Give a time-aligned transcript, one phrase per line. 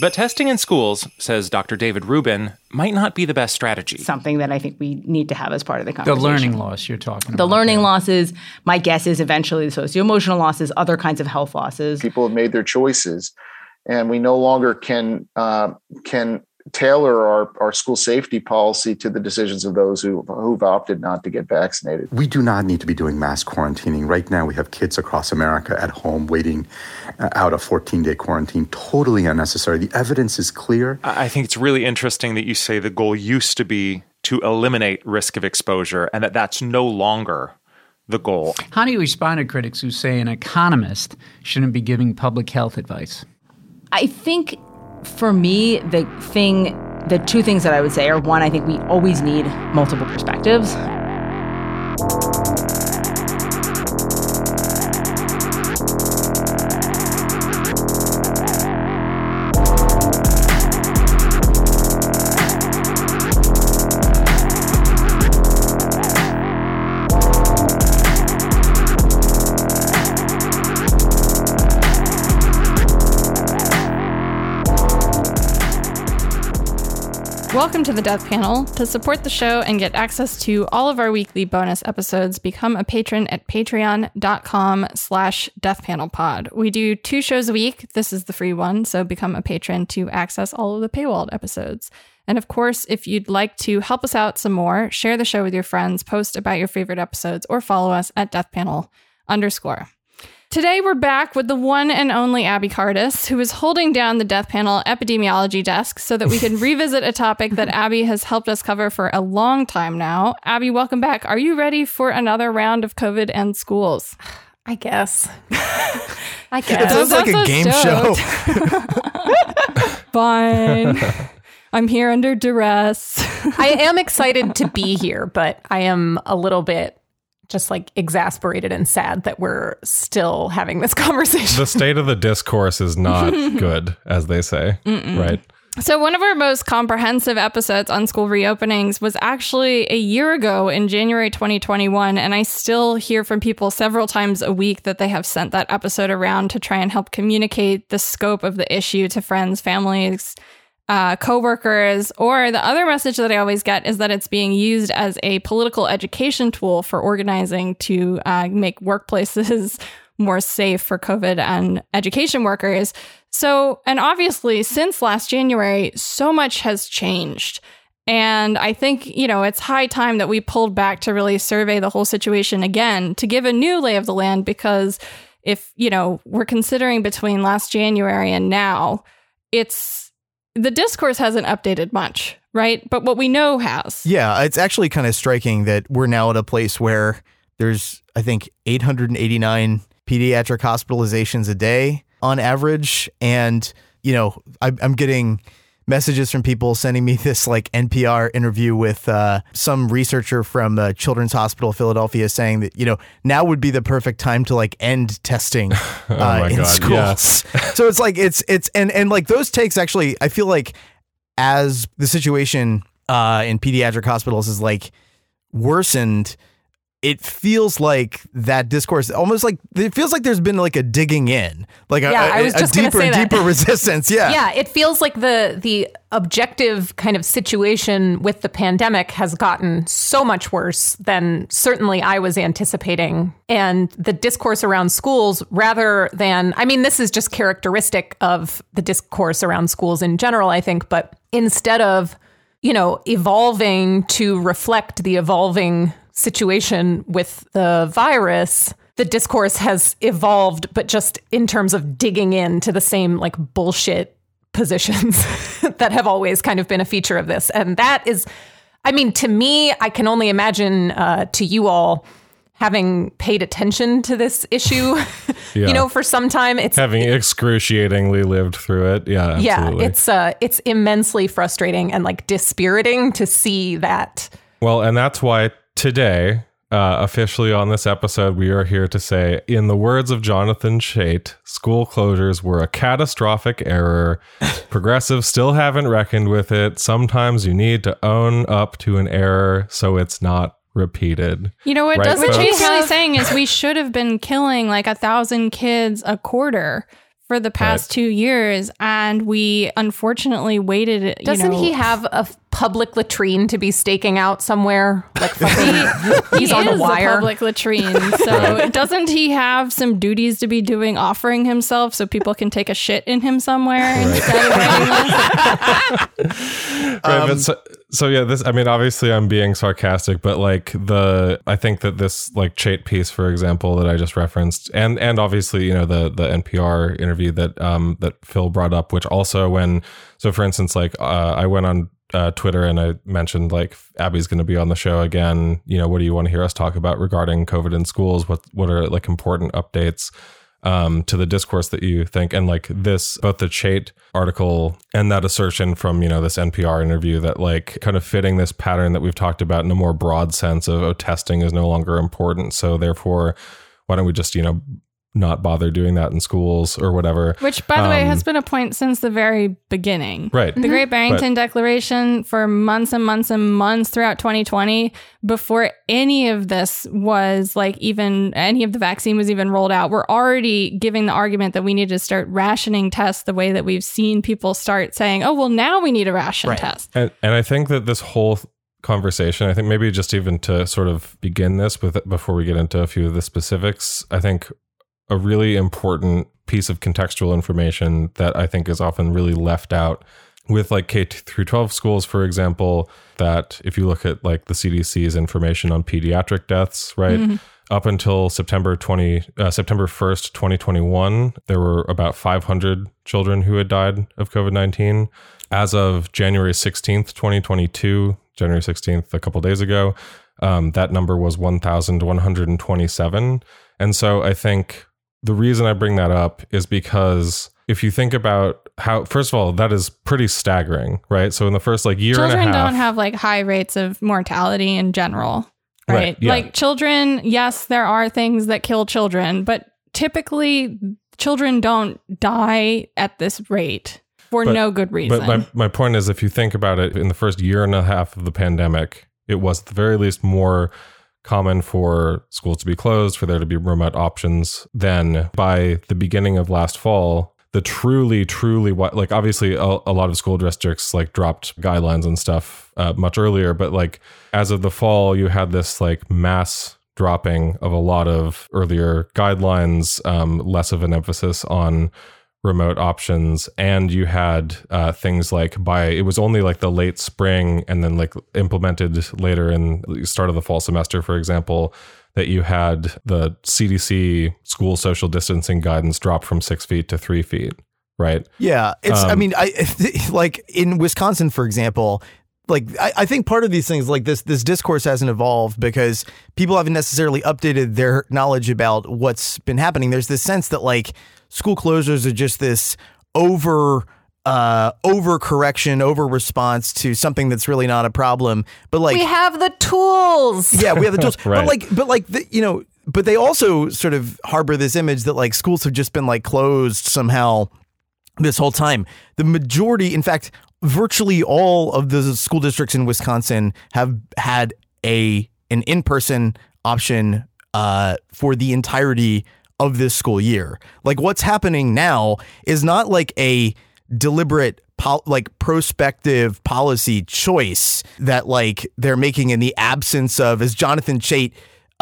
[0.00, 1.76] But testing in schools, says Dr.
[1.76, 3.98] David Rubin, might not be the best strategy.
[3.98, 6.18] Something that I think we need to have as part of the conversation.
[6.18, 7.38] The learning loss you're talking about.
[7.38, 8.32] The learning losses,
[8.64, 12.00] my guess is eventually the socio-emotional losses, other kinds of health losses.
[12.00, 13.32] People have made their choices,
[13.86, 19.20] and we no longer can uh, can tailor our, our school safety policy to the
[19.20, 22.08] decisions of those who who've opted not to get vaccinated.
[22.10, 24.08] We do not need to be doing mass quarantining.
[24.08, 26.66] Right now, we have kids across America at home waiting
[27.18, 28.66] uh, out a 14 day quarantine.
[28.66, 29.78] Totally unnecessary.
[29.78, 31.00] The evidence is clear.
[31.02, 34.40] I I think it's really interesting that you say the goal used to be to
[34.40, 37.52] eliminate risk of exposure and that that's no longer
[38.08, 38.54] the goal.
[38.70, 42.76] How do you respond to critics who say an economist shouldn't be giving public health
[42.76, 43.24] advice?
[43.90, 44.56] I think
[45.04, 46.64] for me, the thing,
[47.08, 50.06] the two things that I would say are one, I think we always need multiple
[50.06, 50.74] perspectives.
[77.74, 78.64] Welcome to the Death Panel.
[78.66, 82.76] To support the show and get access to all of our weekly bonus episodes, become
[82.76, 86.54] a patron at patreon.com slash deathpanelpod.
[86.54, 87.92] We do two shows a week.
[87.94, 91.30] This is the free one, so become a patron to access all of the paywalled
[91.32, 91.90] episodes.
[92.28, 95.42] And of course, if you'd like to help us out some more, share the show
[95.42, 98.88] with your friends, post about your favorite episodes, or follow us at deathpanel
[99.26, 99.88] underscore.
[100.54, 104.24] Today, we're back with the one and only Abby Cartus, who is holding down the
[104.24, 108.48] Death Panel epidemiology desk so that we can revisit a topic that Abby has helped
[108.48, 110.36] us cover for a long time now.
[110.44, 111.24] Abby, welcome back.
[111.26, 114.16] Are you ready for another round of COVID and schools?
[114.64, 115.28] I guess.
[116.52, 116.84] I guess.
[116.84, 118.14] It sounds like a so game show.
[120.12, 121.00] Fine.
[121.72, 123.18] I'm here under duress.
[123.58, 126.96] I am excited to be here, but I am a little bit
[127.48, 131.58] just like exasperated and sad that we're still having this conversation.
[131.58, 134.78] The state of the discourse is not good, as they say.
[134.86, 135.40] Right.
[135.80, 140.68] So, one of our most comprehensive episodes on school reopenings was actually a year ago
[140.68, 142.16] in January 2021.
[142.16, 145.66] And I still hear from people several times a week that they have sent that
[145.72, 150.36] episode around to try and help communicate the scope of the issue to friends, families,
[150.88, 152.12] uh, coworkers.
[152.18, 155.38] Or the other message that I always get is that it's being used as a
[155.40, 159.80] political education tool for organizing to uh, make workplaces
[160.18, 162.92] more safe for COVID and education workers.
[163.30, 167.60] So, and obviously, since last January, so much has changed.
[168.06, 171.80] And I think, you know, it's high time that we pulled back to really survey
[171.80, 174.98] the whole situation again to give a new lay of the land because
[175.42, 179.04] if, you know, we're considering between last January and now,
[179.52, 180.03] it's
[180.54, 182.88] the discourse hasn't updated much, right?
[182.90, 184.04] But what we know has.
[184.06, 187.22] Yeah, it's actually kind of striking that we're now at a place where
[187.58, 193.10] there's, I think, 889 pediatric hospitalizations a day on average.
[193.20, 193.70] And,
[194.02, 195.40] you know, I, I'm getting
[195.86, 200.92] messages from people sending me this like NPR interview with uh, some researcher from uh,
[200.92, 204.76] Children's Hospital Philadelphia saying that, you know, now would be the perfect time to like
[204.80, 205.72] end testing
[206.08, 206.90] uh, my in God, schools.
[206.90, 207.74] yes.
[207.74, 210.74] so it's like, it's, it's, and, and like those takes actually, I feel like
[211.36, 214.92] as the situation uh, in pediatric hospitals is like
[215.52, 216.36] worsened,
[217.04, 221.28] it feels like that discourse almost like it feels like there's been like a digging
[221.28, 223.30] in, like a, Yeah, a- I was a just gonna deeper say that.
[223.30, 224.10] deeper resistance.
[224.10, 224.30] Yeah.
[224.30, 229.86] yeah, it feels like the the objective kind of situation with the pandemic has gotten
[229.86, 233.34] so much worse than certainly I was anticipating.
[233.48, 238.80] And the discourse around schools, rather than, I mean, this is just characteristic of the
[238.82, 242.16] discourse around schools in general, I think, but instead of,
[242.62, 250.72] you know, evolving to reflect the evolving situation with the virus, the discourse has evolved,
[250.72, 254.16] but just in terms of digging into the same like bullshit
[254.52, 255.16] positions
[255.78, 257.50] that have always kind of been a feature of this.
[257.50, 258.24] And that is,
[258.84, 262.06] I mean, to me, I can only imagine uh, to you all
[262.52, 264.94] having paid attention to this issue,
[265.54, 265.66] Yeah.
[265.68, 266.60] you know, for some time.
[266.60, 269.08] It's Having excruciatingly lived through it.
[269.08, 269.38] Yeah.
[269.38, 269.84] yeah, Absolutely.
[269.86, 274.28] it's uh, it's immensely frustrating and like dispiriting to see that.
[274.62, 279.40] Well, and that's why today, uh, officially on this episode, we are here to say,
[279.46, 284.20] in the words of Jonathan Chait, school closures were a catastrophic error.
[284.70, 286.78] Progressives still haven't reckoned with it.
[286.78, 291.52] Sometimes you need to own up to an error so it's not repeated.
[291.64, 292.38] You know what Right, Dustin folks?
[292.38, 296.86] Chait's really saying is we should have been killing like a thousand kids a quarter
[297.34, 301.16] for for the past two years, and we unfortunately waited.
[301.18, 305.04] you Doesn't know- he have a public latrine to be staking out somewhere?
[305.20, 307.14] Like fucking, he's he on the is wire.
[307.14, 307.96] public latrine.
[308.24, 312.68] So doesn't he have some duties to be doing, offering himself so people can take
[312.68, 316.28] a shit in him somewhere instead of writing this?
[316.94, 317.60] right but um, so,
[317.94, 321.98] so yeah this i mean obviously i'm being sarcastic but like the i think that
[321.98, 325.86] this like chait piece for example that i just referenced and and obviously you know
[325.86, 329.80] the the npr interview that um that phil brought up which also when
[330.18, 334.28] so for instance like uh, i went on uh, Twitter and I mentioned like Abby's
[334.28, 335.60] going to be on the show again.
[335.66, 338.28] You know, what do you want to hear us talk about regarding COVID in schools?
[338.28, 340.12] What what are like important updates?
[340.64, 342.32] Um, to the discourse that you think.
[342.32, 346.82] And like this both the chait article and that assertion from you know this npr
[346.82, 349.92] interview that like kind of fitting this pattern that we've talked about in a more
[349.92, 352.54] broad sense of oh, testing is no longer important.
[352.54, 353.36] So therefore
[353.86, 354.60] why don't we just you know
[355.16, 358.34] not bother doing that in schools or whatever Which, by the way, Um, has been
[358.36, 360.30] a point since the very beginning.
[360.32, 364.92] right The Great Barrington Declaration for months and months and months throughout 2020,
[365.24, 369.90] before any of this was like even any of the vaccine was even rolled out,
[369.90, 373.64] we're already giving the argument that we need to start rationing tests the way that
[373.64, 376.58] we've seen people start saying, oh, well, now we need a ration Right.
[376.58, 376.90] test.
[376.94, 378.46] And, and I think that this whole th-
[378.82, 382.56] conversation, I think maybe just even to sort of begin this with before we get
[382.56, 384.50] into a few of the specifics, I think
[385.08, 390.04] a really important piece of contextual information that I think is often really left out
[390.48, 394.54] with like K through 12 schools, for example, that if you look at like the
[394.54, 397.18] CDC's information on pediatric deaths, right?
[397.70, 403.68] Up until September 20, uh, September 1st, 2021, there were about 500 children who had
[403.68, 405.08] died of COVID 19.
[405.50, 409.94] As of January 16th, 2022, January 16th, a couple days ago,
[410.42, 413.42] um, that number was 1,127.
[413.80, 414.84] And so I think
[415.24, 419.38] the reason I bring that up is because if you think about how, first of
[419.38, 421.32] all, that is pretty staggering, right?
[421.32, 423.76] So in the first like year Children and a half, don't have like high rates
[423.76, 425.50] of mortality in general.
[425.88, 426.16] Right, Right.
[426.20, 426.30] yeah.
[426.30, 430.78] Like children, yes, there are things that kill children, but typically
[431.16, 434.00] children don't die at this rate
[434.30, 435.18] for But- no good reason.
[435.18, 437.74] But my, my point is, if you think about it, in the first year and
[437.74, 440.70] a half of the pandemic, it was at the very least more
[441.24, 444.66] common for schools to be closed, for there to be remote options.
[444.72, 449.92] Then by the beginning of last fall, the truly, truly, what like obviously a, a
[449.92, 454.00] lot of school districts like dropped guidelines and stuff uh, much earlier, but like
[454.32, 459.08] as of the fall, you had this like mass dropping of a lot of earlier
[459.14, 461.90] guidelines, um, less of an emphasis on
[462.44, 466.98] remote options and you had uh, things like by it was only like the late
[466.98, 471.74] spring and then like implemented later in the start of the fall semester for example
[472.14, 477.22] that you had the cdc school social distancing guidance drop from six feet to three
[477.22, 477.54] feet
[477.98, 479.02] right Yeah, it's.
[479.02, 479.52] I Um, mean, I
[480.10, 482.02] like in Wisconsin, for example.
[482.46, 486.04] Like I, I think part of these things, like this, this discourse hasn't evolved because
[486.36, 489.88] people haven't necessarily updated their knowledge about what's been happening.
[489.88, 490.92] There's this sense that like
[491.34, 492.76] school closures are just this
[493.14, 493.84] over
[494.26, 499.38] uh overcorrection over response to something that's really not a problem but like we have
[499.38, 500.62] the tools.
[500.62, 501.16] yeah, we have the tools.
[501.24, 501.38] Right.
[501.38, 505.04] But like, but like, the, you know, but they also sort of harbor this image
[505.04, 507.48] that like schools have just been like closed somehow
[508.18, 508.86] this whole time.
[509.16, 510.30] The majority, in fact,
[510.62, 517.24] virtually all of the school districts in Wisconsin have had a an in person option
[517.54, 519.24] uh, for the entirety
[519.60, 520.58] of this school year.
[520.82, 523.54] Like, what's happening now is not like a
[523.96, 530.54] deliberate pol- like prospective policy choice that like they're making in the absence of as
[530.54, 531.32] Jonathan Chait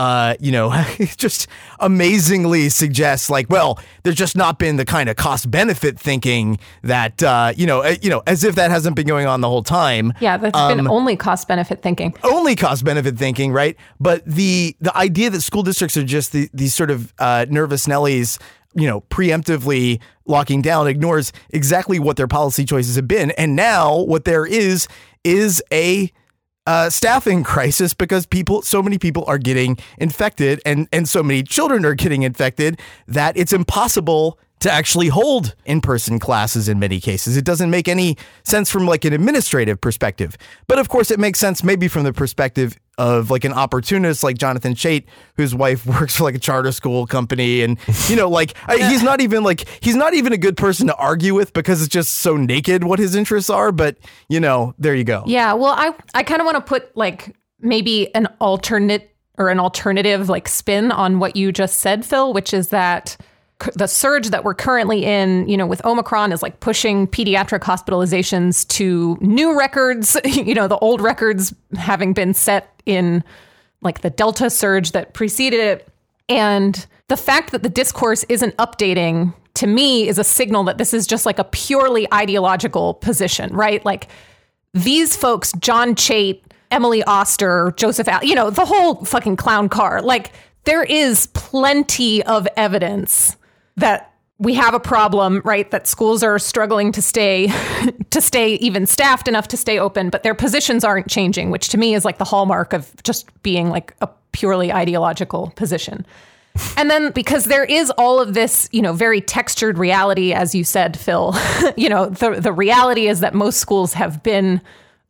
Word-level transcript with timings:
uh 0.02 0.35
you 0.40 0.52
know 0.56 0.66
just 1.16 1.47
amazingly 1.87 2.68
suggests 2.68 3.28
like 3.30 3.49
well 3.50 3.78
there's 4.02 4.16
just 4.16 4.37
not 4.37 4.59
been 4.59 4.76
the 4.76 4.85
kind 4.85 5.09
of 5.09 5.16
cost 5.16 5.50
benefit 5.50 5.99
thinking 5.99 6.59
that 6.82 7.23
uh 7.23 7.52
you 7.56 7.66
know 7.66 7.80
uh, 7.82 7.94
you 8.00 8.11
know 8.11 8.23
as 8.26 8.42
if 8.44 8.54
that 8.54 8.71
hasn't 8.71 8.97
been 8.97 9.06
going 9.06 9.26
on 9.26 9.40
the 9.40 9.49
whole 9.49 9.62
time 9.62 10.12
Yeah, 10.21 10.37
that's 10.38 10.59
been 10.75 10.87
only 10.88 11.16
cost 11.16 11.47
benefit 11.49 11.82
thinking. 11.82 12.14
only 12.25 12.54
cost 12.56 12.85
benefit 12.85 13.16
thinking, 13.18 13.52
right? 13.52 13.76
But 14.00 14.25
the 14.26 14.76
the 14.80 14.97
idea 14.97 15.28
that 15.30 15.40
school 15.42 15.62
districts 15.62 15.97
are 15.97 16.04
just 16.04 16.32
the, 16.32 16.49
these 16.54 16.75
sort 16.75 16.90
of 16.90 17.12
uh, 17.18 17.47
nervous 17.49 17.87
Nellies, 17.87 18.40
you 18.75 18.87
know, 18.87 19.02
preemptively 19.02 20.00
locking 20.26 20.62
down 20.62 20.87
ignores 20.87 21.32
exactly 21.50 21.99
what 21.99 22.16
their 22.16 22.28
policy 22.28 22.64
choices 22.64 22.97
have 22.97 23.09
been. 23.09 23.30
And 23.32 23.54
now 23.56 23.99
what 23.99 24.25
there 24.25 24.47
is 24.47 24.88
is 25.25 25.62
a 25.73 26.11
uh, 26.66 26.90
staffing 26.90 27.42
crisis 27.52 27.95
because 27.95 28.26
people, 28.26 28.62
so 28.62 28.83
many 28.83 28.99
people 28.99 29.25
are 29.26 29.38
getting 29.38 29.78
infected, 29.99 30.61
and 30.64 30.88
and 30.92 31.09
so 31.09 31.23
many 31.23 31.42
children 31.42 31.85
are 31.85 31.95
getting 31.95 32.23
infected 32.23 32.81
that 33.07 33.37
it's 33.37 33.52
impossible 33.52 34.38
to 34.62 34.71
actually 34.71 35.09
hold 35.09 35.57
in-person 35.64 36.21
classes 36.21 36.69
in 36.69 36.78
many 36.78 37.00
cases. 37.00 37.37
It 37.37 37.45
doesn't 37.45 37.71
make 37.71 37.88
any 37.88 38.16
sense 38.45 38.71
from 38.71 38.87
like 38.87 39.04
an 39.04 39.12
administrative 39.12 39.81
perspective. 39.81 40.37
But 40.69 40.78
of 40.78 40.88
course 40.88 41.11
it 41.11 41.19
makes 41.19 41.40
sense 41.40 41.64
maybe 41.64 41.88
from 41.88 42.04
the 42.04 42.12
perspective 42.12 42.78
of 42.97 43.28
like 43.28 43.45
an 43.45 43.52
opportunist 43.52 44.23
like 44.23 44.38
Jonathan 44.38 44.75
Chait 44.75 45.07
whose 45.37 45.52
wife 45.52 45.85
works 46.00 46.16
for 46.16 46.23
like 46.23 46.37
a 46.37 46.38
charter 46.38 46.71
school 46.71 47.07
company 47.07 47.62
and 47.62 47.78
you 48.09 48.14
know 48.14 48.28
like 48.28 48.54
I, 48.69 48.88
he's 48.88 49.02
not 49.02 49.21
even 49.21 49.42
like 49.42 49.66
he's 49.81 49.97
not 49.97 50.14
even 50.14 50.33
a 50.33 50.38
good 50.38 50.57
person 50.57 50.87
to 50.87 50.95
argue 50.95 51.35
with 51.35 51.52
because 51.52 51.83
it's 51.83 51.92
just 51.92 52.14
so 52.16 52.37
naked 52.37 52.85
what 52.85 53.00
his 53.00 53.16
interests 53.16 53.50
are, 53.50 53.73
but 53.73 53.97
you 54.28 54.38
know, 54.38 54.75
there 54.78 54.95
you 54.95 55.04
go. 55.04 55.25
Yeah, 55.26 55.54
well, 55.54 55.75
I 55.76 55.95
I 56.14 56.23
kind 56.23 56.40
of 56.40 56.45
want 56.45 56.57
to 56.57 56.62
put 56.62 56.97
like 56.97 57.35
maybe 57.59 58.14
an 58.14 58.28
alternate 58.40 59.11
or 59.38 59.49
an 59.49 59.59
alternative 59.59 60.28
like 60.28 60.47
spin 60.47 60.92
on 60.92 61.19
what 61.19 61.35
you 61.35 61.50
just 61.50 61.81
said, 61.81 62.04
Phil, 62.04 62.33
which 62.33 62.54
is 62.54 62.69
that 62.69 63.16
the 63.75 63.87
surge 63.87 64.31
that 64.31 64.45
we're 64.45 64.54
currently 64.54 65.04
in, 65.04 65.49
you 65.49 65.57
know, 65.57 65.66
with 65.66 65.85
Omicron 65.85 66.33
is 66.33 66.42
like 66.42 66.61
pushing 66.61 67.07
pediatric 67.07 67.61
hospitalizations 67.61 68.66
to 68.69 69.19
new 69.21 69.57
records, 69.57 70.16
you 70.25 70.54
know, 70.54 70.69
the 70.69 70.78
old 70.78 71.00
records 71.00 71.54
having 71.76 72.12
been 72.12 72.35
set 72.35 72.81
in 72.87 73.23
like 73.81 74.00
the 74.00 74.11
Delta 74.11 74.50
surge 74.50 74.92
that 74.92 75.14
preceded 75.14 75.61
it. 75.61 75.88
And 76.28 76.87
the 77.09 77.16
fact 77.16 77.52
that 77.52 77.62
the 77.62 77.69
discourse 77.69 78.25
isn't 78.28 78.57
updating 78.57 79.35
to 79.54 79.66
me 79.66 80.09
is 80.09 80.19
a 80.19 80.25
signal 80.25 80.64
that 80.64 80.78
this 80.78 80.95
is 80.95 81.07
just 81.07 81.26
like 81.26 81.38
a 81.38 81.45
purely 81.45 82.11
ideological 82.12 82.95
position, 82.95 83.54
right? 83.54 83.85
Like 83.85 84.09
these 84.73 85.16
folks, 85.16 85.52
John 85.59 85.95
Chait, 85.95 86.42
Emily 86.71 87.02
Oster, 87.02 87.75
Joseph, 87.76 88.09
Al- 88.09 88.25
you 88.25 88.35
know, 88.35 88.50
the 88.50 88.64
whole 88.64 89.04
fucking 89.04 89.37
clown 89.37 89.69
car, 89.69 90.00
like 90.00 90.33
there 90.64 90.85
is 90.85 91.26
plenty 91.35 92.23
of 92.23 92.49
evidence 92.57 93.37
that 93.76 94.12
we 94.38 94.55
have 94.55 94.75
a 94.75 94.81
problem, 94.81 95.41
right? 95.45 95.71
That 95.71 95.87
schools 95.87 96.23
are 96.23 96.38
struggling 96.38 96.91
to 96.93 97.02
stay 97.02 97.49
to 98.11 98.21
stay 98.21 98.55
even 98.57 98.87
staffed 98.87 99.29
enough 99.29 99.49
to 99.49 99.57
stay 99.57 99.79
open, 99.79 100.11
but 100.11 100.23
their 100.23 100.35
positions 100.35 100.85
aren't 100.85 101.09
changing, 101.09 101.50
which 101.50 101.69
to 101.71 101.79
me 101.79 101.95
is 101.95 102.05
like 102.05 102.19
the 102.19 102.25
hallmark 102.25 102.73
of 102.73 102.91
just 103.05 103.31
being 103.43 103.71
like 103.71 103.95
a 104.00 104.09
purely 104.33 104.73
ideological 104.73 105.52
position. 105.55 106.05
and 106.76 106.91
then 106.91 107.12
because 107.12 107.47
there 107.47 107.64
is 107.64 107.91
all 107.93 108.21
of 108.21 108.35
this, 108.35 108.69
you 108.73 108.83
know, 108.83 108.93
very 108.93 109.21
textured 109.21 109.79
reality, 109.79 110.33
as 110.33 110.55
you 110.55 110.64
said, 110.64 110.99
Phil, 110.99 111.35
you 111.76 111.88
know, 111.88 112.07
the 112.07 112.41
the 112.41 112.52
reality 112.52 113.07
is 113.07 113.21
that 113.21 113.35
most 113.35 113.59
schools 113.59 113.95
have 113.95 114.23
been 114.23 114.61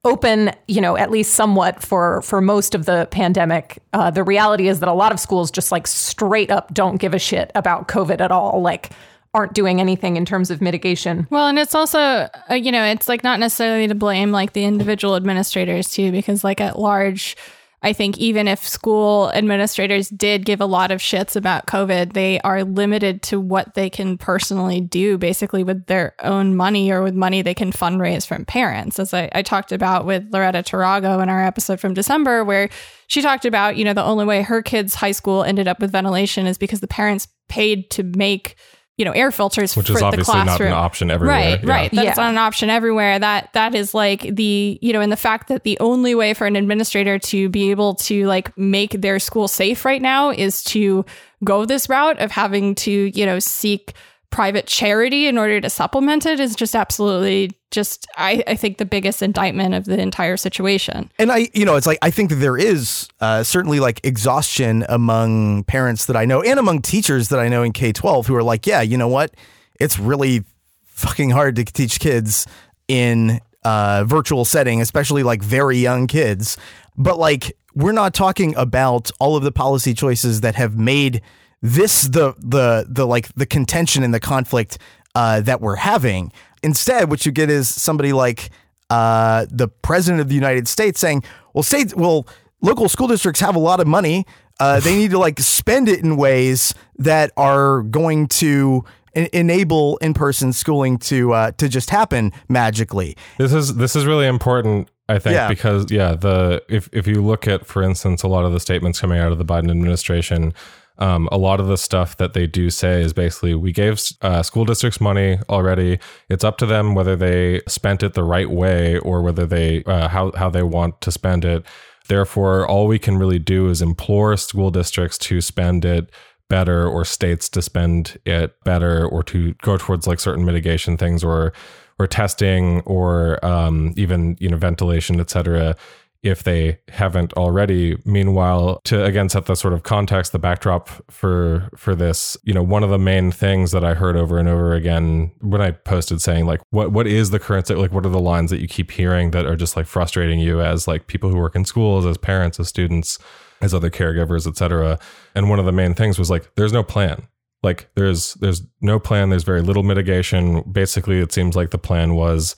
open, 0.05 0.51
you 0.67 0.81
know, 0.81 0.97
at 0.97 1.11
least 1.11 1.35
somewhat 1.35 1.83
for 1.83 2.23
for 2.23 2.41
most 2.41 2.75
of 2.75 2.87
the 2.87 3.07
pandemic. 3.11 3.79
Uh, 3.93 4.11
the 4.11 4.25
reality 4.25 4.69
is 4.69 4.81
that 4.81 4.89
a 4.89 4.93
lot 4.93 5.13
of 5.13 5.21
schools 5.21 5.51
just 5.51 5.71
like 5.71 5.87
straight 5.87 6.51
up 6.51 6.75
don't 6.75 6.97
give 6.97 7.15
a 7.15 7.19
shit 7.19 7.53
about 7.55 7.89
COVID 7.89 8.21
at 8.21 8.33
all. 8.33 8.61
Like 8.61 8.91
aren't 9.35 9.55
doing 9.55 9.81
anything 9.81 10.17
in 10.17 10.25
terms 10.27 10.51
of 10.51 10.61
mitigation. 10.61 11.27
Well, 11.31 11.49
and 11.49 11.59
it's 11.59 11.75
also, 11.75 11.99
uh, 11.99 12.55
you 12.55 12.71
know, 12.71 12.85
it's 12.85 13.09
like 13.09 13.25
not 13.25 13.41
necessarily 13.41 13.89
to 13.89 13.95
blame 13.95 14.31
like 14.31 14.53
the 14.53 14.65
individual 14.65 15.17
administrators 15.17 15.91
too, 15.91 16.13
because 16.13 16.45
like 16.45 16.61
at 16.61 16.79
large, 16.79 17.37
I 17.85 17.93
think 17.93 18.17
even 18.19 18.47
if 18.47 18.67
school 18.67 19.31
administrators 19.35 20.09
did 20.09 20.45
give 20.45 20.61
a 20.61 20.67
lot 20.67 20.93
of 20.93 21.01
shits 21.01 21.35
about 21.35 21.67
COVID, 21.67 22.13
they 22.13 22.41
are 22.41 22.63
limited 22.63 23.23
to 23.23 23.41
what 23.41 23.75
they 23.75 23.91
can 23.91 24.17
personally 24.19 24.81
do 24.81 25.19
basically 25.19 25.65
with 25.65 25.87
their 25.87 26.15
own 26.21 26.55
money 26.55 26.93
or 26.93 27.03
with 27.03 27.15
money 27.15 27.43
they 27.43 27.55
can 27.55 27.73
fundraise 27.73 28.25
from 28.25 28.45
parents. 28.45 29.01
As 29.01 29.13
I, 29.13 29.29
I 29.33 29.43
talked 29.43 29.73
about 29.73 30.07
with 30.07 30.29
Loretta 30.33 30.63
Tarago 30.63 31.21
in 31.23 31.29
our 31.29 31.45
episode 31.45 31.81
from 31.81 31.95
December, 31.95 32.45
where 32.45 32.69
she 33.09 33.21
talked 33.21 33.45
about, 33.45 33.77
you 33.77 33.85
know, 33.85 33.95
the 33.95 34.05
only 34.05 34.25
way 34.25 34.43
her 34.43 34.63
kids' 34.63 34.95
high 34.95 35.13
school 35.13 35.43
ended 35.43 35.67
up 35.67 35.81
with 35.81 35.91
ventilation 35.91 36.47
is 36.47 36.59
because 36.59 36.81
the 36.81 36.89
parents 36.89 37.27
paid 37.49 37.91
to 37.91 38.05
make 38.05 38.57
you 38.99 39.05
know 39.07 39.13
air 39.13 39.31
filters 39.31 39.75
which 39.75 39.87
for 39.87 39.95
is 39.95 39.99
the 40.01 40.05
obviously 40.05 40.35
not 40.35 40.47
classroom. 40.47 40.69
an 40.69 40.75
option 40.75 41.11
everywhere. 41.11 41.37
Right, 41.37 41.65
Yeah. 41.65 41.71
right. 41.71 41.91
That's 41.93 42.05
Yeah. 42.05 42.15
not 42.25 42.31
an 42.31 42.39
option 42.39 42.69
everywhere. 42.71 43.19
That 43.19 43.49
that 43.55 43.75
is 43.75 43.95
like 43.95 44.23
the 44.35 44.79
you 44.83 44.93
know, 44.93 45.01
and 45.01 45.11
the 45.11 45.17
fact 45.17 45.49
that 45.49 45.65
the 45.65 45.79
only 45.81 46.15
way 46.15 46.35
for 46.35 46.47
an 46.47 46.57
administrator 46.57 47.19
to 47.19 47.49
be 47.49 47.71
able 47.71 47.95
to 47.97 48.27
like 48.27 48.57
make 48.59 48.93
their 49.01 49.19
school 49.19 49.49
safe 49.49 49.85
right 49.85 50.03
now 50.03 50.31
is 50.31 50.63
to 50.65 51.05
go 51.43 51.65
this 51.65 51.89
route 51.89 52.19
of 52.21 52.31
having 52.31 52.75
to 52.77 53.11
you 53.15 53.25
know 53.27 53.39
seek 53.39 53.95
private 54.33 54.67
charity 54.67 55.29
in 55.29 55.39
order 55.39 55.61
to 55.61 55.71
supplement 55.71 56.27
it 56.27 56.41
is 56.41 56.57
just 56.57 56.75
absolutely 56.75 57.53
just 57.71 58.07
I, 58.17 58.43
I 58.47 58.57
think 58.57 58.79
the 58.79 58.85
biggest 58.85 59.23
indictment 59.23 59.75
of 59.75 59.85
the 59.85 60.01
entire 60.01 60.37
situation. 60.37 61.11
And 61.19 61.31
I, 61.31 61.49
you 61.55 61.65
know, 61.65 61.77
it's 61.77 61.87
like 61.87 61.99
I 62.03 62.11
think 62.11 62.31
that 62.31 62.37
there 62.37 62.57
is 62.57 63.09
uh, 63.21 63.45
certainly 63.45 63.79
like 63.79 64.01
exhaustion 64.05 64.85
among 64.89 65.65
parents 65.65 66.07
that 66.07 66.17
I 66.17 66.25
know 66.25 66.43
and 66.43 66.59
among 66.59 66.83
teachers 66.83 67.29
that 67.29 67.39
I 67.39 67.49
know 67.49 67.63
in 67.63 67.73
K 67.73 67.93
12 67.93 68.27
who 68.27 68.35
are 68.35 68.43
like, 68.43 68.67
yeah, 68.67 68.81
you 68.81 68.97
know 68.97 69.09
what? 69.09 69.35
It's 69.79 69.99
really 69.99 70.45
fucking 70.85 71.31
hard 71.31 71.57
to 71.57 71.65
teach 71.65 72.01
kids 72.01 72.47
in 72.89 73.41
uh, 73.65 74.05
virtual 74.05 74.45
setting, 74.45 74.81
especially 74.81 75.23
like 75.23 75.43
very 75.43 75.79
young 75.79 76.07
kids. 76.07 76.57
But 76.97 77.19
like, 77.19 77.57
we're 77.75 77.93
not 77.93 78.13
talking 78.13 78.55
about 78.57 79.11
all 79.19 79.37
of 79.37 79.45
the 79.45 79.53
policy 79.53 79.95
choices 79.95 80.43
that 80.43 80.55
have 80.57 80.77
made 80.77 81.23
this 81.63 82.03
the 82.03 82.35
the 82.39 82.87
the 82.89 83.07
like 83.07 83.33
the 83.35 83.47
contention 83.47 84.03
and 84.03 84.13
the 84.13 84.21
conflict 84.21 84.79
uh, 85.15 85.41
that 85.43 85.61
we're 85.61 85.77
having. 85.77 86.33
Instead, 86.63 87.11
what 87.11 87.25
you 87.27 87.33
get 87.33 87.51
is 87.51 87.69
somebody 87.69 88.13
like 88.13 88.51
uh, 88.91 89.47
the 89.51 89.69
president 89.69 90.21
of 90.21 90.29
the 90.29 90.35
United 90.35 90.69
States 90.69 91.01
saying, 91.01 91.23
"Well, 91.55 91.63
states, 91.63 91.95
well, 91.95 92.27
local 92.61 92.89
school 92.89 93.09
districts 93.09 93.41
have 93.41 93.55
a 93.57 93.61
lot 93.61 93.81
of 93.81 93.87
money. 93.87 94.27
Uh, 94.61 94.81
they 94.85 94.97
need 94.97 95.11
to 95.13 95.19
like 95.19 95.39
spend 95.41 95.89
it 95.89 96.01
in 96.01 96.17
ways 96.17 96.75
that 96.99 97.33
are 97.37 97.83
going 97.83 98.27
to." 98.29 98.85
en- 99.15 99.29
Enable 99.35 99.99
in-person 99.99 100.53
schooling 100.55 100.97
to 100.99 101.33
uh, 101.35 101.51
to 101.59 101.69
just 101.69 101.91
happen 101.91 102.33
magically. 102.49 103.15
This 103.39 103.53
is 103.53 103.75
this 103.77 103.95
is 103.95 104.07
really 104.07 104.27
important, 104.27 104.89
I 105.09 105.19
think, 105.19 105.35
Yeah. 105.35 105.49
because 105.49 105.91
yeah, 105.91 106.15
the 106.15 106.63
if 106.69 106.89
if 106.95 107.07
you 107.07 107.23
look 107.23 107.47
at, 107.47 107.67
for 107.67 107.83
instance, 107.83 108.23
a 108.23 108.29
lot 108.29 108.47
of 108.47 108.53
the 108.53 108.61
statements 108.61 108.99
coming 109.01 109.19
out 109.19 109.31
of 109.31 109.37
the 109.37 109.45
Biden 109.45 109.71
administration, 109.71 110.55
um, 111.03 111.29
a 111.33 111.37
lot 111.37 111.59
of 111.59 111.67
the 111.67 111.77
stuff 111.77 112.17
that 112.19 112.33
they 112.33 112.47
do 112.47 112.71
say 112.71 113.03
is 113.03 113.13
basically 113.13 113.57
we 113.57 113.73
gave 113.73 114.01
uh, 114.21 114.41
school 114.45 114.65
districts 114.65 115.01
money 115.01 115.41
already. 115.49 115.99
It's 116.29 116.45
up 116.45 116.59
to 116.59 116.67
them 116.67 116.95
whether 116.95 117.17
they 117.17 117.61
spent 117.67 118.05
it 118.05 118.15
the 118.15 118.23
right 118.23 118.49
way 118.49 118.99
or 118.99 119.21
whether 119.21 119.45
they 119.45 119.83
uh, 119.83 120.07
how 120.07 120.31
how 120.37 120.49
they 120.49 120.63
want 120.63 121.01
to 121.01 121.11
spend 121.11 121.45
it. 121.45 121.67
Therefore, 122.07 122.69
all 122.69 122.87
we 122.87 123.01
can 123.01 123.19
really 123.19 123.41
do 123.41 123.69
is 123.69 123.83
implore 123.83 124.37
school 124.37 124.71
districts 124.71 125.19
to 125.19 125.41
spend 125.41 125.85
it 125.85 126.09
better 126.49 126.87
or 126.87 127.05
states 127.05 127.49
to 127.49 127.63
spend 127.63 128.21
it 128.25 128.55
better 128.63 129.05
or 129.05 129.25
to 129.25 129.55
go 129.55 129.77
towards 129.77 130.07
like 130.07 130.21
certain 130.21 130.45
mitigation 130.45 130.97
things 130.97 131.25
or 131.25 131.53
or 131.99 132.07
testing 132.07 132.81
or 132.81 133.45
um, 133.45 133.93
even 133.97 134.37
you 134.39 134.49
know 134.49 134.57
ventilation 134.57 135.19
et 135.19 135.31
cetera 135.31 135.75
if 136.23 136.43
they 136.43 136.79
haven't 136.89 137.33
already. 137.35 137.97
Meanwhile 138.05 138.81
to 138.85 139.05
again 139.05 139.29
set 139.29 139.47
the 139.47 139.55
sort 139.55 139.75
of 139.75 139.83
context 139.83 140.33
the 140.33 140.39
backdrop 140.39 140.89
for 141.11 141.71
for 141.77 141.95
this 141.95 142.37
you 142.45 142.55
know 142.55 142.63
one 142.63 142.83
of 142.83 142.91
the 142.91 142.99
main 142.99 143.31
things 143.31 143.73
that 143.73 143.85
i 143.85 143.95
heard 143.95 144.17
over 144.17 144.39
and 144.39 144.49
over 144.49 144.75
again 144.75 145.31
when 145.41 145.61
i 145.61 145.71
posted 145.71 146.21
saying 146.21 146.47
like 146.47 146.61
what 146.71 146.93
what 146.93 147.07
is 147.07 147.31
the 147.31 147.39
current 147.39 147.67
state 147.67 147.79
like 147.79 147.93
what 147.93 148.07
are 148.07 148.11
the 148.11 148.21
lines 148.21 148.51
that 148.51 148.61
you 148.61 148.69
keep 148.69 148.91
hearing 148.91 149.31
that 149.33 149.47
are 149.47 149.57
just 149.57 149.77
like 149.77 149.87
frustrating 149.87 150.39
you 150.39 150.61
as 150.61 150.87
like 150.87 151.07
people 151.07 151.31
who 151.31 151.37
work 151.37 151.55
in 151.55 151.65
schools 151.65 152.07
as 152.07 152.17
parents 152.19 152.59
as 152.61 152.69
students 152.69 153.19
as 153.63 153.73
other 153.73 153.91
caregivers 153.91 154.47
etc. 154.47 154.99
and 155.35 155.49
one 155.49 155.59
of 155.59 155.65
the 155.65 155.73
main 155.73 155.95
things 155.95 156.19
was 156.19 156.31
like 156.31 156.55
there's 156.57 156.73
no 156.73 156.83
plan. 156.83 157.27
Like 157.63 157.89
there's 157.95 158.35
there's 158.35 158.63
no 158.81 158.99
plan. 158.99 159.31
There's 159.31 159.45
very 159.45 159.63
little 159.63 159.85
mitigation. 159.85 160.63
Basically 160.71 161.21
it 161.21 161.33
seems 161.33 161.55
like 161.55 161.71
the 161.71 161.79
plan 161.79 162.15
was 162.15 162.57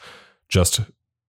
just 0.48 0.80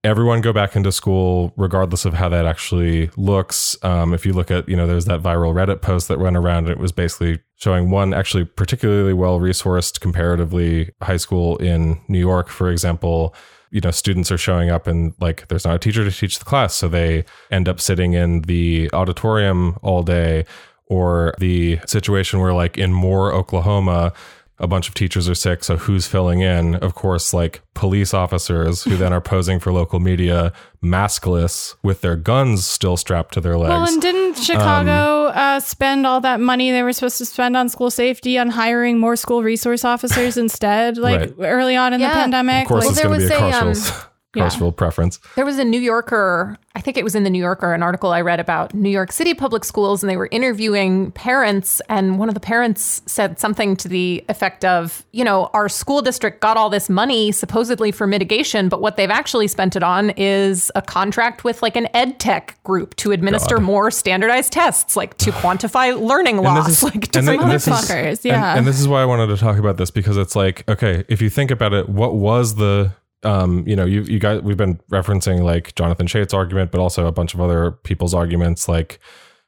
everyone 0.06 0.40
go 0.40 0.54
back 0.54 0.76
into 0.76 0.92
school 0.92 1.52
regardless 1.58 2.06
of 2.06 2.14
how 2.14 2.30
that 2.30 2.46
actually 2.46 3.10
looks. 3.18 3.76
Um, 3.84 4.14
if 4.14 4.26
you 4.26 4.34
look 4.34 4.52
at 4.52 4.70
you 4.70 4.76
know 4.76 4.86
there's 4.86 5.06
that 5.06 5.22
viral 5.22 5.54
reddit 5.54 5.82
post 5.82 6.08
that 6.08 6.20
went 6.20 6.38
around 6.38 6.66
and 6.66 6.70
it 6.70 6.78
was 6.78 6.92
basically 6.92 7.40
showing 7.56 7.90
one 7.90 8.14
actually 8.14 8.46
particularly 8.46 9.14
well 9.14 9.40
resourced 9.40 10.00
comparatively 10.00 10.92
high 11.02 11.18
school 11.18 11.58
in 11.58 12.00
new 12.08 12.20
york 12.20 12.50
for 12.50 12.70
example. 12.70 13.36
You 13.72 13.82
know 13.82 13.92
students 13.92 14.32
are 14.32 14.38
showing 14.38 14.70
up 14.70 14.86
and 14.88 15.14
like 15.20 15.48
there's 15.48 15.66
not 15.66 15.76
a 15.76 15.80
teacher 15.80 16.04
to 16.04 16.12
teach 16.12 16.40
the 16.40 16.46
class 16.46 16.76
so 16.76 16.88
they 16.88 17.26
end 17.52 17.68
up 17.68 17.82
sitting 17.82 18.14
in 18.14 18.42
the 18.42 18.90
auditorium 18.94 19.78
all 19.82 20.04
day. 20.04 20.46
Or 20.88 21.34
the 21.40 21.80
situation 21.88 22.40
where 22.40 22.54
like 22.54 22.78
in 22.78 22.94
Moore, 22.94 23.34
Oklahoma, 23.34 24.14
a 24.58 24.68
bunch 24.68 24.88
of 24.88 24.94
teachers 24.94 25.28
are 25.28 25.36
sick, 25.36 25.64
so 25.64 25.76
who's 25.78 26.08
filling 26.08 26.42
in? 26.42 26.76
Of 26.76 26.96
course, 26.96 27.34
like 27.34 27.62
police 27.74 28.14
officers 28.14 28.84
who 28.84 28.96
then 28.96 29.12
are 29.12 29.20
posing 29.22 29.60
for 29.60 29.74
local 29.74 30.00
media, 30.00 30.54
maskless 30.84 31.76
with 31.84 32.02
their 32.02 32.16
guns 32.16 32.66
still 32.66 32.96
strapped 32.98 33.34
to 33.34 33.42
their 33.42 33.58
legs. 33.58 33.70
Well, 33.70 33.88
and 33.88 34.02
didn't 34.02 34.36
Chicago 34.36 35.26
uh, 35.28 35.60
spend 35.60 36.06
all 36.08 36.22
that 36.22 36.40
money 36.40 36.72
they 36.72 36.84
were 36.84 36.94
supposed 36.94 37.18
to 37.18 37.26
spend 37.26 37.58
on 37.58 37.68
school 37.70 37.92
safety 37.92 38.38
on 38.38 38.50
hiring 38.50 38.98
more 38.98 39.16
school 39.16 39.44
resource 39.44 39.84
officers 39.84 40.38
instead, 40.38 40.98
like 40.98 41.20
Right. 41.20 41.34
early 41.40 41.76
on 41.76 41.94
in 41.94 42.00
Yeah. 42.00 42.10
the 42.10 42.14
pandemic? 42.16 42.62
of 42.64 42.68
course, 42.70 42.84
Like, 42.86 42.92
it's 42.92 43.02
there 43.02 43.10
going 43.10 43.22
to 43.22 43.28
be 43.28 43.34
a 43.34 43.66
was 43.66 43.90
a, 43.90 43.94
um, 43.94 44.00
cultural, 44.42 44.72
cultural 44.72 44.72
preference. 44.72 45.20
There 45.36 45.46
was 45.46 45.58
a 45.60 45.64
New 45.64 45.80
Yorker, 45.80 46.58
I 46.76 46.82
think 46.82 46.98
it 46.98 47.04
was 47.04 47.16
in 47.16 47.24
the 47.24 47.30
New 47.30 47.40
Yorker, 47.40 47.74
an 47.74 47.84
article 47.84 48.12
I 48.12 48.22
read 48.22 48.40
about 48.40 48.74
New 48.74 48.90
York 48.90 49.12
City 49.12 49.34
public 49.34 49.64
schools, 49.64 50.04
and 50.04 50.10
they 50.10 50.18
were 50.18 50.30
interviewing 50.32 51.12
parents. 51.12 51.82
And 51.90 52.20
one 52.20 52.28
of 52.28 52.34
the 52.34 52.42
parents 52.42 53.02
said 53.06 53.40
something 53.40 53.76
to 53.78 53.88
the 53.88 54.24
effect 54.30 54.66
of, 54.66 55.06
you 55.12 55.24
know, 55.24 55.50
our 55.54 55.70
school 55.70 56.02
district 56.02 56.42
got 56.42 56.58
all 56.58 56.70
this 56.70 56.90
money 56.90 57.32
supposedly 57.32 57.92
for 57.92 58.08
mitigation, 58.08 58.70
but 58.70 58.82
what 58.82 58.98
they've 58.98 59.10
actually 59.10 59.48
spent 59.48 59.76
it 59.76 59.84
on 59.84 60.12
is 60.12 60.72
a 60.76 60.82
contract 60.82 61.44
with 61.44 61.62
like 61.62 61.76
an 61.76 61.88
ed 61.94 62.20
tech 62.20 62.62
group 62.64 62.96
to 62.98 63.12
administer 63.12 63.56
God. 63.56 63.64
more 63.64 63.92
standardized 63.92 64.52
tests, 64.52 64.96
like 64.96 65.18
to 65.18 65.32
quantify 65.42 66.00
learning 66.00 66.38
loss. 66.38 66.70
is- 66.70 66.84
like 66.84 67.12
to 67.12 67.22
some 67.24 67.40
is- 67.50 68.26
and- 68.26 68.26
yeah. 68.26 68.58
And, 68.58 68.66
this 68.68 68.80
is 68.80 68.88
why 68.88 69.02
I 69.02 69.06
wanted 69.06 69.28
to 69.28 69.38
talk 69.38 69.58
about 69.58 69.78
this 69.78 69.92
because 69.92 70.18
it's 70.18 70.36
like, 70.36 70.68
okay, 70.68 71.04
if 71.08 71.22
you 71.22 71.30
think 71.30 71.52
about 71.52 71.74
it, 71.74 71.88
what 71.88 72.16
was 72.16 72.56
the, 72.56 72.92
um, 73.26 73.68
you 73.68 73.76
know, 73.76 73.86
you 73.86 74.04
you 74.04 74.20
guys, 74.20 74.42
we've 74.42 74.58
been 74.58 74.78
referencing 74.92 75.42
like 75.44 75.76
Jonathan 75.76 76.08
Chait's 76.08 76.34
argument, 76.34 76.72
but 76.72 76.80
also 76.80 77.08
a 77.08 77.12
bunch 77.12 77.34
of 77.34 77.42
other 77.42 77.72
people's 77.72 78.14
arguments, 78.14 78.68
like 78.68 79.00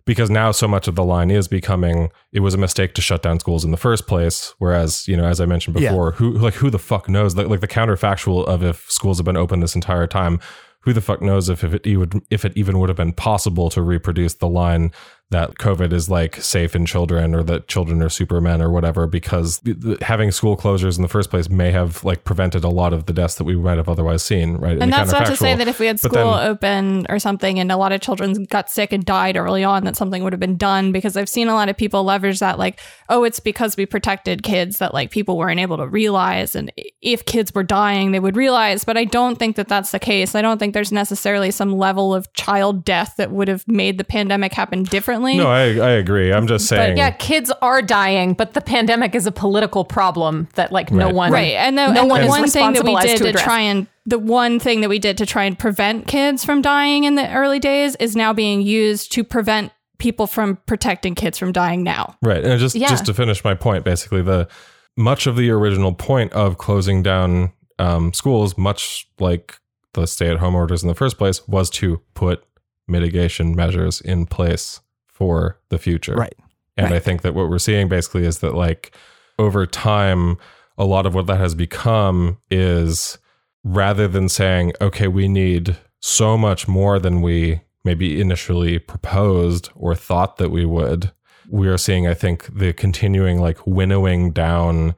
because 0.05 0.29
now 0.29 0.51
so 0.51 0.67
much 0.69 0.87
of 0.87 0.95
the 0.95 1.03
line 1.03 1.29
is 1.29 1.47
becoming 1.49 2.09
it 2.31 2.39
was 2.39 2.53
a 2.53 2.57
mistake 2.57 2.93
to 2.93 3.01
shut 3.01 3.21
down 3.21 3.39
schools 3.39 3.65
in 3.65 3.71
the 3.71 3.77
first 3.77 4.07
place 4.07 4.55
whereas 4.57 5.05
you 5.05 5.17
know 5.17 5.25
as 5.25 5.41
i 5.41 5.45
mentioned 5.45 5.77
Yeah. 5.77 5.89
before 5.89 6.11
who 6.13 6.31
like 6.31 6.53
who 6.53 6.69
the 6.69 6.79
fuck 6.79 7.09
knows 7.09 7.35
like, 7.35 7.47
like 7.47 7.59
the 7.59 7.67
counterfactual 7.67 8.45
of 8.47 8.63
if 8.63 8.89
schools 8.89 9.17
have 9.17 9.25
been 9.25 9.35
open 9.35 9.59
this 9.59 9.75
entire 9.75 10.07
time 10.07 10.39
who 10.81 10.93
the 10.93 11.01
fuck 11.01 11.21
knows 11.21 11.49
if, 11.49 11.61
if 11.61 11.73
it 11.73 11.85
even 11.85 12.21
if 12.31 12.45
it 12.45 12.53
even 12.55 12.79
would 12.79 12.87
have 12.87 12.95
been 12.95 13.11
possible 13.11 13.69
to 13.69 13.81
reproduce 13.81 14.35
the 14.35 14.47
line 14.47 14.93
that 15.29 15.55
COVID 15.55 15.91
is 15.91 16.09
like 16.09 16.37
safe 16.37 16.73
in 16.73 16.85
children 16.85 17.35
or 17.35 17.43
that 17.43 17.67
children 17.67 18.01
are 18.01 18.07
supermen 18.09 18.61
or 18.61 18.71
whatever 18.71 19.07
because 19.07 19.61
having 20.01 20.31
school 20.31 20.55
closures 20.55 20.95
in 20.95 21.01
the 21.01 21.09
first 21.09 21.29
place 21.29 21.49
may 21.49 21.71
have 21.71 22.01
like 22.05 22.23
prevented 22.23 22.63
a 22.63 22.69
lot 22.69 22.93
of 22.93 23.07
the 23.07 23.13
deaths 23.13 23.35
that 23.35 23.43
we 23.43 23.55
might 23.55 23.75
have 23.75 23.89
otherwise 23.89 24.23
seen 24.23 24.55
right 24.55 24.81
And 24.81 24.91
that's 24.91 25.11
not 25.11 25.25
to 25.25 25.35
say 25.35 25.53
that 25.53 25.67
if 25.67 25.79
we 25.79 25.87
had 25.87 25.99
school 25.99 26.11
then- 26.33 26.47
open 26.49 27.05
or 27.09 27.19
something 27.19 27.59
and 27.59 27.71
a 27.73 27.77
lot 27.77 27.91
of 27.91 27.99
children 27.99 28.45
got 28.45 28.69
sick 28.69 28.93
and 28.93 29.03
died 29.03 29.35
early 29.35 29.65
on, 29.65 29.83
that 29.83 29.97
something 29.97 30.23
would 30.23 30.31
have 30.31 30.39
been 30.39 30.55
done 30.55 30.93
because 30.93 31.17
I've 31.17 31.27
seen 31.27 31.49
a 31.49 31.53
lot 31.53 31.67
of 31.67 31.75
people 31.75 32.03
leverage 32.03 32.39
that, 32.39 32.57
like, 32.57 32.79
oh, 33.09 33.23
it's 33.23 33.39
because 33.39 33.75
we 33.75 33.85
protected 33.85 34.43
kids 34.43 34.77
that, 34.77 34.93
like, 34.93 35.11
people 35.11 35.37
weren't 35.37 35.59
able 35.59 35.77
to 35.77 35.87
realize. 35.87 36.55
And 36.55 36.71
if 37.01 37.25
kids 37.25 37.53
were 37.53 37.63
dying, 37.63 38.11
they 38.11 38.19
would 38.19 38.35
realize. 38.37 38.83
But 38.83 38.97
I 38.97 39.03
don't 39.03 39.37
think 39.37 39.55
that 39.57 39.67
that's 39.67 39.91
the 39.91 39.99
case. 39.99 40.35
I 40.35 40.41
don't 40.41 40.57
think 40.57 40.73
there's 40.73 40.91
necessarily 40.91 41.51
some 41.51 41.77
level 41.77 42.13
of 42.13 42.31
child 42.33 42.85
death 42.85 43.15
that 43.17 43.31
would 43.31 43.47
have 43.47 43.67
made 43.67 43.97
the 43.97 44.03
pandemic 44.03 44.53
happen 44.53 44.83
differently. 44.83 45.16
No 45.17 45.47
I, 45.47 45.63
I 45.75 45.89
agree 45.91 46.31
i'm 46.31 46.47
just 46.47 46.67
saying 46.67 46.97
Yeah, 46.97 47.11
kids 47.11 47.51
are 47.61 47.81
dying, 47.81 48.33
but 48.33 48.53
the 48.53 48.61
pandemic 48.61 49.15
is 49.15 49.25
a 49.25 49.31
political 49.31 49.83
problem 49.85 50.47
that 50.55 50.71
like 50.71 50.91
no 50.91 51.05
Right. 51.05 51.13
one 51.15 51.31
Right. 51.31 51.53
And 51.53 51.77
the, 51.77 51.91
no 51.91 52.01
and 52.01 52.09
one 52.09 52.21
the 52.21 52.27
is 52.27 52.29
one 52.29 52.47
thing 52.49 52.73
that 52.73 52.83
we 52.83 52.95
did 53.01 53.17
to 53.19 53.31
to, 53.31 53.37
try 53.37 53.61
and 53.61 53.87
the 54.05 54.19
one 54.19 54.59
thing 54.59 54.81
that 54.81 54.89
we 54.89 54.99
did 54.99 55.17
to 55.17 55.25
try 55.25 55.43
and 55.43 55.57
prevent 55.57 56.07
kids 56.07 56.45
from 56.45 56.61
dying 56.61 57.03
in 57.03 57.15
the 57.15 57.29
early 57.33 57.59
days 57.59 57.95
is 57.97 58.15
now 58.15 58.33
being 58.33 58.61
used 58.61 59.11
to 59.13 59.23
prevent 59.23 59.71
people 59.97 60.27
from 60.27 60.57
protecting 60.65 61.15
kids 61.15 61.37
from 61.37 61.51
dying 61.51 61.83
now. 61.83 62.15
Right. 62.21 62.43
And 62.43 62.59
just 62.59 62.75
Yeah. 62.75 62.87
just 62.89 63.05
to 63.07 63.13
finish 63.13 63.43
my 63.43 63.53
point, 63.55 63.83
basically 63.83 64.21
the 64.21 64.47
much 64.95 65.27
of 65.27 65.35
the 65.35 65.49
original 65.49 65.93
point 65.93 66.31
of 66.33 66.57
closing 66.57 67.03
down 67.03 67.51
um, 67.79 68.13
schools, 68.13 68.57
much 68.57 69.07
like 69.19 69.55
the 69.93 70.05
stay-at-home 70.07 70.55
orders 70.55 70.81
in 70.83 70.87
the 70.87 70.95
first 70.95 71.17
place, 71.17 71.47
was 71.47 71.69
to 71.71 72.01
put 72.13 72.43
mitigation 72.87 73.55
measures 73.55 73.99
in 74.01 74.25
place 74.25 74.79
for 75.17 75.59
the 75.69 75.79
future. 75.79 76.13
Right. 76.13 76.35
And 76.77 76.93
I 76.93 76.99
think 76.99 77.23
that 77.23 77.33
what 77.33 77.49
we're 77.49 77.57
seeing 77.57 77.89
basically 77.89 78.23
is 78.23 78.37
that 78.39 78.53
like 78.53 78.95
over 79.39 79.65
time, 79.65 80.37
a 80.77 80.85
lot 80.85 81.07
of 81.07 81.15
what 81.15 81.25
that 81.25 81.39
has 81.39 81.55
become 81.55 82.37
is 82.51 83.17
rather 83.63 84.07
than 84.07 84.29
saying, 84.29 84.73
okay, 84.79 85.07
we 85.07 85.27
need 85.27 85.75
so 85.99 86.37
much 86.37 86.67
more 86.67 86.99
than 86.99 87.23
we 87.23 87.61
maybe 87.83 88.21
initially 88.21 88.77
proposed 88.77 89.71
or 89.75 89.95
thought 89.95 90.37
that 90.37 90.51
we 90.51 90.65
would, 90.65 91.11
we 91.49 91.67
are 91.67 91.79
seeing, 91.79 92.05
I 92.05 92.13
think, 92.13 92.47
the 92.55 92.73
continuing 92.73 93.41
like 93.41 93.65
winnowing 93.65 94.31
down 94.31 94.93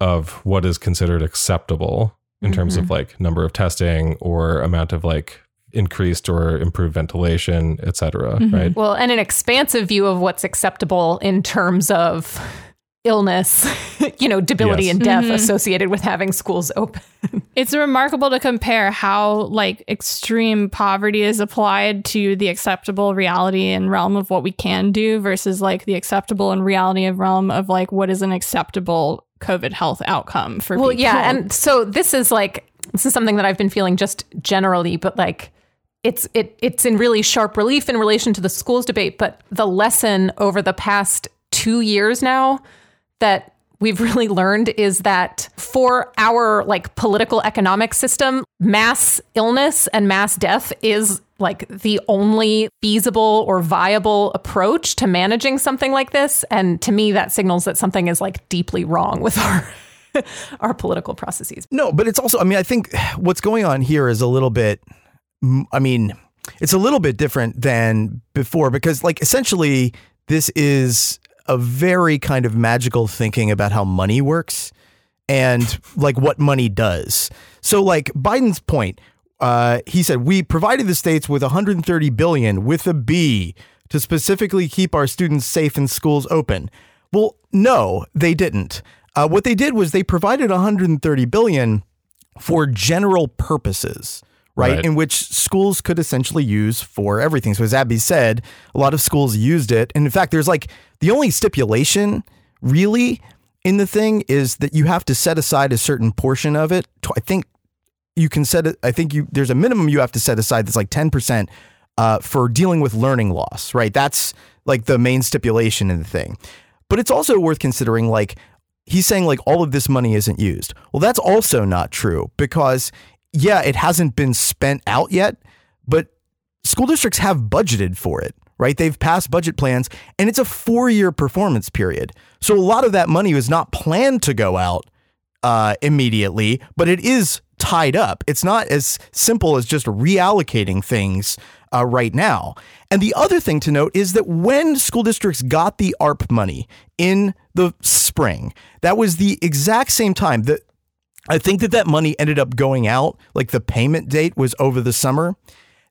of 0.00 0.44
what 0.44 0.66
is 0.66 0.76
considered 0.76 1.22
acceptable 1.22 2.18
in 2.42 2.52
terms 2.52 2.76
of 2.76 2.84
mm-hmm. 2.84 2.92
like 2.92 3.18
number 3.18 3.42
of 3.42 3.54
testing 3.54 4.16
or 4.20 4.60
amount 4.60 4.92
of 4.92 5.04
like 5.04 5.40
increased 5.74 6.28
or 6.28 6.58
improved 6.58 6.94
ventilation, 6.94 7.78
et 7.82 7.96
cetera. 7.96 8.38
Right. 8.50 8.74
Well, 8.74 8.94
and 8.94 9.10
an 9.12 9.18
expansive 9.18 9.88
view 9.88 10.06
of 10.06 10.20
what's 10.20 10.44
acceptable 10.44 11.18
in 11.18 11.42
terms 11.42 11.90
of 11.90 12.40
illness, 13.04 13.66
you 14.18 14.28
know, 14.28 14.40
debility 14.40 14.84
Yes. 14.84 14.94
and 14.94 15.04
death 15.04 15.24
Mhm. 15.24 15.34
associated 15.34 15.90
with 15.90 16.00
having 16.00 16.32
schools 16.32 16.72
open. 16.76 17.02
It's 17.56 17.72
remarkable 17.72 18.30
to 18.30 18.40
compare 18.40 18.90
how 18.90 19.42
like 19.42 19.84
extreme 19.86 20.68
poverty 20.70 21.22
is 21.22 21.38
applied 21.38 22.04
to 22.06 22.34
the 22.34 22.48
acceptable 22.48 23.14
reality 23.14 23.68
and 23.68 23.88
realm 23.90 24.16
of 24.16 24.28
what 24.28 24.42
we 24.42 24.50
can 24.50 24.90
do 24.90 25.20
versus 25.20 25.60
like 25.62 25.84
the 25.84 25.94
acceptable 25.94 26.50
and 26.50 26.64
reality 26.64 27.04
of 27.04 27.20
realm 27.20 27.52
of 27.52 27.68
like 27.68 27.92
what 27.92 28.10
is 28.10 28.22
an 28.22 28.32
acceptable 28.32 29.24
COVID 29.40 29.72
health 29.72 30.02
outcome 30.06 30.58
for 30.58 30.74
people. 30.74 30.82
Well, 30.86 30.90
people. 30.90 31.02
yeah, 31.02 31.30
and 31.30 31.52
so 31.52 31.84
this 31.84 32.12
is 32.12 32.32
like 32.32 32.64
this 32.92 33.06
is 33.06 33.12
something 33.12 33.36
that 33.36 33.44
I've 33.44 33.58
been 33.58 33.70
feeling 33.70 33.96
just 33.96 34.24
generally, 34.42 34.96
but 34.96 35.16
like 35.16 35.52
it's 36.04 36.28
it 36.34 36.56
it's 36.60 36.84
in 36.84 36.96
really 36.96 37.22
sharp 37.22 37.56
relief 37.56 37.88
in 37.88 37.96
relation 37.96 38.32
to 38.34 38.40
the 38.40 38.48
schools 38.48 38.84
debate, 38.84 39.18
but 39.18 39.40
the 39.50 39.66
lesson 39.66 40.30
over 40.38 40.62
the 40.62 40.72
past 40.74 41.28
2 41.50 41.80
years 41.80 42.22
now 42.22 42.60
that 43.20 43.54
we've 43.80 44.00
really 44.08 44.28
learned 44.28 44.68
is 44.70 45.00
that 45.00 45.48
for 45.56 46.12
our 46.18 46.64
like 46.64 46.94
political 46.94 47.40
economic 47.42 47.94
system, 47.94 48.44
mass 48.60 49.20
illness 49.34 49.86
and 49.88 50.06
mass 50.06 50.36
death 50.36 50.72
is 50.82 51.20
like 51.38 51.66
the 51.68 52.00
only 52.06 52.68
feasible 52.80 53.44
or 53.48 53.60
viable 53.60 54.32
approach 54.34 54.94
to 54.96 55.06
managing 55.06 55.58
something 55.58 55.90
like 55.90 56.12
this 56.12 56.44
and 56.44 56.80
to 56.80 56.92
me 56.92 57.10
that 57.12 57.32
signals 57.32 57.64
that 57.64 57.76
something 57.76 58.06
is 58.06 58.20
like 58.20 58.48
deeply 58.48 58.84
wrong 58.84 59.20
with 59.20 59.36
our 59.38 59.68
our 60.60 60.74
political 60.74 61.14
processes. 61.14 61.66
No, 61.70 61.92
but 61.92 62.06
it's 62.06 62.18
also, 62.18 62.38
I 62.38 62.44
mean, 62.44 62.58
I 62.58 62.62
think 62.62 62.94
what's 63.16 63.40
going 63.40 63.64
on 63.64 63.80
here 63.80 64.08
is 64.08 64.20
a 64.20 64.26
little 64.26 64.50
bit, 64.50 64.80
I 65.72 65.78
mean, 65.78 66.12
it's 66.60 66.72
a 66.72 66.78
little 66.78 67.00
bit 67.00 67.16
different 67.16 67.60
than 67.60 68.20
before 68.34 68.70
because, 68.70 69.02
like, 69.02 69.20
essentially, 69.22 69.92
this 70.28 70.48
is 70.50 71.18
a 71.46 71.58
very 71.58 72.18
kind 72.18 72.46
of 72.46 72.56
magical 72.56 73.06
thinking 73.06 73.50
about 73.50 73.72
how 73.72 73.84
money 73.84 74.20
works 74.20 74.72
and 75.28 75.78
like 75.96 76.18
what 76.18 76.38
money 76.38 76.68
does. 76.68 77.30
So, 77.60 77.82
like, 77.82 78.12
Biden's 78.14 78.60
point, 78.60 79.00
uh, 79.40 79.80
he 79.86 80.02
said, 80.02 80.22
we 80.22 80.42
provided 80.42 80.86
the 80.86 80.94
states 80.94 81.28
with 81.28 81.42
130 81.42 82.10
billion 82.10 82.64
with 82.64 82.86
a 82.86 82.94
B 82.94 83.54
to 83.88 84.00
specifically 84.00 84.68
keep 84.68 84.94
our 84.94 85.06
students 85.06 85.46
safe 85.46 85.76
and 85.76 85.90
schools 85.90 86.26
open. 86.30 86.70
Well, 87.12 87.36
no, 87.52 88.06
they 88.14 88.34
didn't. 88.34 88.82
Uh, 89.14 89.28
what 89.28 89.44
they 89.44 89.54
did 89.54 89.74
was 89.74 89.92
they 89.92 90.02
provided 90.02 90.50
130 90.50 91.24
billion 91.26 91.84
for 92.40 92.66
general 92.66 93.28
purposes, 93.28 94.22
right? 94.56 94.76
Right. 94.76 94.84
In 94.84 94.94
which 94.94 95.14
schools 95.14 95.80
could 95.80 95.98
essentially 95.98 96.44
use 96.44 96.80
for 96.80 97.20
everything. 97.20 97.54
So 97.54 97.64
as 97.64 97.74
Abby 97.74 97.98
said, 97.98 98.42
a 98.74 98.78
lot 98.78 98.94
of 98.94 99.00
schools 99.00 99.36
used 99.36 99.72
it. 99.72 99.92
And 99.94 100.04
in 100.04 100.10
fact, 100.10 100.30
there's 100.30 100.48
like 100.48 100.68
the 101.00 101.10
only 101.10 101.30
stipulation 101.30 102.22
really 102.60 103.20
in 103.64 103.78
the 103.78 103.86
thing 103.86 104.22
is 104.28 104.56
that 104.56 104.74
you 104.74 104.84
have 104.84 105.04
to 105.06 105.14
set 105.14 105.38
aside 105.38 105.72
a 105.72 105.78
certain 105.78 106.12
portion 106.12 106.54
of 106.54 106.70
it. 106.70 106.86
I 107.16 107.20
think 107.20 107.46
you 108.16 108.28
can 108.28 108.44
set 108.44 108.66
it. 108.66 108.76
I 108.82 108.92
think 108.92 109.12
you 109.12 109.26
there's 109.32 109.50
a 109.50 109.54
minimum 109.54 109.88
you 109.88 110.00
have 110.00 110.12
to 110.12 110.20
set 110.20 110.38
aside 110.38 110.66
that's 110.66 110.76
like 110.76 110.90
10% 110.90 111.48
uh, 111.98 112.18
for 112.20 112.48
dealing 112.48 112.80
with 112.80 112.94
learning 112.94 113.30
loss, 113.30 113.74
right? 113.74 113.92
That's 113.92 114.34
like 114.64 114.84
the 114.84 114.98
main 114.98 115.22
stipulation 115.22 115.90
in 115.90 115.98
the 115.98 116.04
thing. 116.04 116.36
But 116.88 116.98
it's 116.98 117.10
also 117.10 117.38
worth 117.38 117.58
considering 117.58 118.08
like 118.08 118.36
he's 118.84 119.06
saying 119.06 119.24
like 119.24 119.40
all 119.46 119.62
of 119.62 119.72
this 119.72 119.88
money 119.88 120.14
isn't 120.14 120.38
used. 120.38 120.74
Well, 120.92 121.00
that's 121.00 121.18
also 121.18 121.64
not 121.64 121.90
true 121.90 122.30
because 122.36 122.92
yeah, 123.34 123.62
it 123.62 123.76
hasn't 123.76 124.14
been 124.14 124.32
spent 124.32 124.82
out 124.86 125.10
yet, 125.10 125.36
but 125.86 126.06
school 126.62 126.86
districts 126.86 127.18
have 127.18 127.38
budgeted 127.38 127.96
for 127.96 128.22
it, 128.22 128.34
right? 128.58 128.76
They've 128.76 128.98
passed 128.98 129.30
budget 129.30 129.56
plans 129.56 129.90
and 130.18 130.28
it's 130.28 130.38
a 130.38 130.44
4-year 130.44 131.10
performance 131.10 131.68
period. 131.68 132.12
So 132.40 132.54
a 132.54 132.60
lot 132.60 132.84
of 132.84 132.92
that 132.92 133.08
money 133.08 133.34
was 133.34 133.50
not 133.50 133.72
planned 133.72 134.22
to 134.22 134.34
go 134.34 134.56
out 134.56 134.88
uh, 135.42 135.74
immediately, 135.82 136.62
but 136.76 136.88
it 136.88 137.00
is 137.00 137.40
tied 137.58 137.96
up. 137.96 138.22
It's 138.26 138.44
not 138.44 138.68
as 138.68 138.98
simple 139.10 139.56
as 139.56 139.66
just 139.66 139.86
reallocating 139.86 140.82
things 140.84 141.36
uh, 141.74 141.84
right 141.84 142.14
now. 142.14 142.54
And 142.90 143.02
the 143.02 143.14
other 143.16 143.40
thing 143.40 143.58
to 143.60 143.72
note 143.72 143.90
is 143.94 144.12
that 144.12 144.28
when 144.28 144.76
school 144.76 145.02
districts 145.02 145.42
got 145.42 145.78
the 145.78 145.96
ARP 145.98 146.30
money 146.30 146.68
in 146.98 147.34
the 147.54 147.74
spring, 147.82 148.54
that 148.82 148.96
was 148.96 149.16
the 149.16 149.38
exact 149.42 149.90
same 149.90 150.14
time 150.14 150.44
that 150.44 150.60
I 151.28 151.38
think 151.38 151.60
that 151.60 151.70
that 151.70 151.86
money 151.86 152.18
ended 152.18 152.38
up 152.38 152.54
going 152.54 152.86
out, 152.86 153.18
like 153.34 153.50
the 153.50 153.60
payment 153.60 154.08
date 154.08 154.36
was 154.36 154.54
over 154.58 154.80
the 154.80 154.92
summer. 154.92 155.36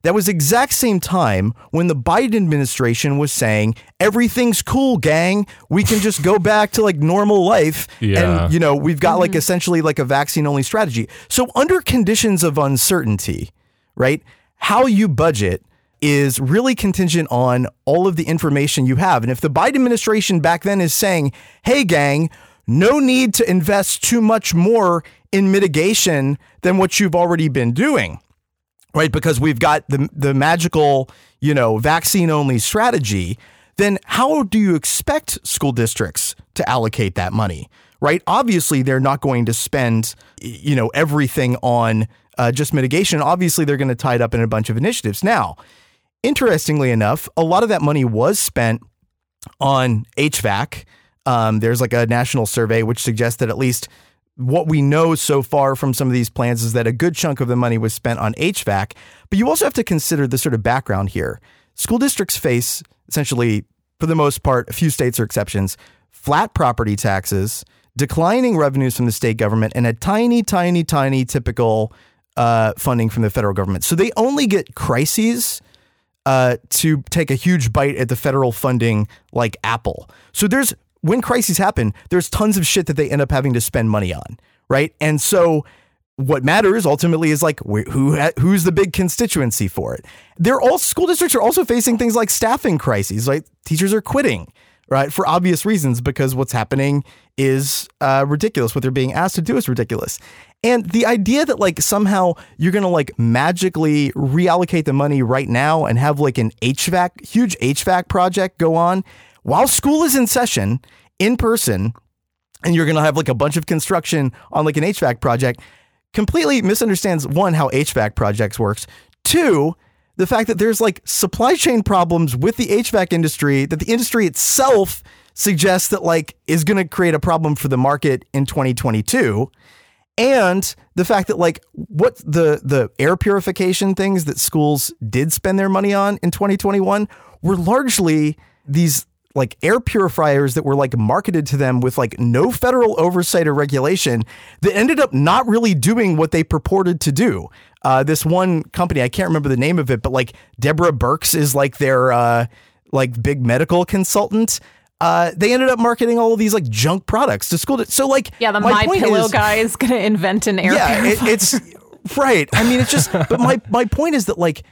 That 0.02 0.14
was 0.14 0.28
exact 0.28 0.74
same 0.74 1.00
time 1.00 1.54
when 1.70 1.86
the 1.86 1.96
Biden 1.96 2.36
administration 2.36 3.16
was 3.16 3.32
saying 3.32 3.74
everything's 3.98 4.60
cool, 4.60 4.98
gang. 4.98 5.46
We 5.70 5.82
can 5.82 5.98
just 5.98 6.22
go 6.22 6.38
back 6.38 6.72
to 6.72 6.82
like 6.82 6.96
normal 6.96 7.42
life, 7.44 7.88
Yeah. 8.00 8.42
and 8.44 8.52
you 8.52 8.60
know 8.60 8.76
we've 8.76 9.00
got 9.00 9.18
like 9.18 9.30
mm-hmm. 9.30 9.38
essentially 9.38 9.80
like 9.80 9.98
a 9.98 10.04
vaccine 10.04 10.46
only 10.46 10.62
strategy. 10.62 11.08
So 11.28 11.50
under 11.54 11.80
conditions 11.80 12.44
of 12.44 12.58
uncertainty, 12.58 13.50
right? 13.96 14.22
How 14.56 14.84
you 14.84 15.08
budget 15.08 15.64
is 16.02 16.38
really 16.38 16.74
contingent 16.74 17.28
on 17.30 17.66
all 17.86 18.06
of 18.06 18.16
the 18.16 18.24
information 18.24 18.84
you 18.84 18.96
have. 18.96 19.22
And 19.22 19.32
if 19.32 19.40
the 19.40 19.48
Biden 19.48 19.76
administration 19.76 20.40
back 20.40 20.64
then 20.64 20.82
is 20.82 20.92
saying, 20.92 21.32
"Hey, 21.62 21.82
gang." 21.82 22.28
No 22.66 22.98
need 22.98 23.34
to 23.34 23.50
invest 23.50 24.02
too 24.02 24.20
much 24.20 24.54
more 24.54 25.04
in 25.32 25.50
mitigation 25.52 26.38
than 26.62 26.78
what 26.78 26.98
you've 27.00 27.14
already 27.14 27.48
been 27.48 27.72
doing 27.72 28.18
right? 28.94 29.10
Because 29.10 29.40
we've 29.40 29.58
got 29.58 29.86
the 29.88 30.08
the 30.12 30.32
magical, 30.32 31.10
you 31.40 31.52
know, 31.52 31.78
vaccine 31.78 32.30
only 32.30 32.58
strategy. 32.58 33.38
Then 33.76 33.98
how 34.04 34.44
do 34.44 34.58
you 34.58 34.76
expect 34.76 35.44
school 35.46 35.72
districts 35.72 36.36
to 36.54 36.68
allocate 36.68 37.16
that 37.16 37.32
money, 37.32 37.68
right? 38.00 38.22
Obviously, 38.26 38.82
they're 38.82 39.00
not 39.00 39.20
going 39.20 39.44
to 39.46 39.52
spend, 39.52 40.14
you 40.40 40.76
know, 40.76 40.88
everything 40.88 41.56
on 41.56 42.06
uh, 42.38 42.52
just 42.52 42.72
mitigation. 42.72 43.20
Obviously, 43.20 43.64
they're 43.64 43.76
going 43.76 43.88
to 43.88 43.96
tie 43.96 44.14
it 44.14 44.20
up 44.20 44.32
in 44.32 44.40
a 44.40 44.46
bunch 44.46 44.70
of 44.70 44.76
initiatives. 44.76 45.24
Now, 45.24 45.56
interestingly 46.22 46.92
enough, 46.92 47.28
a 47.36 47.42
lot 47.42 47.64
of 47.64 47.68
that 47.68 47.82
money 47.82 48.04
was 48.04 48.38
spent 48.38 48.80
on 49.60 50.04
HVAC. 50.16 50.84
Um, 51.26 51.60
there's 51.60 51.80
like 51.80 51.92
a 51.92 52.06
national 52.06 52.46
survey 52.46 52.82
which 52.82 53.00
suggests 53.00 53.38
that 53.38 53.48
at 53.48 53.58
least 53.58 53.88
what 54.36 54.68
we 54.68 54.82
know 54.82 55.14
so 55.14 55.42
far 55.42 55.76
from 55.76 55.94
some 55.94 56.08
of 56.08 56.12
these 56.12 56.28
plans 56.28 56.62
is 56.62 56.72
that 56.72 56.86
a 56.86 56.92
good 56.92 57.14
chunk 57.14 57.40
of 57.40 57.48
the 57.48 57.56
money 57.56 57.78
was 57.78 57.94
spent 57.94 58.18
on 58.18 58.34
HVAC. 58.34 58.92
But 59.30 59.38
you 59.38 59.48
also 59.48 59.64
have 59.64 59.74
to 59.74 59.84
consider 59.84 60.26
the 60.26 60.38
sort 60.38 60.54
of 60.54 60.62
background 60.62 61.10
here. 61.10 61.40
School 61.74 61.98
districts 61.98 62.36
face 62.36 62.82
essentially, 63.08 63.64
for 64.00 64.06
the 64.06 64.14
most 64.14 64.42
part, 64.42 64.68
a 64.68 64.72
few 64.72 64.90
states 64.90 65.20
are 65.20 65.24
exceptions, 65.24 65.76
flat 66.10 66.54
property 66.54 66.96
taxes, 66.96 67.64
declining 67.96 68.56
revenues 68.56 68.96
from 68.96 69.06
the 69.06 69.12
state 69.12 69.36
government, 69.36 69.72
and 69.76 69.86
a 69.86 69.92
tiny, 69.92 70.42
tiny, 70.42 70.82
tiny 70.84 71.24
typical 71.24 71.92
uh, 72.36 72.72
funding 72.76 73.08
from 73.08 73.22
the 73.22 73.30
federal 73.30 73.54
government. 73.54 73.84
So 73.84 73.94
they 73.94 74.10
only 74.16 74.46
get 74.46 74.74
crises 74.74 75.62
uh, 76.26 76.56
to 76.70 77.02
take 77.10 77.30
a 77.30 77.34
huge 77.34 77.72
bite 77.72 77.96
at 77.96 78.08
the 78.08 78.16
federal 78.16 78.50
funding 78.50 79.06
like 79.32 79.56
Apple. 79.62 80.08
So 80.32 80.48
there's 80.48 80.74
when 81.04 81.20
crises 81.20 81.58
happen, 81.58 81.92
there's 82.08 82.30
tons 82.30 82.56
of 82.56 82.66
shit 82.66 82.86
that 82.86 82.94
they 82.94 83.10
end 83.10 83.20
up 83.20 83.30
having 83.30 83.52
to 83.52 83.60
spend 83.60 83.90
money 83.90 84.14
on, 84.14 84.40
right? 84.70 84.94
And 85.02 85.20
so 85.20 85.66
what 86.16 86.42
matters 86.42 86.86
ultimately 86.86 87.30
is 87.30 87.42
like 87.42 87.60
who 87.60 88.16
who's 88.38 88.64
the 88.64 88.72
big 88.72 88.94
constituency 88.94 89.68
for 89.68 89.94
it. 89.94 90.06
They're 90.38 90.62
all 90.62 90.78
school 90.78 91.06
districts 91.06 91.34
are 91.34 91.42
also 91.42 91.62
facing 91.62 91.98
things 91.98 92.16
like 92.16 92.30
staffing 92.30 92.78
crises, 92.78 93.28
like 93.28 93.44
teachers 93.66 93.92
are 93.92 94.00
quitting, 94.00 94.50
right, 94.88 95.12
for 95.12 95.28
obvious 95.28 95.66
reasons 95.66 96.00
because 96.00 96.34
what's 96.34 96.52
happening 96.52 97.04
is 97.36 97.86
uh, 98.00 98.24
ridiculous. 98.26 98.74
What 98.74 98.80
they're 98.80 98.90
being 98.90 99.12
asked 99.12 99.34
to 99.34 99.42
do 99.42 99.58
is 99.58 99.68
ridiculous. 99.68 100.18
And 100.62 100.88
the 100.88 101.04
idea 101.04 101.44
that 101.44 101.60
like 101.60 101.82
somehow 101.82 102.32
you're 102.56 102.72
gonna 102.72 102.88
like 102.88 103.12
magically 103.18 104.10
reallocate 104.12 104.86
the 104.86 104.94
money 104.94 105.22
right 105.22 105.50
now 105.50 105.84
and 105.84 105.98
have 105.98 106.18
like 106.18 106.38
an 106.38 106.50
HVAC 106.62 107.26
huge 107.26 107.58
HVAC 107.58 108.08
project 108.08 108.56
go 108.56 108.74
on 108.74 109.04
while 109.44 109.68
school 109.68 110.02
is 110.02 110.16
in 110.16 110.26
session 110.26 110.80
in 111.18 111.36
person, 111.36 111.92
and 112.64 112.74
you're 112.74 112.86
gonna 112.86 113.02
have 113.02 113.16
like 113.16 113.28
a 113.28 113.34
bunch 113.34 113.56
of 113.56 113.66
construction 113.66 114.32
on 114.50 114.64
like 114.64 114.76
an 114.76 114.84
HVAC 114.84 115.20
project, 115.20 115.60
completely 116.12 116.60
misunderstands 116.62 117.26
one 117.26 117.54
how 117.54 117.68
HVAC 117.68 118.16
projects 118.16 118.58
works. 118.58 118.86
Two, 119.22 119.76
the 120.16 120.26
fact 120.26 120.48
that 120.48 120.58
there's 120.58 120.80
like 120.80 121.00
supply 121.04 121.54
chain 121.54 121.82
problems 121.82 122.36
with 122.36 122.56
the 122.56 122.66
HVAC 122.66 123.12
industry 123.12 123.66
that 123.66 123.78
the 123.80 123.92
industry 123.92 124.26
itself 124.26 125.02
suggests 125.34 125.88
that 125.88 126.02
like 126.02 126.36
is 126.46 126.64
going 126.64 126.76
to 126.76 126.88
create 126.88 127.14
a 127.14 127.20
problem 127.20 127.54
for 127.54 127.68
the 127.68 127.76
market 127.76 128.24
in 128.32 128.46
2022 128.46 129.50
and 130.16 130.74
the 130.94 131.04
fact 131.04 131.26
that 131.28 131.38
like 131.38 131.64
what 131.72 132.16
the 132.18 132.60
the 132.62 132.88
air 132.98 133.16
purification 133.16 133.94
things 133.94 134.26
that 134.26 134.38
schools 134.38 134.92
did 135.08 135.32
spend 135.32 135.58
their 135.58 135.68
money 135.68 135.92
on 135.92 136.18
in 136.22 136.30
2021 136.30 137.08
were 137.42 137.56
largely 137.56 138.38
these 138.66 139.06
like 139.34 139.56
air 139.62 139.80
purifiers 139.80 140.54
that 140.54 140.64
were 140.64 140.76
like 140.76 140.96
marketed 140.96 141.44
to 141.46 141.56
them 141.56 141.80
with 141.80 141.98
like 141.98 142.18
no 142.20 142.52
federal 142.52 142.98
oversight 143.00 143.48
or 143.48 143.54
regulation 143.54 144.22
that 144.60 144.74
ended 144.76 145.00
up 145.00 145.12
not 145.12 145.46
really 145.48 145.74
doing 145.74 146.16
what 146.16 146.30
they 146.30 146.44
purported 146.44 147.00
to 147.00 147.10
do. 147.10 147.48
Uh, 147.82 148.02
this 148.04 148.24
one 148.24 148.62
company, 148.64 149.02
I 149.02 149.08
can't 149.08 149.28
remember 149.28 149.48
the 149.48 149.56
name 149.56 149.78
of 149.78 149.90
it, 149.90 150.02
but 150.02 150.12
like 150.12 150.34
Deborah 150.60 150.92
Birx 150.92 151.34
is 151.34 151.54
like 151.54 151.78
their 151.78 152.12
uh, 152.12 152.46
like 152.92 153.20
big 153.22 153.44
medical 153.44 153.84
consultant. 153.84 154.60
Uh, 155.00 155.32
they 155.36 155.52
ended 155.52 155.68
up 155.68 155.78
marketing 155.80 156.18
all 156.18 156.32
of 156.32 156.38
these 156.38 156.54
like 156.54 156.64
junk 156.68 157.04
products 157.06 157.48
to 157.48 157.58
school. 157.58 157.84
So 157.86 158.06
like, 158.06 158.30
Yeah, 158.38 158.52
the 158.52 158.60
my 158.60 158.86
My, 158.86 158.98
Pillow 158.98 159.24
is- 159.24 159.32
guy 159.32 159.56
is 159.56 159.74
going 159.76 159.90
to 159.90 159.98
invent 159.98 160.46
an 160.46 160.58
air 160.60 160.72
yeah, 160.72 161.04
it, 161.04 161.18
it's 161.22 161.60
right. 162.16 162.48
I 162.52 162.62
mean, 162.62 162.78
it's 162.80 162.90
just. 162.92 163.12
But 163.12 163.40
my 163.40 163.60
my 163.68 163.84
point 163.84 164.14
is 164.14 164.26
that 164.26 164.38
like 164.38 164.62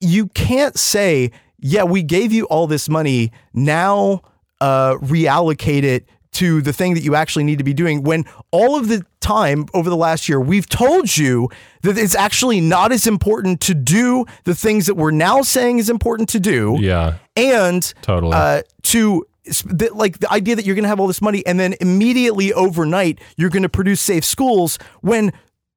you 0.00 0.26
can't 0.28 0.78
say, 0.78 1.30
yeah, 1.58 1.84
we 1.84 2.02
gave 2.02 2.32
you 2.32 2.44
all 2.46 2.66
this 2.66 2.88
money. 2.88 3.32
Now 3.54 4.22
uh, 4.60 4.94
reallocate 4.96 5.82
it 5.82 6.06
to 6.32 6.60
the 6.60 6.72
thing 6.72 6.92
that 6.94 7.02
you 7.02 7.14
actually 7.14 7.44
need 7.44 7.56
to 7.58 7.64
be 7.64 7.72
doing. 7.72 8.02
When 8.02 8.24
all 8.50 8.76
of 8.76 8.88
the 8.88 9.04
time 9.20 9.66
over 9.72 9.88
the 9.88 9.96
last 9.96 10.28
year, 10.28 10.38
we've 10.38 10.68
told 10.68 11.16
you 11.16 11.48
that 11.82 11.96
it's 11.96 12.14
actually 12.14 12.60
not 12.60 12.92
as 12.92 13.06
important 13.06 13.60
to 13.62 13.74
do 13.74 14.26
the 14.44 14.54
things 14.54 14.86
that 14.86 14.96
we're 14.96 15.12
now 15.12 15.40
saying 15.40 15.78
is 15.78 15.88
important 15.88 16.28
to 16.30 16.40
do 16.40 16.76
Yeah, 16.78 17.14
and 17.36 17.82
Totally. 18.02 18.34
uh, 18.34 18.62
to 18.82 19.26
the, 19.44 19.90
like 19.94 20.18
the 20.18 20.30
idea 20.30 20.56
that 20.56 20.66
you're 20.66 20.74
going 20.74 20.82
to 20.82 20.88
have 20.88 21.00
all 21.00 21.06
this 21.06 21.22
money 21.22 21.46
and 21.46 21.58
then 21.58 21.74
immediately 21.80 22.52
overnight 22.52 23.20
you're 23.36 23.50
going 23.50 23.62
to 23.62 23.68
produce 23.68 24.00
safe 24.00 24.24
schools 24.24 24.78
when 25.02 25.32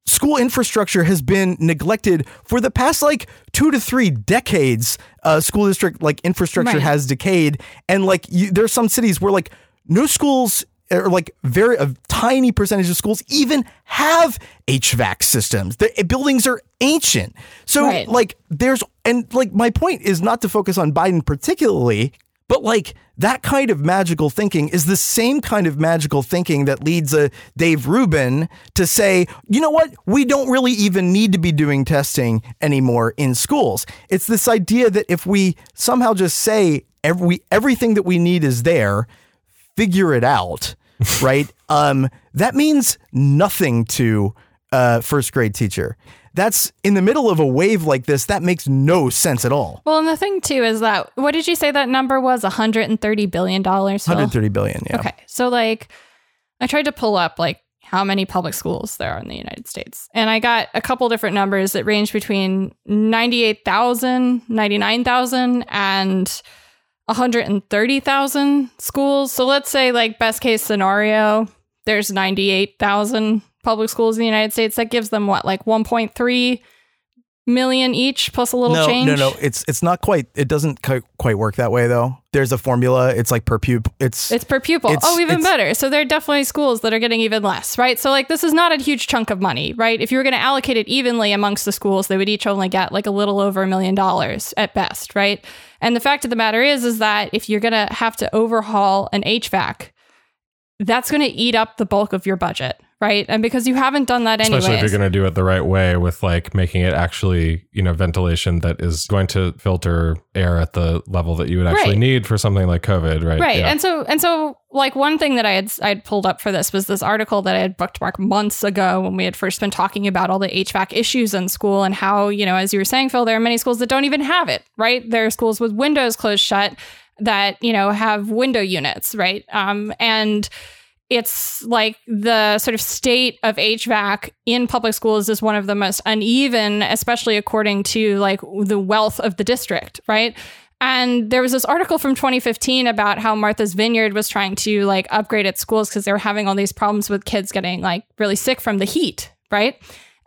school 0.06 0.36
infrastructure 0.36 1.04
has 1.04 1.22
been 1.22 1.56
neglected 1.60 2.26
for 2.44 2.60
the 2.60 2.70
past 2.70 3.02
like 3.02 3.28
two 3.52 3.70
to 3.70 3.78
three 3.80 4.10
decades 4.10 4.98
uh, 5.22 5.40
school 5.40 5.66
district 5.66 6.02
like 6.02 6.20
infrastructure 6.22 6.74
Right. 6.74 6.82
has 6.82 7.06
decayed 7.06 7.60
and 7.88 8.04
like 8.06 8.26
you, 8.28 8.50
there's 8.50 8.72
some 8.72 8.88
cities 8.88 9.20
where 9.20 9.30
like 9.32 9.50
no 9.86 10.06
schools 10.06 10.64
or 10.90 11.08
like 11.08 11.30
very 11.44 11.76
a 11.76 11.94
tiny 12.08 12.50
percentage 12.50 12.90
of 12.90 12.96
schools 12.96 13.22
even 13.28 13.64
have 13.84 14.38
HVAC 14.66 15.22
systems. 15.22 15.76
The 15.76 15.90
buildings 16.06 16.46
are 16.48 16.60
ancient. 16.80 17.36
So 17.64 17.84
Right. 17.84 18.08
like 18.08 18.34
there's 18.48 18.82
and 19.04 19.32
like 19.32 19.52
my 19.52 19.70
point 19.70 20.02
is 20.02 20.20
not 20.20 20.42
to 20.42 20.48
focus 20.48 20.76
on 20.78 20.92
Biden 20.92 21.24
particularly, 21.24 22.12
but 22.50 22.64
like 22.64 22.94
that 23.16 23.44
kind 23.44 23.70
of 23.70 23.78
magical 23.78 24.28
thinking 24.28 24.70
is 24.70 24.86
the 24.86 24.96
same 24.96 25.40
kind 25.40 25.68
of 25.68 25.78
magical 25.78 26.20
thinking 26.20 26.64
that 26.64 26.82
leads 26.82 27.14
a 27.14 27.30
Dave 27.56 27.86
Rubin 27.86 28.48
to 28.74 28.88
say, 28.88 29.28
you 29.46 29.60
know 29.60 29.70
what, 29.70 29.94
we 30.04 30.24
don't 30.24 30.50
really 30.50 30.72
even 30.72 31.12
need 31.12 31.30
to 31.30 31.38
be 31.38 31.52
doing 31.52 31.84
testing 31.84 32.42
anymore 32.60 33.14
in 33.16 33.36
schools. 33.36 33.86
It's 34.08 34.26
this 34.26 34.48
idea 34.48 34.90
that 34.90 35.06
if 35.08 35.26
we 35.26 35.54
somehow 35.74 36.12
just 36.12 36.40
say 36.40 36.86
every 37.04 37.40
everything 37.52 37.94
that 37.94 38.02
we 38.02 38.18
need 38.18 38.42
is 38.42 38.64
there, 38.64 39.06
figure 39.76 40.12
it 40.12 40.24
out, 40.24 40.74
right? 41.22 41.48
Um, 41.68 42.08
that 42.34 42.56
means 42.56 42.98
nothing 43.12 43.84
to 44.00 44.34
a 44.72 45.02
first 45.02 45.32
grade 45.32 45.54
teacher. 45.54 45.96
That's 46.34 46.72
in 46.84 46.94
the 46.94 47.02
middle 47.02 47.28
of 47.28 47.40
a 47.40 47.46
wave 47.46 47.84
like 47.84 48.06
this. 48.06 48.26
That 48.26 48.42
makes 48.42 48.68
no 48.68 49.10
sense 49.10 49.44
at 49.44 49.52
all. 49.52 49.82
Well, 49.84 49.98
and 49.98 50.06
the 50.06 50.16
thing 50.16 50.40
too 50.40 50.62
is 50.62 50.80
that 50.80 51.10
what 51.16 51.32
did 51.32 51.46
you 51.48 51.56
say 51.56 51.70
that 51.70 51.88
number 51.88 52.20
was? 52.20 52.42
130 52.42 53.26
billion 53.26 53.62
dollars. 53.62 54.06
130 54.06 54.48
billion. 54.48 54.82
Yeah. 54.88 55.00
Okay. 55.00 55.14
So 55.26 55.48
like 55.48 55.88
I 56.60 56.66
tried 56.66 56.84
to 56.84 56.92
pull 56.92 57.16
up 57.16 57.38
like 57.38 57.60
how 57.82 58.04
many 58.04 58.24
public 58.24 58.54
schools 58.54 58.96
there 58.98 59.12
are 59.12 59.18
in 59.18 59.26
the 59.26 59.36
United 59.36 59.66
States. 59.66 60.08
And 60.14 60.30
I 60.30 60.38
got 60.38 60.68
a 60.74 60.80
couple 60.80 61.08
different 61.08 61.34
numbers 61.34 61.72
that 61.72 61.84
range 61.84 62.12
between 62.12 62.72
98,000, 62.86 64.42
99,000 64.48 65.64
and 65.68 66.42
130,000 67.06 68.70
schools. 68.78 69.32
So 69.32 69.44
let's 69.44 69.68
say 69.68 69.90
like 69.90 70.20
best 70.20 70.40
case 70.40 70.62
scenario, 70.62 71.48
there's 71.84 72.12
98,000 72.12 73.42
public 73.62 73.88
schools 73.90 74.16
in 74.16 74.20
the 74.20 74.26
United 74.26 74.52
States. 74.52 74.76
That 74.76 74.90
gives 74.90 75.10
them 75.10 75.26
what 75.26 75.44
like 75.44 75.64
1.3 75.64 76.60
million 77.46 77.94
each 77.94 78.32
plus 78.32 78.52
a 78.52 78.56
little 78.56 78.76
no, 78.76 78.86
change. 78.86 79.06
no, 79.06 79.16
no. 79.16 79.32
It's 79.40 79.64
it's 79.66 79.82
not 79.82 80.00
quite. 80.00 80.26
It 80.34 80.46
doesn't 80.46 80.80
quite 81.18 81.38
work 81.38 81.56
that 81.56 81.72
way 81.72 81.88
though. 81.88 82.16
There's 82.32 82.52
a 82.52 82.58
formula. 82.58 83.12
It's 83.12 83.30
like 83.30 83.44
per 83.44 83.58
pupil. 83.58 83.92
It's 83.98 84.30
It's 84.30 84.44
per 84.44 84.60
pupil. 84.60 84.90
It's- 84.90 85.04
oh, 85.04 85.18
even 85.18 85.42
better. 85.42 85.74
So 85.74 85.90
there 85.90 86.00
are 86.00 86.04
definitely 86.04 86.44
schools 86.44 86.82
that 86.82 86.92
are 86.92 86.98
getting 86.98 87.20
even 87.20 87.42
less, 87.42 87.76
right? 87.76 87.98
So 87.98 88.10
like 88.10 88.28
this 88.28 88.44
is 88.44 88.52
not 88.52 88.72
a 88.72 88.76
huge 88.76 89.08
chunk 89.08 89.30
of 89.30 89.40
money, 89.40 89.72
right? 89.72 90.00
If 90.00 90.12
you 90.12 90.18
were 90.18 90.22
going 90.22 90.34
to 90.34 90.40
allocate 90.40 90.76
it 90.76 90.86
evenly 90.86 91.32
amongst 91.32 91.64
the 91.64 91.72
schools, 91.72 92.06
they 92.06 92.16
would 92.16 92.28
each 92.28 92.46
only 92.46 92.68
get 92.68 92.92
like 92.92 93.06
a 93.06 93.10
little 93.10 93.40
over 93.40 93.62
a 93.62 93.66
million 93.66 93.94
dollars 93.94 94.54
at 94.56 94.74
best, 94.74 95.14
right? 95.16 95.44
And 95.80 95.96
the 95.96 96.00
fact 96.00 96.24
of 96.24 96.30
the 96.30 96.36
matter 96.36 96.62
is, 96.62 96.84
is 96.84 96.98
that 96.98 97.30
if 97.32 97.48
you're 97.48 97.60
going 97.60 97.72
to 97.72 97.92
have 97.92 98.14
to 98.16 98.32
overhaul 98.34 99.08
an 99.12 99.22
HVAC, 99.22 99.90
that's 100.78 101.10
going 101.10 101.22
to 101.22 101.26
eat 101.26 101.54
up 101.54 101.78
the 101.78 101.86
bulk 101.86 102.12
of 102.12 102.26
your 102.26 102.36
budget, 102.36 102.80
right? 103.00 103.24
And 103.28 103.42
because 103.42 103.66
you 103.66 103.74
haven't 103.74 104.06
done 104.08 104.24
that 104.24 104.40
anyways. 104.40 104.58
especially 104.64 104.76
if 104.76 104.82
you're 104.82 104.98
going 104.98 105.10
to 105.12 105.18
do 105.18 105.24
it 105.24 105.34
the 105.34 105.44
right 105.44 105.64
way 105.64 105.96
with 105.96 106.22
like 106.22 106.54
making 106.54 106.82
it 106.82 106.92
actually 106.92 107.66
you 107.72 107.82
know 107.82 107.92
ventilation 107.94 108.60
that 108.60 108.80
is 108.80 109.06
going 109.06 109.26
to 109.28 109.52
filter 109.54 110.16
air 110.34 110.58
at 110.58 110.74
the 110.74 111.02
level 111.06 111.34
that 111.36 111.48
you 111.48 111.58
would 111.58 111.66
actually 111.66 111.90
Right. 111.90 111.98
need 111.98 112.26
for 112.26 112.36
something 112.38 112.66
like 112.66 112.82
covid 112.82 113.24
right 113.24 113.40
right 113.40 113.58
Yeah. 113.58 113.70
and 113.70 113.80
so 113.80 114.02
and 114.04 114.20
so 114.20 114.58
like 114.70 114.94
one 114.94 115.18
thing 115.18 115.34
that 115.36 115.46
i 115.46 115.52
had 115.52 115.72
i 115.82 115.88
had 115.88 116.04
pulled 116.04 116.26
up 116.26 116.40
for 116.40 116.52
this 116.52 116.72
was 116.72 116.86
this 116.86 117.02
article 117.02 117.42
that 117.42 117.56
i 117.56 117.58
had 117.58 117.76
bookmarked 117.78 118.18
months 118.18 118.62
ago 118.62 119.00
when 119.00 119.16
we 119.16 119.24
had 119.24 119.34
first 119.34 119.60
been 119.60 119.70
talking 119.70 120.06
about 120.06 120.28
all 120.30 120.38
the 120.38 120.48
hvac 120.48 120.92
issues 120.92 121.32
in 121.34 121.48
school 121.48 121.82
and 121.82 121.94
how 121.94 122.28
you 122.28 122.44
know 122.46 122.54
as 122.56 122.72
you 122.72 122.78
were 122.78 122.84
saying 122.84 123.08
phil 123.08 123.24
there 123.24 123.36
are 123.36 123.40
many 123.40 123.56
schools 123.56 123.78
that 123.78 123.88
don't 123.88 124.04
even 124.04 124.20
have 124.20 124.48
it 124.48 124.62
right 124.76 125.08
there 125.10 125.24
are 125.26 125.30
schools 125.30 125.58
with 125.58 125.72
windows 125.72 126.16
closed 126.16 126.42
shut 126.42 126.74
that 127.18 127.56
you 127.62 127.72
know 127.72 127.90
have 127.90 128.30
window 128.30 128.60
units 128.60 129.14
right 129.14 129.44
um 129.52 129.92
and 129.98 130.48
it's 131.10 131.62
like 131.64 131.98
the 132.06 132.56
sort 132.58 132.74
of 132.74 132.80
state 132.80 133.40
of 133.42 133.56
HVAC 133.56 134.30
in 134.46 134.68
public 134.68 134.94
schools 134.94 135.28
is 135.28 135.42
one 135.42 135.56
of 135.56 135.66
the 135.66 135.74
most 135.74 136.00
uneven, 136.06 136.82
especially 136.82 137.36
according 137.36 137.82
to 137.82 138.16
like 138.18 138.40
the 138.62 138.78
wealth 138.78 139.18
of 139.18 139.36
the 139.36 139.42
district, 139.42 140.00
right? 140.06 140.36
And 140.80 141.30
there 141.30 141.42
was 141.42 141.52
this 141.52 141.64
article 141.64 141.98
from 141.98 142.14
2015 142.14 142.86
about 142.86 143.18
how 143.18 143.34
Martha's 143.34 143.74
Vineyard 143.74 144.14
was 144.14 144.28
trying 144.28 144.54
to 144.56 144.84
like 144.86 145.06
upgrade 145.10 145.46
its 145.46 145.60
schools 145.60 145.90
because 145.90 146.04
they 146.04 146.12
were 146.12 146.18
having 146.18 146.48
all 146.48 146.54
these 146.54 146.72
problems 146.72 147.10
with 147.10 147.24
kids 147.24 147.52
getting 147.52 147.80
like 147.82 148.04
really 148.18 148.36
sick 148.36 148.60
from 148.60 148.78
the 148.78 148.86
heat, 148.86 149.30
right? 149.50 149.76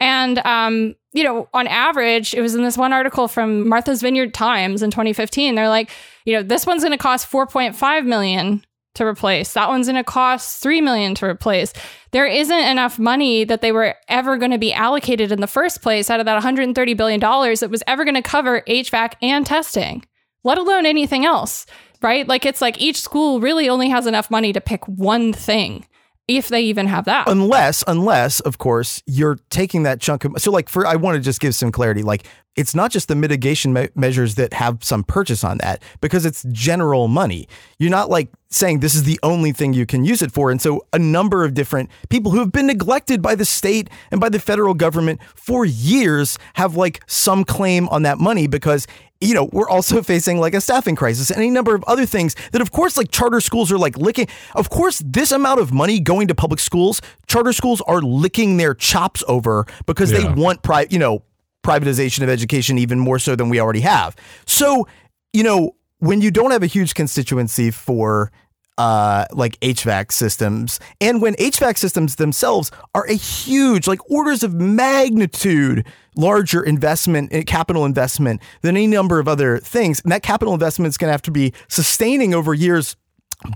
And 0.01 0.39
um, 0.39 0.95
you 1.13 1.23
know, 1.23 1.47
on 1.53 1.65
average, 1.67 2.33
it 2.33 2.41
was 2.41 2.55
in 2.55 2.63
this 2.63 2.77
one 2.77 2.91
article 2.91 3.29
from 3.29 3.69
Martha's 3.69 4.01
Vineyard 4.01 4.33
Times 4.33 4.83
in 4.83 4.91
2015. 4.91 5.55
They're 5.55 5.69
like, 5.69 5.89
you 6.25 6.33
know, 6.33 6.43
this 6.43 6.67
one's 6.67 6.83
going 6.83 6.91
to 6.91 6.97
cost 6.97 7.31
4.5 7.31 8.05
million 8.05 8.63
to 8.95 9.05
replace. 9.05 9.53
That 9.53 9.69
one's 9.69 9.87
going 9.87 9.95
to 9.95 10.03
cost 10.03 10.61
3 10.61 10.81
million 10.81 11.15
to 11.15 11.25
replace. 11.25 11.73
There 12.11 12.27
isn't 12.27 12.57
enough 12.57 12.99
money 12.99 13.43
that 13.43 13.61
they 13.61 13.71
were 13.71 13.95
ever 14.07 14.37
going 14.37 14.51
to 14.51 14.57
be 14.57 14.73
allocated 14.73 15.31
in 15.31 15.41
the 15.41 15.47
first 15.47 15.81
place 15.81 16.09
out 16.09 16.19
of 16.19 16.25
that 16.25 16.33
130 16.33 16.93
billion 16.93 17.19
dollars 17.19 17.61
that 17.61 17.71
was 17.71 17.83
ever 17.87 18.03
going 18.03 18.15
to 18.15 18.21
cover 18.21 18.61
HVAC 18.67 19.13
and 19.21 19.45
testing, 19.45 20.05
let 20.43 20.57
alone 20.57 20.85
anything 20.85 21.25
else, 21.25 21.65
right? 22.01 22.27
Like 22.27 22.45
it's 22.45 22.61
like 22.61 22.79
each 22.79 23.01
school 23.01 23.39
really 23.39 23.67
only 23.67 23.89
has 23.89 24.05
enough 24.05 24.29
money 24.29 24.53
to 24.53 24.61
pick 24.61 24.87
one 24.87 25.33
thing 25.33 25.85
if 26.27 26.47
they 26.47 26.61
even 26.61 26.87
have 26.87 27.05
that. 27.05 27.27
Unless, 27.27 27.83
unless, 27.87 28.39
of 28.41 28.57
course, 28.57 29.01
you're 29.05 29.37
taking 29.49 29.83
that 29.83 29.99
chunk 29.99 30.23
of. 30.23 30.33
So, 30.37 30.51
like, 30.51 30.69
for 30.69 30.85
I 30.85 30.95
want 30.95 31.15
to 31.15 31.21
just 31.21 31.41
give 31.41 31.53
some 31.53 31.71
clarity. 31.71 32.01
Like, 32.01 32.25
it's 32.55 32.75
not 32.75 32.91
just 32.91 33.07
the 33.07 33.15
mitigation 33.15 33.73
me- 33.73 33.89
measures 33.95 34.35
that 34.35 34.53
have 34.53 34.83
some 34.83 35.03
purchase 35.03 35.43
on 35.43 35.57
that 35.59 35.81
because 36.01 36.25
it's 36.25 36.43
general 36.51 37.07
money. 37.07 37.47
You're 37.79 37.89
not 37.89 38.09
like 38.09 38.29
saying 38.51 38.79
this 38.79 38.93
is 38.93 39.03
the 39.03 39.19
only 39.23 39.51
thing 39.51 39.73
you 39.73 39.85
can 39.87 40.05
use 40.05 40.21
it 40.21 40.31
for. 40.31 40.51
And 40.51 40.61
so, 40.61 40.85
a 40.93 40.99
number 40.99 41.43
of 41.43 41.55
different 41.55 41.89
people 42.09 42.31
who 42.31 42.39
have 42.39 42.51
been 42.51 42.67
neglected 42.67 43.21
by 43.21 43.33
the 43.35 43.45
state 43.45 43.89
and 44.11 44.21
by 44.21 44.29
the 44.29 44.39
federal 44.39 44.75
government 44.75 45.19
for 45.35 45.65
years 45.65 46.37
have 46.53 46.75
like 46.75 47.01
some 47.07 47.43
claim 47.43 47.89
on 47.89 48.03
that 48.03 48.19
money 48.19 48.47
because 48.47 48.85
you 49.21 49.33
know, 49.33 49.49
we're 49.53 49.69
also 49.69 50.01
facing 50.13 50.37
like 50.37 50.53
a 50.53 50.59
staffing 50.59 50.95
crisis 50.97 51.29
and 51.31 51.37
any 51.39 51.49
number 51.49 51.73
of 51.73 51.83
other 51.85 52.05
things 52.05 52.35
that, 52.51 52.61
of 52.61 52.71
course, 52.71 52.97
like 52.97 53.09
charter 53.09 53.39
schools 53.39 53.71
are 53.71 53.77
like 53.77 53.97
licking. 53.97 54.27
Of 54.53 54.69
course, 54.69 55.01
this 55.05 55.31
amount 55.31 55.61
of 55.61 55.71
money 55.71 55.99
going 56.01 56.27
to 56.27 56.35
public 56.35 56.59
schools, 56.59 57.01
charter 57.25 57.53
schools 57.53 57.81
are 57.87 58.01
licking 58.01 58.57
their 58.57 58.73
chops 58.73 59.23
over 59.29 59.65
because 59.85 60.11
Yeah. 60.11 60.19
they 60.19 60.33
want 60.41 60.61
private, 60.61 60.91
you 60.91 60.99
know, 60.99 61.23
privatization 61.63 62.21
of 62.21 62.29
education 62.29 62.77
even 62.77 62.99
more 62.99 63.19
so 63.19 63.35
than 63.35 63.49
we 63.49 63.59
already 63.59 63.81
have. 63.81 64.15
So, 64.45 64.87
you 65.31 65.43
know, 65.43 65.75
when 65.99 66.21
you 66.21 66.31
don't 66.31 66.51
have 66.51 66.63
a 66.63 66.67
huge 66.67 66.93
constituency 66.93 67.71
for 67.71 68.31
uh 68.77 69.25
like 69.33 69.59
HVAC 69.59 70.11
systems 70.11 70.79
and 70.99 71.21
when 71.21 71.35
HVAC 71.35 71.77
systems 71.77 72.15
themselves 72.15 72.71
are 72.95 73.05
a 73.05 73.13
huge 73.13 73.87
like 73.87 73.99
orders 74.09 74.41
of 74.41 74.55
magnitude 74.55 75.85
larger 76.15 76.63
investment 76.63 77.31
eh, 77.31 77.43
capital 77.43 77.85
investment 77.85 78.41
than 78.61 78.75
any 78.75 78.87
number 78.87 79.19
of 79.19 79.27
other 79.27 79.59
things 79.59 80.01
and 80.01 80.11
that 80.11 80.23
capital 80.23 80.55
investment 80.55 80.89
is 80.89 80.97
going 80.97 81.07
to 81.07 81.11
have 81.11 81.21
to 81.21 81.29
be 81.29 81.53
sustaining 81.67 82.33
over 82.33 82.55
years 82.55 82.95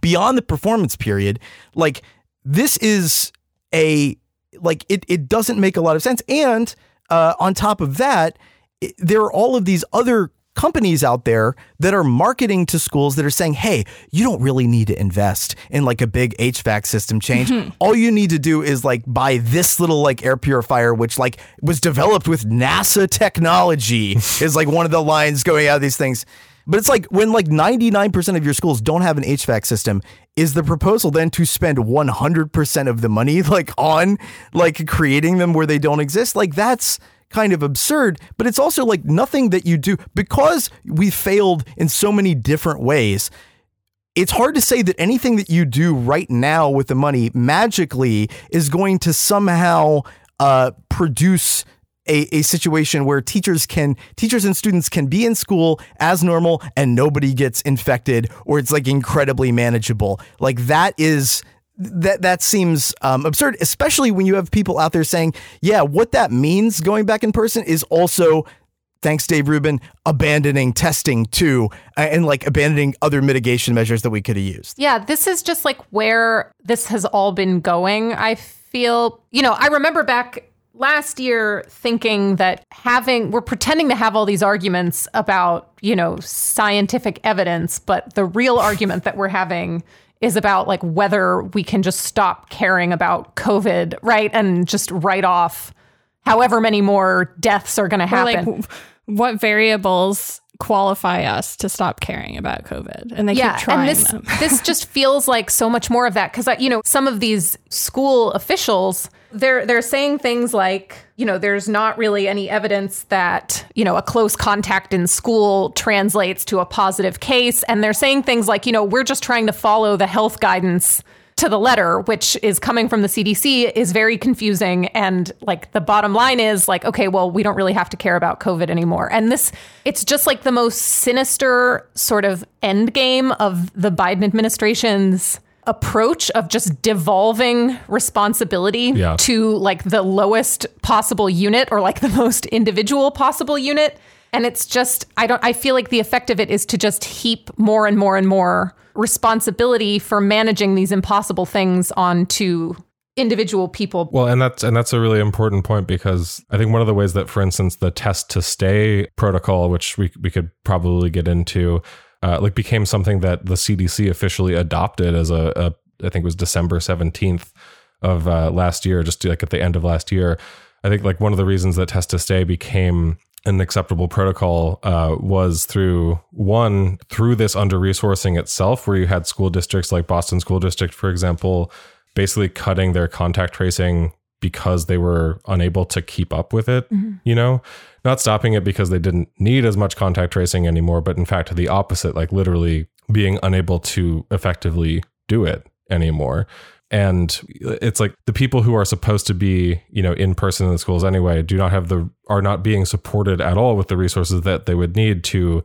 beyond 0.01 0.37
the 0.37 0.41
performance 0.43 0.95
period 0.95 1.39
like 1.73 2.03
this 2.45 2.77
is 2.77 3.31
a 3.73 4.15
like 4.61 4.85
it 4.87 5.03
it 5.07 5.27
doesn't 5.27 5.59
make 5.59 5.77
a 5.77 5.81
lot 5.81 5.95
of 5.95 6.03
sense 6.03 6.21
and 6.29 6.75
uh 7.09 7.33
on 7.39 7.53
top 7.53 7.81
of 7.81 7.97
that 7.97 8.37
it, 8.81 8.93
there 8.97 9.21
are 9.21 9.31
all 9.31 9.55
of 9.55 9.65
these 9.65 9.83
other 9.93 10.31
companies 10.57 11.03
out 11.03 11.23
there 11.23 11.55
that 11.79 11.93
are 11.93 12.03
marketing 12.03 12.65
to 12.65 12.79
schools 12.79 13.15
that 13.15 13.23
are 13.23 13.29
saying, 13.29 13.53
"Hey, 13.53 13.85
you 14.11 14.23
don't 14.25 14.41
really 14.41 14.67
need 14.67 14.87
to 14.87 14.99
invest 14.99 15.55
in 15.69 15.85
like 15.85 16.01
a 16.01 16.07
big 16.07 16.35
HVAC 16.39 16.85
system 16.85 17.19
change. 17.21 17.51
All 17.79 17.95
you 17.95 18.11
need 18.11 18.31
to 18.31 18.39
do 18.39 18.61
is 18.61 18.83
like 18.83 19.03
buy 19.05 19.37
this 19.37 19.79
little 19.79 20.01
like 20.01 20.25
air 20.25 20.35
purifier 20.35 20.93
which 20.93 21.17
like 21.17 21.37
was 21.61 21.79
developed 21.79 22.27
with 22.27 22.43
NASA 22.43 23.09
technology." 23.09 24.11
is 24.41 24.55
like 24.55 24.67
one 24.67 24.85
of 24.85 24.91
the 24.91 25.01
lines 25.01 25.43
going 25.43 25.67
out 25.67 25.77
of 25.77 25.81
these 25.81 25.95
things. 25.97 26.25
But 26.67 26.79
it's 26.79 26.89
like 26.89 27.05
when 27.05 27.31
like 27.31 27.47
99% 27.47 28.35
of 28.35 28.43
your 28.43 28.53
schools 28.53 28.81
don't 28.81 29.01
have 29.01 29.17
an 29.17 29.23
HVAC 29.23 29.65
system, 29.65 30.01
is 30.35 30.53
the 30.53 30.63
proposal 30.63 31.09
then 31.09 31.29
to 31.31 31.45
spend 31.45 31.77
100% 31.77 32.87
of 32.87 33.01
the 33.01 33.09
money 33.09 33.41
like 33.57 33.71
on 33.77 34.17
like 34.53 34.85
creating 34.87 35.37
them 35.37 35.53
where 35.53 35.65
they 35.65 35.79
don't 35.79 36.01
exist? 36.01 36.35
Like 36.35 36.55
that's 36.55 36.99
kind 37.29 37.53
of 37.53 37.63
absurd, 37.63 38.19
but 38.37 38.47
it's 38.47 38.59
also 38.59 38.85
like 38.85 39.03
nothing 39.05 39.49
that 39.49 39.65
you 39.65 39.77
do 39.77 39.97
because 40.13 40.69
we 40.85 41.09
failed 41.09 41.63
in 41.77 41.89
so 41.89 42.11
many 42.11 42.35
different 42.35 42.81
ways. 42.81 43.31
It's 44.15 44.31
hard 44.31 44.55
to 44.55 44.61
say 44.61 44.81
that 44.81 44.99
anything 44.99 45.35
that 45.35 45.49
you 45.49 45.63
do 45.65 45.93
right 45.93 46.29
now 46.29 46.69
with 46.69 46.87
the 46.87 46.95
money 46.95 47.29
magically 47.33 48.29
is 48.49 48.69
going 48.69 48.99
to 48.99 49.13
somehow 49.13 50.01
uh, 50.39 50.71
produce 50.89 51.65
a, 52.07 52.35
a 52.35 52.41
situation 52.41 53.05
where 53.05 53.21
teachers 53.21 53.65
can 53.65 53.95
teachers 54.15 54.45
and 54.45 54.55
students 54.55 54.89
can 54.89 55.07
be 55.07 55.25
in 55.25 55.35
school 55.35 55.79
as 55.99 56.23
normal 56.23 56.61
and 56.75 56.95
nobody 56.95 57.33
gets 57.33 57.61
infected 57.61 58.29
or 58.45 58.59
it's 58.59 58.71
like 58.71 58.87
incredibly 58.87 59.51
manageable. 59.51 60.19
Like 60.39 60.67
that 60.67 60.93
is 60.97 61.43
that 61.77 62.21
that 62.23 62.41
seems 62.41 62.93
um, 63.01 63.25
absurd, 63.25 63.57
especially 63.61 64.11
when 64.11 64.25
you 64.25 64.35
have 64.35 64.51
people 64.51 64.79
out 64.79 64.93
there 64.93 65.03
saying, 65.03 65.33
"Yeah, 65.61 65.81
what 65.81 66.11
that 66.11 66.31
means 66.31 66.79
going 66.81 67.05
back 67.05 67.23
in 67.23 67.31
person 67.31 67.63
is 67.63 67.83
also." 67.83 68.45
Thanks, 69.03 69.27
Dave 69.27 69.47
Rubin, 69.47 69.79
abandoning 70.07 70.73
testing 70.73 71.27
too, 71.27 71.69
uh, 71.95 72.01
and 72.01 72.25
like 72.25 72.47
abandoning 72.47 72.95
other 73.03 73.21
mitigation 73.21 73.75
measures 73.75 74.01
that 74.01 74.09
we 74.09 74.23
could 74.23 74.37
have 74.37 74.45
used. 74.45 74.79
Yeah, 74.79 74.97
this 74.97 75.27
is 75.27 75.43
just 75.43 75.63
like 75.63 75.79
where 75.91 76.51
this 76.63 76.87
has 76.87 77.05
all 77.05 77.31
been 77.31 77.59
going. 77.59 78.13
I 78.13 78.33
feel, 78.33 79.21
you 79.29 79.43
know, 79.43 79.53
I 79.53 79.67
remember 79.67 80.03
back 80.03 80.49
last 80.77 81.19
year 81.19 81.65
thinking 81.67 82.37
that 82.37 82.65
having, 82.71 83.31
we're 83.31 83.41
pretending 83.41 83.89
to 83.89 83.95
have 83.95 84.15
all 84.15 84.25
these 84.25 84.43
arguments 84.43 85.07
about, 85.13 85.71
you 85.81 85.95
know, 85.95 86.19
scientific 86.19 87.19
evidence, 87.23 87.79
but 87.79 88.13
the 88.15 88.25
real 88.25 88.57
argument 88.59 89.03
that 89.03 89.17
we're 89.17 89.27
having 89.27 89.83
is 90.21 90.35
about 90.35 90.67
like 90.67 90.81
whether 90.81 91.43
we 91.43 91.63
can 91.63 91.83
just 91.83 92.01
stop 92.01 92.49
caring 92.49 92.91
about 92.91 93.35
COVID, 93.35 93.95
right? 94.01 94.31
And 94.33 94.67
just 94.67 94.89
write 94.91 95.25
off 95.25 95.73
however 96.25 96.59
many 96.59 96.81
more 96.81 97.35
deaths 97.39 97.77
are 97.77 97.87
going 97.87 97.99
to 97.99 98.07
happen. 98.07 98.57
like 98.57 98.71
what 99.05 99.39
variables 99.39 100.41
qualify 100.59 101.23
us 101.23 101.55
to 101.57 101.69
stop 101.69 101.99
caring 101.99 102.37
about 102.37 102.63
COVID? 102.65 103.11
And 103.15 103.27
they 103.27 103.35
keep 103.35 103.57
trying 103.57 103.87
and 103.87 103.89
this 103.89 104.11
them. 104.11 104.23
this 104.39 104.61
just 104.61 104.85
feels 104.85 105.27
like 105.27 105.49
so 105.49 105.69
much 105.69 105.89
more 105.89 106.07
of 106.07 106.13
that 106.13 106.31
because 106.31 106.47
you 106.59 106.69
know 106.69 106.81
some 106.85 107.07
of 107.07 107.19
these 107.19 107.57
school 107.69 108.31
officials 108.31 109.09
they're 109.31 109.65
they're 109.65 109.81
saying 109.81 110.19
things 110.19 110.53
like 110.53 110.97
you 111.17 111.25
know 111.25 111.37
there's 111.37 111.67
not 111.67 111.97
really 111.97 112.27
any 112.27 112.49
evidence 112.49 113.03
that 113.03 113.65
you 113.75 113.83
know 113.83 113.97
a 113.97 114.01
close 114.01 114.35
contact 114.35 114.93
in 114.93 115.05
school 115.07 115.71
translates 115.71 116.45
to 116.45 116.59
a 116.59 116.65
positive 116.65 117.19
case 117.19 117.63
and 117.63 117.83
they're 117.83 117.93
saying 117.93 118.23
things 118.23 118.47
like 118.47 118.65
you 118.65 118.71
know 118.71 118.83
we're 118.83 119.03
just 119.03 119.23
trying 119.23 119.45
to 119.45 119.53
follow 119.53 119.97
the 119.97 120.07
health 120.07 120.39
guidance 120.39 121.03
to 121.37 121.47
the 121.49 121.59
letter, 121.59 122.01
which 122.01 122.35
is 122.43 122.59
coming 122.59 122.89
from 122.89 123.01
the 123.03 123.07
CDC, 123.07 123.71
is 123.75 123.91
very 123.91 124.17
confusing. 124.17 124.87
And 124.87 125.31
like 125.41 125.71
the 125.71 125.79
bottom 125.81 126.13
line 126.13 126.39
is 126.39 126.67
like, 126.67 126.83
okay, 126.83 127.07
well, 127.07 127.29
we 127.31 127.43
don't 127.43 127.55
really 127.55 127.73
have 127.73 127.89
to 127.91 127.97
care 127.97 128.15
about 128.15 128.39
COVID 128.39 128.69
anymore. 128.69 129.11
And 129.11 129.31
this, 129.31 129.51
it's 129.85 130.03
just 130.03 130.25
like 130.27 130.41
the 130.43 130.51
most 130.51 130.77
sinister 130.81 131.87
sort 131.93 132.25
of 132.25 132.43
end 132.61 132.93
game 132.93 133.31
of 133.33 133.71
the 133.79 133.91
Biden 133.91 134.23
administration's 134.23 135.39
approach 135.67 136.29
of 136.31 136.47
just 136.47 136.81
devolving 136.81 137.77
responsibility 137.87 138.93
Yeah. 138.95 139.15
to 139.19 139.51
like 139.57 139.83
the 139.83 140.01
lowest 140.01 140.65
possible 140.81 141.29
unit 141.29 141.69
or 141.71 141.81
like 141.81 141.99
the 141.99 142.09
most 142.09 142.45
individual 142.47 143.11
possible 143.11 143.57
unit. 143.59 143.99
And 144.37 144.45
it's 144.45 144.67
just, 144.67 145.07
I 145.17 145.25
don't, 145.25 145.43
I 145.43 145.51
feel 145.51 145.73
like 145.73 145.89
the 145.89 145.99
effect 145.99 146.29
of 146.29 146.39
it 146.39 146.51
is 146.51 146.63
to 146.67 146.77
just 146.77 147.03
heap 147.03 147.49
more 147.57 147.87
and 147.87 147.97
more 147.97 148.15
and 148.15 148.27
more 148.27 148.75
responsibility 148.93 149.97
for 149.97 150.21
managing 150.21 150.75
these 150.75 150.91
impossible 150.91 151.47
things 151.47 151.91
onto 151.93 152.75
individual 153.15 153.67
people. 153.67 154.07
Well, 154.13 154.27
and 154.27 154.39
that's 154.39 154.61
and 154.61 154.77
that's 154.77 154.93
a 154.93 154.99
really 154.99 155.19
important 155.19 155.63
point 155.63 155.87
because 155.87 156.45
I 156.51 156.57
think 156.59 156.71
one 156.71 156.81
of 156.81 156.87
the 156.87 156.93
ways 156.93 157.13
that, 157.13 157.31
for 157.31 157.41
instance, 157.41 157.77
the 157.77 157.89
test 157.89 158.29
to 158.29 158.43
stay 158.43 159.07
protocol, 159.15 159.71
which 159.71 159.97
we 159.97 160.11
we 160.21 160.29
could 160.29 160.51
probably 160.63 161.09
get 161.09 161.27
into, 161.27 161.81
uh, 162.21 162.37
like 162.39 162.53
became 162.53 162.85
something 162.85 163.21
that 163.21 163.47
the 163.47 163.55
CDC 163.55 164.07
officially 164.07 164.53
adopted 164.53 165.15
as 165.15 165.31
a, 165.31 165.51
a 165.55 166.05
I 166.05 166.09
think 166.09 166.21
it 166.21 166.25
was 166.25 166.35
December 166.35 166.79
seventeenth 166.79 167.51
of 168.03 168.27
uh, 168.27 168.51
last 168.51 168.85
year, 168.85 169.01
just 169.01 169.25
like 169.25 169.41
at 169.41 169.49
the 169.49 169.59
end 169.59 169.75
of 169.75 169.83
last 169.83 170.11
year. 170.11 170.37
I 170.83 170.89
think 170.89 171.03
like 171.03 171.19
one 171.19 171.33
of 171.33 171.37
the 171.37 171.45
reasons 171.45 171.75
that 171.77 171.89
test 171.89 172.11
to 172.11 172.19
stay 172.19 172.43
became 172.43 173.17
an 173.47 173.61
acceptable 173.61 174.07
protocol 174.07 174.79
uh, 174.83 175.15
was 175.19 175.65
through 175.65 176.19
one 176.31 176.97
through 177.09 177.35
this 177.35 177.55
under 177.55 177.79
resourcing 177.79 178.37
itself, 178.37 178.87
where 178.87 178.97
you 178.97 179.07
had 179.07 179.25
school 179.25 179.49
districts 179.49 179.91
like 179.91 180.05
Boston 180.05 180.39
School 180.39 180.59
District, 180.59 180.93
for 180.93 181.09
example, 181.09 181.71
basically 182.13 182.49
cutting 182.49 182.93
their 182.93 183.07
contact 183.07 183.53
tracing 183.53 184.11
because 184.39 184.85
they 184.85 184.97
were 184.97 185.39
unable 185.47 185.85
to 185.85 186.01
keep 186.01 186.31
up 186.33 186.53
with 186.53 186.69
it. 186.69 186.87
You 187.23 187.33
know, 187.33 187.61
not 188.05 188.19
stopping 188.19 188.53
it 188.53 188.63
because 188.63 188.89
they 188.89 188.99
didn't 188.99 189.29
need 189.39 189.65
as 189.65 189.77
much 189.77 189.95
contact 189.95 190.33
tracing 190.33 190.67
anymore, 190.67 191.01
but 191.01 191.17
in 191.17 191.25
fact 191.25 191.55
the 191.55 191.69
opposite, 191.69 192.15
like 192.15 192.31
literally 192.31 192.87
being 193.11 193.39
unable 193.41 193.79
to 193.79 194.25
effectively 194.29 195.01
do 195.27 195.45
it 195.45 195.65
anymore 195.89 196.45
and 196.89 197.41
it's 197.59 197.99
like 197.99 198.15
the 198.25 198.33
people 198.33 198.61
who 198.61 198.73
are 198.73 198.85
supposed 198.85 199.27
to 199.27 199.33
be 199.33 199.81
you 199.89 200.01
know 200.01 200.13
in 200.13 200.33
person 200.33 200.65
in 200.65 200.71
the 200.71 200.77
schools 200.77 201.03
anyway 201.03 201.41
do 201.41 201.57
not 201.57 201.71
have 201.71 201.89
the 201.89 202.09
are 202.29 202.41
not 202.41 202.63
being 202.63 202.85
supported 202.85 203.41
at 203.41 203.57
all 203.57 203.75
with 203.75 203.87
the 203.87 203.97
resources 203.97 204.41
that 204.41 204.65
they 204.65 204.75
would 204.75 204.95
need 204.95 205.23
to 205.23 205.63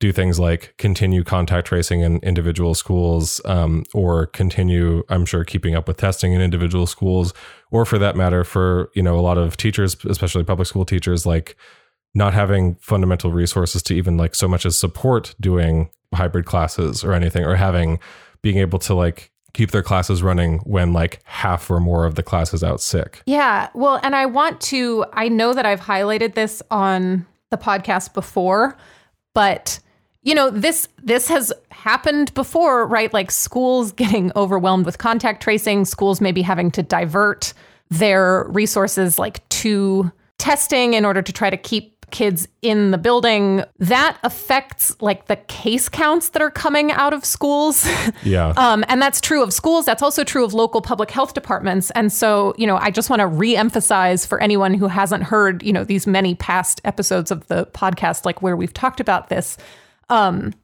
do 0.00 0.10
things 0.10 0.40
like 0.40 0.74
continue 0.78 1.22
contact 1.22 1.66
tracing 1.68 2.00
in 2.00 2.18
individual 2.18 2.74
schools 2.74 3.40
um, 3.44 3.84
or 3.92 4.26
continue 4.26 5.02
i'm 5.10 5.26
sure 5.26 5.44
keeping 5.44 5.74
up 5.74 5.86
with 5.86 5.98
testing 5.98 6.32
in 6.32 6.40
individual 6.40 6.86
schools 6.86 7.34
or 7.70 7.84
for 7.84 7.98
that 7.98 8.16
matter 8.16 8.42
for 8.42 8.90
you 8.94 9.02
know 9.02 9.18
a 9.18 9.20
lot 9.20 9.38
of 9.38 9.56
teachers 9.56 9.96
especially 10.06 10.44
public 10.44 10.66
school 10.66 10.84
teachers 10.84 11.26
like 11.26 11.56
not 12.14 12.32
having 12.32 12.76
fundamental 12.76 13.32
resources 13.32 13.82
to 13.82 13.94
even 13.94 14.16
like 14.16 14.34
so 14.34 14.48
much 14.48 14.64
as 14.64 14.78
support 14.78 15.34
doing 15.40 15.90
hybrid 16.14 16.46
classes 16.46 17.04
or 17.04 17.12
anything 17.12 17.44
or 17.44 17.56
having 17.56 17.98
being 18.40 18.58
able 18.58 18.78
to 18.78 18.94
like 18.94 19.30
keep 19.54 19.70
their 19.70 19.82
classes 19.82 20.22
running 20.22 20.58
when 20.60 20.92
like 20.92 21.20
half 21.24 21.70
or 21.70 21.80
more 21.80 22.04
of 22.04 22.16
the 22.16 22.22
class 22.22 22.52
is 22.52 22.62
out 22.62 22.80
sick 22.80 23.22
Yeah. 23.24 23.68
Well, 23.74 23.98
and 24.02 24.14
I 24.14 24.26
want 24.26 24.60
to, 24.62 25.06
I 25.12 25.28
know 25.28 25.54
that 25.54 25.64
I've 25.64 25.80
highlighted 25.80 26.34
this 26.34 26.62
on 26.70 27.26
the 27.50 27.56
podcast 27.56 28.12
before, 28.12 28.76
but 29.34 29.80
you 30.22 30.34
know, 30.34 30.50
this 30.50 30.88
this 31.02 31.28
has 31.28 31.52
happened 31.70 32.32
before, 32.34 32.86
right? 32.86 33.12
Like 33.12 33.30
schools 33.30 33.92
getting 33.92 34.32
overwhelmed 34.34 34.86
with 34.86 34.98
contact 34.98 35.42
tracing, 35.42 35.84
schools 35.84 36.20
maybe 36.20 36.40
having 36.42 36.70
to 36.72 36.82
divert 36.82 37.52
their 37.90 38.44
resources 38.48 39.18
like 39.18 39.46
to 39.50 40.10
testing 40.38 40.94
in 40.94 41.04
order 41.04 41.22
to 41.22 41.32
try 41.32 41.50
to 41.50 41.56
keep 41.56 41.93
kids 42.14 42.46
in 42.62 42.92
the 42.92 42.96
building. 42.96 43.64
That 43.80 44.16
affects 44.22 44.96
like 45.02 45.26
the 45.26 45.34
case 45.34 45.88
counts 45.88 46.28
that 46.30 46.40
are 46.40 46.50
coming 46.50 46.92
out 46.92 47.12
of 47.12 47.24
schools. 47.24 47.86
yeah 48.22 48.54
Um, 48.56 48.84
and 48.88 49.02
that's 49.02 49.20
true 49.20 49.42
of 49.42 49.52
schools. 49.52 49.84
That's 49.84 50.02
also 50.02 50.22
true 50.22 50.44
of 50.44 50.54
local 50.54 50.80
public 50.80 51.10
health 51.10 51.34
departments. 51.34 51.90
And 51.90 52.12
so, 52.12 52.54
you 52.56 52.68
know, 52.68 52.76
I 52.76 52.92
just 52.92 53.10
want 53.10 53.18
to 53.18 53.26
re-emphasize 53.26 54.24
for 54.24 54.40
anyone 54.40 54.74
who 54.74 54.86
hasn't 54.86 55.24
heard, 55.24 55.64
you 55.64 55.72
know, 55.72 55.82
these 55.82 56.06
many 56.06 56.36
past 56.36 56.80
episodes 56.84 57.32
of 57.32 57.48
the 57.48 57.66
podcast, 57.66 58.24
like 58.24 58.40
where 58.40 58.56
we've 58.56 58.72
talked 58.72 59.00
about 59.00 59.28
this, 59.28 59.56
um, 60.08 60.54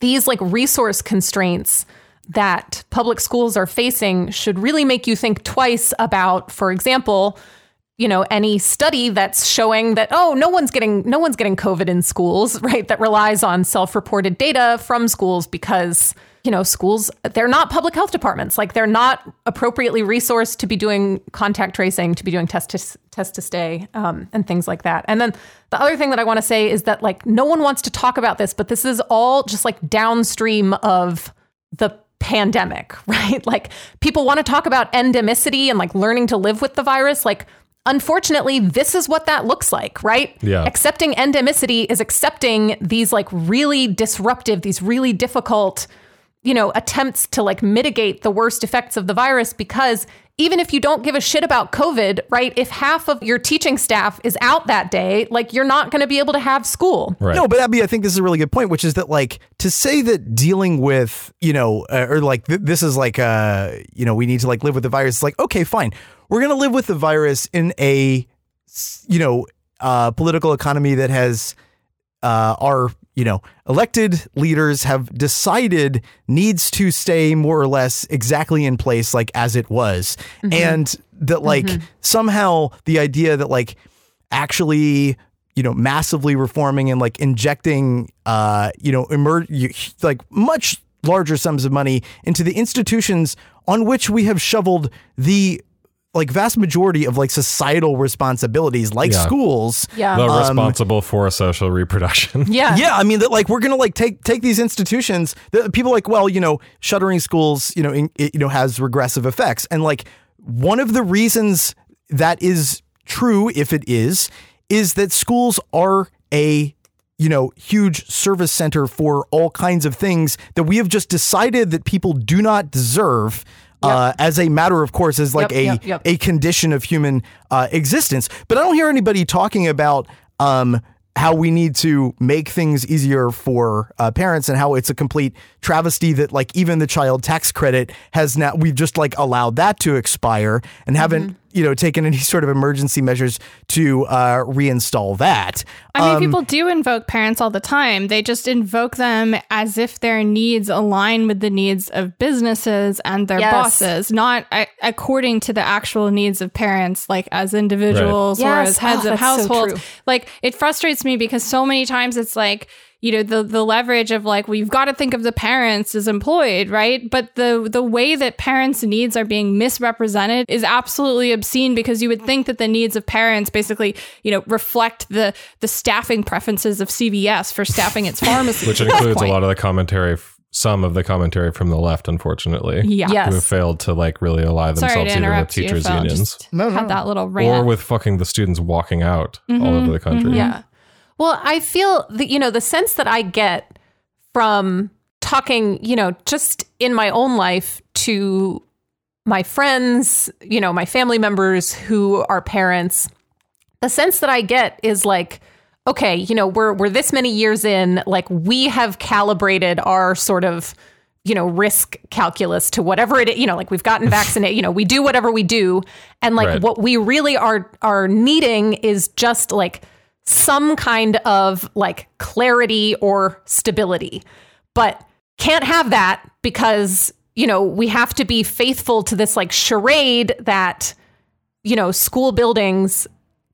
these 0.00 0.26
like 0.26 0.40
resource 0.40 1.02
constraints 1.02 1.84
that 2.30 2.82
public 2.88 3.20
schools 3.20 3.58
are 3.58 3.66
facing 3.66 4.30
should 4.30 4.58
really 4.58 4.86
make 4.86 5.06
you 5.06 5.16
think 5.16 5.44
twice 5.44 5.92
about, 5.98 6.50
for 6.50 6.72
example, 6.72 7.38
you 7.98 8.08
know 8.08 8.24
any 8.30 8.58
study 8.58 9.10
that's 9.10 9.46
showing 9.46 9.94
that 9.96 10.08
oh 10.10 10.34
no 10.34 10.48
one's 10.48 10.70
getting 10.70 11.02
no 11.08 11.18
one's 11.18 11.36
getting 11.36 11.56
covid 11.56 11.88
in 11.88 12.00
schools 12.00 12.62
right 12.62 12.88
that 12.88 12.98
relies 13.00 13.42
on 13.42 13.64
self-reported 13.64 14.38
data 14.38 14.80
from 14.82 15.08
schools 15.08 15.46
because 15.46 16.14
you 16.44 16.50
know 16.50 16.62
schools 16.62 17.10
they're 17.34 17.46
not 17.46 17.68
public 17.68 17.94
health 17.94 18.10
departments. 18.10 18.56
Like 18.56 18.72
they're 18.72 18.86
not 18.86 19.22
appropriately 19.44 20.02
resourced 20.02 20.56
to 20.58 20.66
be 20.66 20.76
doing 20.76 21.20
contact 21.32 21.74
tracing 21.74 22.14
to 22.14 22.24
be 22.24 22.30
doing 22.30 22.46
test 22.46 22.70
to 22.70 22.98
test 23.10 23.34
to 23.34 23.42
stay 23.42 23.86
um, 23.94 24.28
and 24.32 24.46
things 24.46 24.66
like 24.66 24.82
that. 24.82 25.04
And 25.08 25.20
then 25.20 25.34
the 25.70 25.78
other 25.78 25.96
thing 25.98 26.08
that 26.08 26.18
i 26.18 26.24
want 26.24 26.38
to 26.38 26.42
say 26.42 26.70
is 26.70 26.84
that 26.84 27.02
like 27.02 27.26
no 27.26 27.44
one 27.44 27.60
wants 27.60 27.82
to 27.82 27.90
talk 27.90 28.16
about 28.16 28.38
this 28.38 28.54
but 28.54 28.68
this 28.68 28.86
is 28.86 29.00
all 29.10 29.42
just 29.42 29.66
like 29.66 29.76
downstream 29.90 30.72
of 30.74 31.34
the 31.72 31.90
pandemic 32.18 32.94
right? 33.06 33.46
Like 33.46 33.70
people 34.00 34.24
want 34.24 34.38
to 34.38 34.42
talk 34.44 34.64
about 34.64 34.90
endemicity 34.92 35.68
and 35.68 35.78
like 35.78 35.94
learning 35.94 36.28
to 36.28 36.38
live 36.38 36.62
with 36.62 36.74
the 36.74 36.82
virus. 36.82 37.26
Like 37.26 37.46
unfortunately, 37.88 38.60
this 38.60 38.94
is 38.94 39.08
what 39.08 39.26
that 39.26 39.46
looks 39.46 39.72
like, 39.72 40.02
right? 40.04 40.36
Yeah. 40.42 40.62
Accepting 40.64 41.14
endemicity 41.14 41.86
is 41.90 42.00
accepting 42.00 42.76
these 42.80 43.12
like 43.12 43.26
really 43.32 43.88
disruptive, 43.88 44.62
these 44.62 44.80
really 44.80 45.12
difficult, 45.12 45.88
you 46.42 46.54
know, 46.54 46.70
attempts 46.76 47.26
to 47.28 47.42
like 47.42 47.62
mitigate 47.62 48.22
the 48.22 48.30
worst 48.30 48.62
effects 48.62 48.96
of 48.96 49.06
the 49.08 49.14
virus 49.14 49.52
because 49.52 50.06
even 50.38 50.60
if 50.60 50.72
you 50.72 50.80
don't 50.80 51.02
give 51.02 51.16
a 51.16 51.20
shit 51.20 51.42
about 51.42 51.72
COVID, 51.72 52.20
right? 52.30 52.52
If 52.56 52.70
half 52.70 53.08
of 53.08 53.22
your 53.22 53.40
teaching 53.40 53.76
staff 53.76 54.20
is 54.22 54.38
out 54.40 54.68
that 54.68 54.90
day, 54.92 55.26
like 55.30 55.52
you're 55.52 55.64
not 55.64 55.90
going 55.90 56.00
to 56.00 56.06
be 56.06 56.20
able 56.20 56.32
to 56.32 56.38
have 56.38 56.64
school. 56.64 57.16
right 57.18 57.34
No, 57.34 57.48
but 57.48 57.58
Abby, 57.58 57.82
I 57.82 57.86
think 57.88 58.04
this 58.04 58.12
is 58.12 58.18
a 58.18 58.22
really 58.22 58.38
good 58.38 58.52
point, 58.52 58.70
which 58.70 58.84
is 58.84 58.94
that 58.94 59.10
like 59.10 59.40
to 59.58 59.70
say 59.70 60.00
that 60.02 60.36
dealing 60.36 60.80
with 60.80 61.34
you 61.40 61.52
know 61.52 61.84
uh, 61.90 62.06
or 62.08 62.20
like 62.20 62.46
th- 62.46 62.60
this 62.62 62.82
is 62.82 62.96
like 62.96 63.18
uh 63.18 63.72
you 63.92 64.04
know 64.04 64.14
we 64.14 64.26
need 64.26 64.40
to 64.40 64.46
like 64.46 64.62
live 64.62 64.74
with 64.74 64.84
the 64.84 64.88
virus. 64.88 65.16
It's 65.16 65.22
like 65.22 65.38
okay, 65.40 65.64
fine, 65.64 65.92
we're 66.28 66.40
gonna 66.40 66.54
live 66.54 66.72
with 66.72 66.86
the 66.86 66.94
virus 66.94 67.48
in 67.52 67.74
a, 67.78 68.26
you 69.08 69.18
know 69.18 69.46
uh, 69.80 70.10
political 70.12 70.52
economy 70.52 70.94
that 70.94 71.10
has 71.10 71.56
uh, 72.22 72.56
our 72.60 72.90
you 73.18 73.24
know 73.24 73.42
elected 73.68 74.24
leaders 74.36 74.84
have 74.84 75.12
decided 75.12 76.04
needs 76.28 76.70
to 76.70 76.92
stay 76.92 77.34
more 77.34 77.60
or 77.60 77.66
less 77.66 78.06
exactly 78.10 78.64
in 78.64 78.76
place 78.76 79.12
like 79.12 79.32
as 79.34 79.56
it 79.56 79.68
was. 79.68 80.16
And 80.52 80.94
that 81.20 81.42
like 81.42 81.66
somehow 82.00 82.68
the 82.84 83.00
idea 83.00 83.36
that 83.36 83.50
like 83.50 83.74
actually 84.30 85.16
you 85.56 85.62
know 85.64 85.74
massively 85.74 86.36
reforming 86.36 86.92
and 86.92 87.00
like 87.00 87.18
injecting 87.18 88.08
uh 88.24 88.70
you 88.78 88.92
know 88.92 89.04
emer- 89.10 89.46
like 90.02 90.20
much 90.30 90.80
larger 91.02 91.36
sums 91.36 91.64
of 91.64 91.72
money 91.72 92.02
into 92.22 92.44
the 92.44 92.52
institutions 92.52 93.36
on 93.66 93.84
which 93.84 94.08
we 94.08 94.24
have 94.24 94.40
shoveled 94.40 94.90
the 95.16 95.60
like 96.14 96.30
vast 96.30 96.56
majority 96.56 97.06
of 97.06 97.18
like 97.18 97.30
societal 97.30 97.96
responsibilities 97.96 98.92
like 98.94 99.12
Yeah. 99.12 99.22
schools 99.24 99.86
Yeah. 99.96 100.16
the 100.16 100.24
um, 100.24 100.38
responsible 100.38 101.02
for 101.02 101.30
social 101.30 101.70
reproduction 101.70 102.46
yeah. 102.48 102.76
yeah, 102.76 102.96
I 102.96 103.02
mean 103.04 103.18
that 103.20 103.30
like 103.30 103.48
we're 103.48 103.60
gonna 103.60 103.76
like 103.76 103.94
take 103.94 104.24
take 104.24 104.42
these 104.42 104.58
institutions. 104.58 105.34
The 105.52 105.70
people 105.70 105.92
like 105.92 106.08
well, 106.08 106.28
you 106.28 106.40
know, 106.40 106.60
shuttering 106.80 107.20
schools, 107.20 107.72
you 107.76 107.82
know, 107.82 107.92
in, 107.92 108.10
it, 108.16 108.34
you 108.34 108.40
know, 108.40 108.48
has 108.48 108.80
regressive 108.80 109.26
effects, 109.26 109.66
and 109.70 109.82
like 109.82 110.06
one 110.38 110.80
of 110.80 110.92
the 110.94 111.02
reasons 111.02 111.74
that 112.08 112.42
is 112.42 112.82
true, 113.04 113.50
if 113.54 113.72
it 113.72 113.84
is, 113.86 114.30
is 114.70 114.94
that 114.94 115.12
schools 115.12 115.60
are 115.72 116.08
a 116.32 116.74
you 117.18 117.28
know 117.28 117.52
huge 117.56 118.06
service 118.08 118.50
center 118.52 118.86
for 118.86 119.26
all 119.30 119.50
kinds 119.50 119.84
of 119.84 119.94
things 119.94 120.38
that 120.54 120.62
we 120.62 120.76
have 120.78 120.88
just 120.88 121.08
decided 121.10 121.70
that 121.70 121.84
people 121.84 122.12
do 122.14 122.40
not 122.40 122.70
deserve. 122.70 123.44
Uh, 123.82 124.12
as 124.18 124.38
a 124.38 124.48
matter 124.48 124.82
of 124.82 124.92
course, 124.92 125.18
as 125.18 125.34
like 125.34 125.52
a 125.52 125.78
a 126.04 126.16
condition 126.16 126.72
of 126.72 126.84
human 126.84 127.22
uh, 127.50 127.68
existence. 127.70 128.28
But 128.48 128.58
I 128.58 128.62
don't 128.62 128.74
hear 128.74 128.88
anybody 128.88 129.24
talking 129.24 129.68
about 129.68 130.08
um, 130.40 130.80
how 131.16 131.34
we 131.34 131.50
need 131.50 131.74
to 131.74 132.14
make 132.20 132.48
things 132.48 132.86
easier 132.86 133.30
for 133.30 133.92
uh, 133.98 134.10
parents 134.10 134.48
and 134.48 134.56
how 134.56 134.74
it's 134.74 134.88
a 134.88 134.94
complete 134.94 135.34
travesty 135.60 136.12
that 136.12 136.32
like 136.32 136.54
even 136.56 136.78
the 136.78 136.86
child 136.86 137.22
tax 137.22 137.50
credit 137.50 137.90
has 138.12 138.36
now 138.36 138.54
we've 138.54 138.76
just 138.76 138.96
like 138.96 139.16
allowed 139.18 139.56
that 139.56 139.80
to 139.80 139.96
expire 139.96 140.60
and 140.86 140.96
haven't 140.96 141.36
you 141.58 141.64
know 141.64 141.74
taken 141.74 142.06
any 142.06 142.16
sort 142.32 142.44
of 142.44 142.50
emergency 142.50 143.02
measures 143.02 143.38
to 143.68 144.06
uh, 144.06 144.44
reinstall 144.44 145.18
that. 145.18 145.64
I 145.94 146.00
mean, 146.00 146.14
Um, 146.16 146.20
people 146.22 146.42
do 146.42 146.68
invoke 146.68 147.06
parents 147.08 147.40
all 147.40 147.50
the 147.50 147.60
time. 147.60 148.06
They 148.06 148.22
just 148.22 148.46
invoke 148.46 148.96
them 148.96 149.34
as 149.50 149.76
if 149.76 149.98
their 150.00 150.22
needs 150.22 150.68
align 150.68 151.26
with 151.26 151.40
the 151.40 151.50
needs 151.50 151.88
of 151.90 152.16
businesses 152.18 153.00
and 153.04 153.26
their 153.26 153.40
Yes. 153.40 153.52
bosses, 153.52 154.12
not 154.12 154.46
uh, 154.52 154.66
according 154.82 155.40
to 155.40 155.52
the 155.52 155.60
actual 155.60 156.10
needs 156.12 156.40
of 156.40 156.52
parents, 156.54 157.08
like 157.08 157.26
as 157.32 157.52
individuals 157.52 158.40
or 158.40 158.44
Yes. 158.44 158.68
as 158.68 158.78
heads 158.78 159.06
Oh, 159.06 159.12
of 159.12 159.18
that's 159.18 159.42
so 159.42 159.48
households. 159.48 159.82
like, 160.06 160.28
it 160.42 160.54
frustrates 160.54 161.04
me 161.04 161.16
because 161.16 161.42
so 161.42 161.66
many 161.66 161.84
times 161.84 162.16
it's 162.16 162.36
like, 162.36 162.68
you 163.00 163.12
know 163.12 163.22
the 163.22 163.42
the 163.42 163.64
leverage 163.64 164.10
of 164.10 164.24
like 164.24 164.48
we've 164.48 164.68
got 164.68 164.86
to 164.86 164.94
think 164.94 165.14
of 165.14 165.22
the 165.22 165.32
parents 165.32 165.94
as 165.94 166.08
employed 166.08 166.68
right? 166.68 167.08
But 167.10 167.34
the 167.36 167.68
the 167.70 167.82
way 167.82 168.16
that 168.16 168.38
parents 168.38 168.82
needs 168.82 169.16
are 169.16 169.24
being 169.24 169.58
misrepresented 169.58 170.46
is 170.48 170.64
absolutely 170.64 171.32
obscene 171.32 171.74
because 171.74 172.02
you 172.02 172.08
would 172.08 172.22
think 172.22 172.46
that 172.46 172.58
the 172.58 172.68
needs 172.68 172.96
of 172.96 173.06
parents 173.06 173.50
basically 173.50 173.94
you 174.22 174.30
know 174.30 174.42
reflect 174.46 175.08
the 175.08 175.32
the 175.60 175.68
staffing 175.68 176.22
preferences 176.24 176.80
of 176.80 176.88
CVS 176.88 177.52
for 177.52 177.64
staffing 177.64 178.06
its 178.06 178.20
pharmacy 178.24 178.66
which 178.66 178.80
includes 178.80 179.22
a 179.22 179.26
lot 179.26 179.42
of 179.42 179.48
the 179.48 179.56
commentary 179.56 180.14
f- 180.14 180.38
some 180.50 180.82
of 180.82 180.94
the 180.94 181.04
commentary 181.04 181.52
from 181.52 181.68
the 181.68 181.76
left 181.76 182.08
unfortunately 182.08 182.80
yeah. 182.84 183.06
Yes. 183.10 183.28
who 183.28 183.34
have 183.34 183.44
failed 183.44 183.80
to 183.80 183.92
like 183.92 184.20
really 184.22 184.44
ally 184.44 184.68
themselves 184.68 184.94
to 184.94 185.00
even 185.00 185.06
with 185.06 185.16
interrupt 185.16 185.56
you 185.56 185.62
teachers 185.64 185.86
Phil. 185.86 185.96
unions. 185.96 186.18
Just 186.18 186.48
had 186.50 186.88
that 186.88 187.06
little 187.06 187.24
or 187.24 187.64
with 187.64 187.80
fucking 187.80 188.16
the 188.16 188.24
students 188.24 188.58
walking 188.58 189.02
out 189.02 189.38
all 189.48 189.56
over 189.56 189.80
mm-hmm, 189.80 189.92
the 189.92 190.00
country. 190.00 190.30
Mm-hmm. 190.30 190.36
Yeah. 190.36 190.62
Well, 191.18 191.38
I 191.42 191.60
feel 191.60 192.06
that, 192.10 192.28
you 192.28 192.38
know, 192.38 192.50
the 192.50 192.60
sense 192.60 192.94
that 192.94 193.06
I 193.08 193.22
get 193.22 193.78
from 194.32 194.90
talking, 195.20 195.82
you 195.84 195.96
know, 195.96 196.14
just 196.26 196.64
in 196.78 196.94
my 196.94 197.10
own 197.10 197.36
life 197.36 197.82
to 197.94 198.62
my 199.26 199.42
friends, 199.42 200.30
you 200.40 200.60
know, 200.60 200.72
my 200.72 200.84
family 200.84 201.18
members 201.18 201.74
who 201.74 202.24
are 202.28 202.40
parents, 202.40 203.08
the 203.82 203.88
sense 203.88 204.20
that 204.20 204.30
I 204.30 204.40
get 204.42 204.78
is 204.82 205.04
like, 205.04 205.40
okay, 205.86 206.16
you 206.16 206.34
know, 206.34 206.46
we're 206.46 206.72
we're 206.72 206.88
this 206.88 207.12
many 207.12 207.30
years 207.30 207.64
in, 207.64 208.02
like 208.06 208.28
we 208.30 208.68
have 208.68 208.98
calibrated 208.98 209.80
our 209.80 210.14
sort 210.14 210.44
of 210.44 210.74
you 211.24 211.34
know 211.34 211.46
risk 211.46 211.96
calculus 212.10 212.70
to 212.70 212.82
whatever 212.82 213.20
it 213.20 213.28
is, 213.28 213.36
you 213.38 213.46
know 213.46 213.56
like 213.56 213.70
we've 213.70 213.82
gotten 213.82 214.08
vaccinated 214.18 214.56
you 214.56 214.62
know 214.62 214.70
we 214.70 214.84
do 214.84 215.02
whatever 215.02 215.30
we 215.30 215.42
do 215.42 215.82
and 216.22 216.36
like 216.36 216.46
Right. 216.46 216.62
what 216.62 216.80
we 216.80 216.96
really 216.96 217.36
are 217.36 217.70
are 217.82 218.08
needing 218.08 218.74
is 218.74 219.08
just 219.08 219.50
like 219.52 219.82
some 220.28 220.76
kind 220.76 221.16
of 221.24 221.70
like 221.74 222.06
clarity 222.18 222.94
or 222.96 223.40
stability 223.46 224.22
but 224.74 225.02
can't 225.38 225.64
have 225.64 225.90
that 225.90 226.22
because 226.42 227.12
you 227.34 227.46
know 227.46 227.62
we 227.62 227.88
have 227.88 228.12
to 228.14 228.24
be 228.24 228.42
faithful 228.42 229.02
to 229.02 229.16
this 229.16 229.36
like 229.36 229.50
charade 229.50 230.34
that 230.40 230.94
you 231.64 231.74
know 231.74 231.90
school 231.90 232.32
buildings 232.32 233.06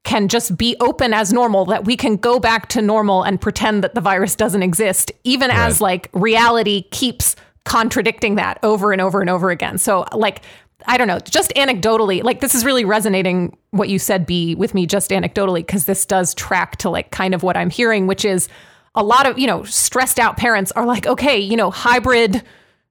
can 0.02 0.28
just 0.28 0.58
be 0.58 0.76
open 0.80 1.14
as 1.14 1.32
normal, 1.32 1.64
that 1.64 1.86
we 1.86 1.96
can 1.96 2.16
go 2.16 2.38
back 2.38 2.68
to 2.68 2.82
normal 2.82 3.22
and 3.22 3.40
pretend 3.40 3.82
that 3.82 3.94
the 3.94 4.02
virus 4.02 4.36
doesn't 4.36 4.62
exist, 4.62 5.10
even 5.24 5.48
Right. 5.48 5.58
as 5.58 5.80
like 5.80 6.10
reality 6.12 6.82
keeps 6.90 7.36
contradicting 7.64 8.34
that 8.34 8.58
over 8.62 8.92
and 8.92 9.00
over 9.00 9.22
and 9.22 9.30
over 9.30 9.48
again. 9.48 9.78
So, 9.78 10.04
like, 10.12 10.42
I 10.86 10.96
don't 10.96 11.08
know, 11.08 11.18
just 11.18 11.50
anecdotally, 11.56 12.22
like, 12.22 12.40
this 12.40 12.54
is 12.54 12.64
really 12.64 12.84
resonating 12.84 13.56
what 13.70 13.88
you 13.88 13.98
said, 13.98 14.26
B, 14.26 14.54
with 14.54 14.74
me 14.74 14.86
just 14.86 15.10
anecdotally, 15.10 15.60
because 15.60 15.86
this 15.86 16.04
does 16.04 16.34
track 16.34 16.76
to 16.78 16.90
like 16.90 17.10
kind 17.10 17.34
of 17.34 17.42
what 17.42 17.56
I'm 17.56 17.70
hearing, 17.70 18.06
which 18.06 18.24
is 18.24 18.48
a 18.94 19.02
lot 19.02 19.26
of, 19.26 19.38
you 19.38 19.46
know, 19.46 19.64
stressed 19.64 20.18
out 20.18 20.36
parents 20.36 20.72
are 20.72 20.86
like, 20.86 21.06
okay, 21.06 21.38
you 21.38 21.56
know, 21.56 21.70
hybrid 21.70 22.42